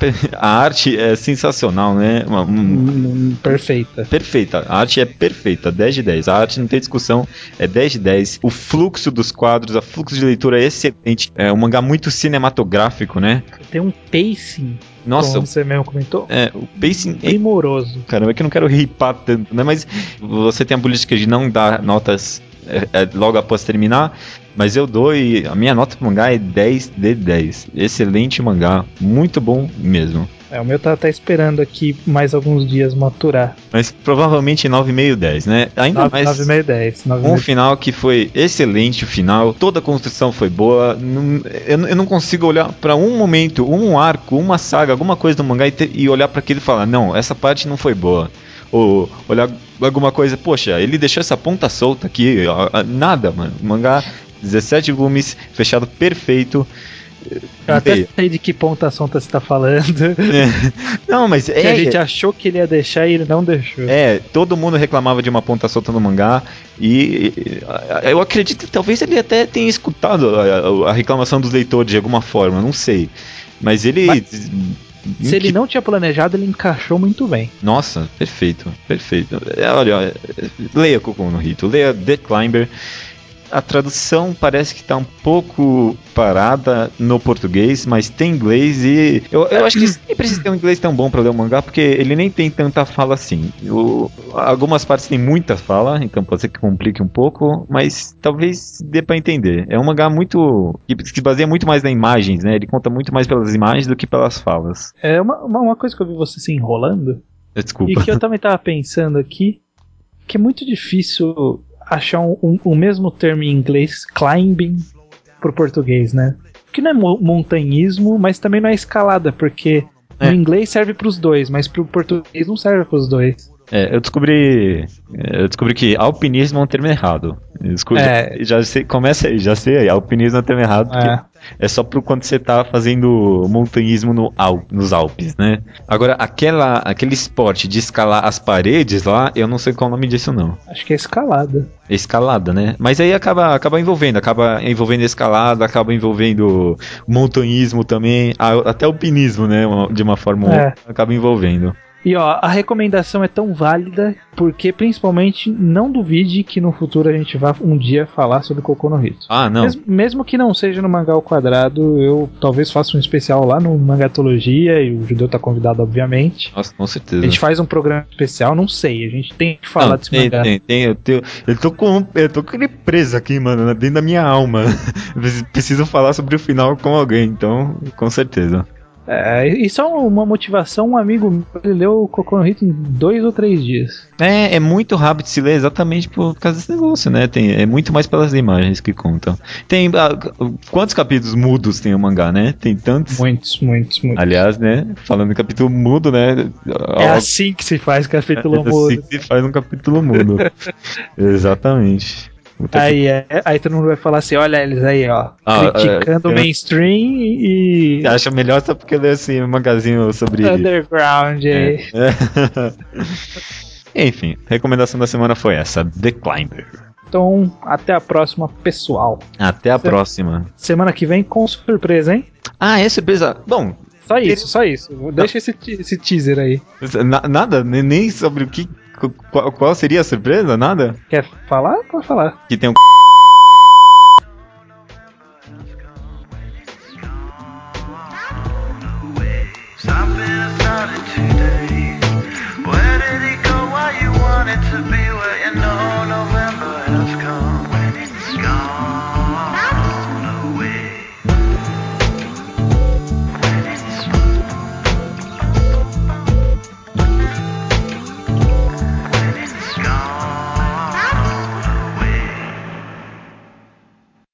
A 0.32 0.48
arte 0.62 0.98
é 0.98 1.14
sensacional, 1.14 1.94
né? 1.94 2.24
Uma- 2.26 2.42
um- 2.42 3.36
Perfeita. 3.42 4.04
Perfeita, 4.04 4.66
a 4.68 4.78
arte 4.78 5.00
é 5.00 5.04
perfeita, 5.04 5.70
10 5.70 5.94
de 5.96 6.02
10. 6.02 6.28
A 6.28 6.36
arte 6.36 6.58
não 6.58 6.66
tem 6.66 6.78
discussão, 6.78 7.26
é 7.58 7.66
10 7.66 7.92
de 7.92 7.98
10. 7.98 8.38
O 8.42 8.48
fluxo 8.50 9.10
dos 9.10 9.30
quadros, 9.30 9.76
o 9.76 9.82
fluxo 9.82 10.14
de 10.14 10.24
leitura 10.24 10.60
é 10.60 10.64
excelente. 10.64 11.30
É 11.34 11.52
um 11.52 11.56
mangá 11.56 11.82
muito 11.82 12.10
cinematográfico, 12.10 13.20
né? 13.20 13.42
Tem 13.70 13.80
um 13.80 13.90
pacing, 13.90 14.78
Nossa, 15.06 15.34
como 15.34 15.46
você 15.46 15.64
mesmo 15.64 15.84
comentou, 15.84 16.26
é, 16.28 16.50
o 16.54 16.66
pacing 16.80 17.18
é 17.22 17.28
primoroso. 17.30 18.00
Caramba, 18.06 18.30
é 18.30 18.34
que 18.34 18.42
eu 18.42 18.44
não 18.44 18.50
quero 18.50 18.66
ripar 18.66 19.14
tanto, 19.14 19.54
né? 19.54 19.62
Mas 19.62 19.86
você 20.20 20.64
tem 20.64 20.76
a 20.76 20.80
política 20.80 21.16
de 21.16 21.26
não 21.26 21.48
dar 21.48 21.82
notas 21.82 22.42
é, 22.66 22.88
é, 22.92 23.08
logo 23.14 23.38
após 23.38 23.64
terminar. 23.64 24.16
Mas 24.56 24.76
eu 24.76 24.86
dou 24.86 25.14
e 25.14 25.46
a 25.46 25.54
minha 25.54 25.74
nota 25.74 25.96
pro 25.96 26.06
mangá 26.06 26.32
é 26.32 26.38
10 26.38 26.92
de 26.96 27.14
10. 27.14 27.68
Excelente 27.74 28.42
mangá, 28.42 28.84
muito 29.00 29.40
bom 29.40 29.68
mesmo. 29.78 30.28
É, 30.50 30.60
o 30.60 30.64
meu 30.64 30.78
tá, 30.78 30.96
tá 30.96 31.08
esperando 31.08 31.60
aqui 31.60 31.96
mais 32.06 32.34
alguns 32.34 32.68
dias 32.68 32.92
maturar. 32.94 33.56
Mas 33.72 33.90
provavelmente 33.90 34.68
9,5 34.68 35.16
10, 35.16 35.46
né? 35.46 35.68
Ainda 35.76 36.00
9, 36.00 36.12
mais 36.12 36.26
9 36.26 36.44
meio 36.46 36.64
10. 36.64 37.04
9 37.06 37.28
um 37.28 37.36
final 37.36 37.76
que 37.76 37.92
foi 37.92 38.30
excelente, 38.34 39.04
o 39.04 39.06
final, 39.06 39.54
toda 39.54 39.78
a 39.78 39.82
construção 39.82 40.32
foi 40.32 40.50
boa. 40.50 40.94
Não- 41.00 41.40
eu, 41.66 41.86
eu 41.88 41.96
não 41.96 42.04
consigo 42.06 42.46
olhar 42.46 42.72
pra 42.72 42.96
um 42.96 43.16
momento, 43.16 43.68
um 43.70 43.98
arco, 43.98 44.36
uma 44.36 44.58
saga, 44.58 44.92
alguma 44.92 45.14
coisa 45.16 45.36
do 45.36 45.44
mangá 45.44 45.66
e, 45.68 45.70
ter- 45.70 45.90
e 45.94 46.08
olhar 46.08 46.26
pra 46.28 46.40
aquilo 46.40 46.58
e 46.58 46.62
falar: 46.62 46.84
não, 46.86 47.16
essa 47.16 47.34
parte 47.34 47.68
não 47.68 47.76
foi 47.76 47.94
boa. 47.94 48.30
Ou 48.72 49.10
olhar 49.28 49.48
alguma 49.80 50.12
coisa, 50.12 50.36
poxa, 50.36 50.80
ele 50.80 50.96
deixou 50.98 51.20
essa 51.20 51.36
ponta 51.36 51.68
solta 51.68 52.06
aqui. 52.06 52.44
Nada, 52.86 53.30
mano. 53.32 53.52
O 53.60 53.66
mangá, 53.66 54.02
17 54.42 54.92
volumes, 54.92 55.36
fechado 55.52 55.86
perfeito. 55.86 56.66
Eu 57.66 57.74
até 57.74 58.06
sei 58.16 58.28
de 58.28 58.38
que 58.38 58.52
pontação 58.52 59.06
você 59.06 59.28
tá 59.28 59.40
falando. 59.40 59.80
É. 60.18 60.72
Não, 61.08 61.28
mas 61.28 61.44
que 61.46 61.52
é. 61.52 61.72
a 61.72 61.74
gente 61.74 61.96
achou 61.96 62.32
que 62.32 62.48
ele 62.48 62.58
ia 62.58 62.66
deixar 62.66 63.06
e 63.06 63.14
ele 63.14 63.24
não 63.28 63.42
deixou. 63.44 63.84
É, 63.88 64.18
todo 64.32 64.56
mundo 64.56 64.76
reclamava 64.76 65.22
de 65.22 65.28
uma 65.28 65.42
ponta 65.42 65.68
solta 65.68 65.92
no 65.92 66.00
mangá 66.00 66.42
e 66.80 67.32
a- 67.68 68.10
eu 68.10 68.20
acredito 68.20 68.64
que 68.64 68.70
talvez 68.70 69.02
ele 69.02 69.18
até 69.18 69.44
tenha 69.46 69.68
escutado 69.68 70.34
a, 70.36 70.90
a 70.90 70.92
reclamação 70.92 71.40
dos 71.40 71.52
leitores 71.52 71.90
de 71.90 71.96
alguma 71.96 72.20
forma, 72.22 72.60
não 72.60 72.72
sei. 72.72 73.08
Mas 73.60 73.84
ele. 73.84 74.06
Se 75.22 75.34
ele 75.34 75.50
não 75.50 75.66
tinha 75.66 75.80
planejado, 75.80 76.36
ele 76.36 76.44
encaixou 76.46 76.98
muito 76.98 77.26
bem. 77.26 77.50
Nossa, 77.62 78.08
perfeito, 78.18 78.70
perfeito. 78.86 79.40
É, 79.56 79.70
olha, 79.70 79.94
é, 80.38 80.46
leia 80.74 81.00
Cocô 81.00 81.30
no 81.30 81.38
Rito, 81.38 81.66
leia 81.66 81.92
The 81.94 82.16
Climber. 82.18 82.68
A 83.50 83.60
tradução 83.60 84.34
parece 84.38 84.74
que 84.74 84.84
tá 84.84 84.96
um 84.96 85.04
pouco 85.04 85.96
parada 86.14 86.90
no 86.98 87.18
português, 87.18 87.84
mas 87.86 88.08
tem 88.08 88.32
inglês 88.32 88.84
e 88.84 89.22
eu, 89.30 89.46
eu 89.48 89.64
acho 89.64 89.78
que 89.78 89.86
nem 90.06 90.16
precisa 90.16 90.42
ter 90.42 90.50
um 90.50 90.54
inglês 90.54 90.78
tão 90.78 90.94
bom 90.94 91.10
pra 91.10 91.20
ler 91.20 91.30
o 91.30 91.34
mangá, 91.34 91.60
porque 91.62 91.80
ele 91.80 92.14
nem 92.14 92.30
tem 92.30 92.50
tanta 92.50 92.84
fala 92.84 93.14
assim. 93.14 93.50
O- 93.68 94.10
algumas 94.34 94.84
partes 94.84 95.08
tem 95.08 95.18
muita 95.18 95.56
fala, 95.56 95.98
então 96.04 96.22
pode 96.22 96.42
ser 96.42 96.48
que 96.48 96.60
complique 96.60 97.02
um 97.02 97.08
pouco, 97.08 97.66
mas 97.68 98.16
talvez 98.20 98.78
dê 98.84 99.02
pra 99.02 99.16
entender. 99.16 99.66
É 99.68 99.78
um 99.78 99.84
mangá 99.84 100.08
muito 100.10 100.78
que 100.86 100.96
se 101.08 101.20
baseia 101.20 101.46
muito 101.46 101.66
mais 101.66 101.82
nas 101.82 101.92
imagens, 101.92 102.44
né? 102.44 102.54
Ele 102.54 102.66
conta 102.66 102.88
muito 102.90 103.12
mais 103.12 103.26
pelas 103.26 103.54
imagens 103.54 103.86
do 103.86 103.96
que 103.96 104.06
pelas 104.06 104.38
falas. 104.38 104.92
É 105.02 105.20
uma, 105.20 105.38
uma, 105.44 105.60
uma 105.60 105.76
coisa 105.76 105.96
que 105.96 106.02
eu 106.02 106.06
vi 106.06 106.14
você 106.14 106.38
se 106.38 106.52
enrolando, 106.52 107.20
Desculpa. 107.54 107.90
e 107.90 107.96
que 107.96 108.10
eu 108.10 108.18
também 108.18 108.38
tava 108.38 108.58
pensando 108.58 109.18
aqui, 109.18 109.60
que 110.26 110.36
é 110.36 110.40
muito 110.40 110.64
difícil 110.64 111.64
achar 111.90 112.20
um, 112.20 112.36
um- 112.42 112.58
o 112.64 112.74
mesmo 112.74 113.10
termo 113.10 113.42
em 113.42 113.50
inglês, 113.50 114.06
climbing, 114.06 114.76
pro 115.40 115.52
português, 115.52 116.12
né? 116.12 116.36
Que 116.72 116.80
não 116.80 116.90
é 116.92 116.94
mo- 116.94 117.18
montanhismo, 117.20 118.18
mas 118.18 118.38
também 118.38 118.60
não 118.60 118.68
é 118.70 118.74
escalada, 118.74 119.32
porque 119.32 119.84
É. 120.18 120.28
no 120.28 120.34
inglês 120.36 120.68
serve 120.70 120.94
pros 120.94 121.18
dois, 121.18 121.50
mas 121.50 121.66
pro 121.66 121.84
português 121.84 122.46
não 122.46 122.56
serve 122.56 122.84
pros 122.84 123.08
dois. 123.08 123.50
É, 123.72 123.94
eu 123.94 124.00
descobri. 124.00 124.84
Eu 125.32 125.46
descobri 125.46 125.74
que 125.74 125.96
alpinismo 125.96 126.58
é 126.58 126.62
um 126.62 126.66
termo 126.66 126.88
errado. 126.88 127.36
Descobri- 127.60 128.02
É. 128.02 128.36
Já 128.40 128.62
sei, 128.64 128.84
começa 128.84 129.28
aí, 129.28 129.38
já 129.38 129.54
sei 129.54 129.78
aí. 129.78 129.88
Alpinismo 129.88 130.38
é 130.38 130.40
um 130.40 130.44
termo 130.44 130.60
errado, 130.62 130.92
É. 130.96 131.20
é 131.58 131.68
só 131.68 131.82
pro 131.82 132.02
quando 132.02 132.22
você 132.24 132.38
tá 132.38 132.64
fazendo 132.64 133.46
montanhismo 133.48 134.12
no 134.14 134.32
Al- 134.36 134.64
nos 134.70 134.92
Alpes, 134.92 135.36
né? 135.36 135.58
Agora, 135.88 136.14
aquela, 136.14 136.78
aquele 136.78 137.14
esporte 137.14 137.66
de 137.68 137.78
escalar 137.78 138.24
as 138.24 138.38
paredes 138.38 139.04
lá, 139.04 139.30
eu 139.34 139.46
não 139.48 139.58
sei 139.58 139.72
qual 139.72 139.88
é 139.88 139.92
o 139.92 139.96
nome 139.96 140.06
disso, 140.06 140.32
não. 140.32 140.56
Acho 140.68 140.84
que 140.86 140.92
é 140.92 140.96
escalada. 140.96 141.66
Escalada, 141.88 142.52
né? 142.52 142.76
Mas 142.78 143.00
aí 143.00 143.12
acaba, 143.12 143.54
acaba 143.54 143.80
envolvendo, 143.80 144.16
acaba 144.16 144.60
envolvendo 144.62 145.02
escalada, 145.02 145.64
acaba 145.64 145.92
envolvendo 145.92 146.76
montanhismo 147.06 147.84
também, 147.84 148.32
até 148.64 148.84
alpinismo, 148.86 149.46
né? 149.46 149.64
De 149.90 150.02
uma 150.02 150.16
forma 150.16 150.46
ou 150.46 150.52
É. 150.52 150.66
outra, 150.66 150.82
acaba 150.88 151.12
envolvendo. 151.14 151.74
E 152.04 152.16
ó, 152.16 152.38
a 152.40 152.48
recomendação 152.48 153.22
é 153.22 153.28
tão 153.28 153.52
válida 153.52 154.14
porque 154.34 154.72
principalmente 154.72 155.50
não 155.50 155.90
duvide 155.90 156.42
que 156.42 156.60
no 156.60 156.72
futuro 156.72 157.08
a 157.08 157.12
gente 157.12 157.36
vá 157.36 157.54
um 157.60 157.76
dia 157.76 158.06
falar 158.06 158.42
sobre 158.42 158.62
Cocô 158.62 158.88
no 158.88 159.04
Hito. 159.04 159.26
Ah, 159.28 159.50
não. 159.50 159.62
Mesmo, 159.62 159.82
mesmo 159.86 160.24
que 160.24 160.38
não 160.38 160.54
seja 160.54 160.80
no 160.80 160.88
Mangá 160.88 161.12
ao 161.12 161.20
Quadrado, 161.20 162.00
eu 162.00 162.30
talvez 162.40 162.70
faça 162.70 162.96
um 162.96 163.00
especial 163.00 163.44
lá 163.44 163.60
no 163.60 163.76
Mangatologia 163.78 164.80
e 164.82 164.96
o 164.96 165.06
Judeu 165.06 165.28
tá 165.28 165.38
convidado, 165.38 165.82
obviamente. 165.82 166.52
Nossa, 166.56 166.72
com 166.74 166.86
certeza. 166.86 167.22
A 167.22 167.24
gente 167.26 167.38
faz 167.38 167.60
um 167.60 167.66
programa 167.66 168.06
especial, 168.10 168.54
não 168.54 168.66
sei, 168.66 169.06
a 169.06 169.10
gente 169.10 169.34
tem 169.34 169.58
que 169.60 169.68
falar 169.68 169.90
Não, 169.90 169.96
desse 169.98 170.10
tem, 170.10 170.24
mangá. 170.24 170.42
tem, 170.42 170.58
tem, 170.58 170.82
eu, 170.84 170.94
tenho, 170.94 171.22
eu 171.46 171.56
tô 171.56 171.70
com 171.70 172.06
eu 172.14 172.28
tô 172.28 172.42
com 172.42 172.56
ele 172.56 172.68
preso 172.68 173.16
aqui, 173.16 173.38
mano, 173.38 173.74
dentro 173.74 173.96
da 173.96 174.02
minha 174.02 174.22
alma. 174.22 174.64
Preciso 175.52 175.84
falar 175.84 176.12
sobre 176.14 176.34
o 176.36 176.38
final 176.38 176.76
com 176.76 176.94
alguém, 176.94 177.24
então, 177.28 177.76
com 177.96 178.08
certeza. 178.08 178.66
É, 179.12 179.48
isso 179.48 179.80
é 179.80 179.84
uma 179.84 180.24
motivação. 180.24 180.90
Um 180.90 180.96
amigo 180.96 181.28
meu, 181.28 181.44
ele 181.64 181.74
leu 181.74 182.04
o 182.04 182.08
Cocô 182.08 182.38
no 182.38 182.46
Hito 182.46 182.64
em 182.64 182.70
dois 182.70 183.24
ou 183.24 183.32
três 183.32 183.64
dias. 183.64 184.06
É, 184.20 184.54
é 184.54 184.60
muito 184.60 184.94
rápido 184.94 185.24
de 185.24 185.30
se 185.30 185.40
ler 185.40 185.54
exatamente 185.54 186.08
por 186.08 186.38
causa 186.38 186.58
desse 186.58 186.70
negócio, 186.70 187.10
né? 187.10 187.26
Tem, 187.26 187.50
é 187.60 187.66
muito 187.66 187.92
mais 187.92 188.06
pelas 188.06 188.32
imagens 188.34 188.78
que 188.78 188.92
contam. 188.92 189.36
Tem. 189.66 189.88
ah, 189.88 190.16
quantos 190.70 190.94
capítulos 190.94 191.34
mudos 191.34 191.80
tem 191.80 191.92
o 191.92 191.98
mangá, 191.98 192.30
né? 192.30 192.54
Tem 192.60 192.76
tantos. 192.76 193.18
Muitos, 193.18 193.58
muitos, 193.58 194.00
muitos. 194.00 194.22
Aliás, 194.22 194.58
né? 194.58 194.86
Falando 195.04 195.32
em 195.32 195.34
capítulo 195.34 195.68
mudo, 195.68 196.12
né? 196.12 196.48
É 196.96 197.08
assim 197.08 197.52
que 197.52 197.64
se 197.64 197.78
faz 197.78 198.06
capítulo 198.06 198.54
É 198.54 198.58
mudo. 198.58 198.92
assim 198.92 199.02
que 199.02 199.18
se 199.18 199.26
faz 199.26 199.44
um 199.44 199.50
capítulo 199.50 200.00
mudo. 200.00 200.36
Exatamente. 201.18 202.29
Que- 202.68 202.78
Aí, 202.78 203.06
é, 203.06 203.24
aí 203.44 203.58
todo 203.58 203.74
mundo 203.76 203.86
vai 203.86 203.96
falar 203.96 204.18
assim: 204.18 204.36
olha 204.36 204.62
eles 204.62 204.82
aí, 204.84 205.08
ó, 205.08 205.30
Ah, 205.46 205.70
criticando 205.72 206.28
é, 206.28 206.30
o 206.30 206.32
é. 206.32 206.34
mainstream 206.34 207.12
e 207.20 208.00
Você 208.02 208.08
acha 208.08 208.30
melhor 208.30 208.60
só 208.60 208.74
porque 208.74 208.96
leu 208.96 209.12
assim 209.12 209.40
um 209.42 209.48
magazinho 209.48 210.12
sobre. 210.12 210.46
underground 210.48 211.44
aí. 211.44 211.78
É. 211.94 212.72
Enfim, 214.08 214.36
recomendação 214.46 214.98
da 215.00 215.06
semana 215.06 215.34
foi 215.34 215.54
essa: 215.54 215.84
The 215.84 216.12
Climber. 216.12 216.66
Então, 217.08 217.52
até 217.62 217.92
a 217.92 218.00
próxima, 218.00 218.48
pessoal. 218.48 219.18
Até 219.38 219.70
a 219.70 219.78
Certo. 219.78 219.82
próxima. 219.90 220.46
Semana 220.56 220.92
que 220.92 221.04
vem 221.04 221.24
com 221.24 221.46
surpresa, 221.46 222.14
hein? 222.14 222.24
Ah, 222.58 222.78
é 222.78 222.88
surpresa. 222.88 223.36
Bom, 223.46 223.74
Só 224.06 224.18
isso, 224.18 224.46
só 224.48 224.62
isso. 224.64 224.92
Deixa 225.12 225.38
esse, 225.38 225.54
esse 225.68 225.96
teaser 225.96 226.38
aí. 226.38 226.60
na- 227.04 227.26
nada, 227.28 227.64
nem- 227.64 227.82
nem 227.82 228.10
sobre 228.10 228.44
o 228.44 228.46
que. 228.48 228.68
Qual, 229.30 229.52
qual 229.52 229.74
seria 229.74 230.02
a 230.02 230.04
surpresa? 230.04 230.56
Nada? 230.56 230.94
Quer 231.08 231.24
falar? 231.48 231.78
Pode 231.90 232.06
falar. 232.06 232.38
Que 232.48 232.56
tem 232.56 232.68
um. 232.68 232.74
Something 239.78 240.58
started 240.58 241.02
today. 241.14 241.98
Where 242.64 242.98
did 242.98 243.22
it 243.32 243.42
go? 243.42 243.56
Why 243.72 243.98
you 244.02 244.12
want 244.20 244.48
it 244.50 244.60
to 244.70 244.82
be 244.90 245.09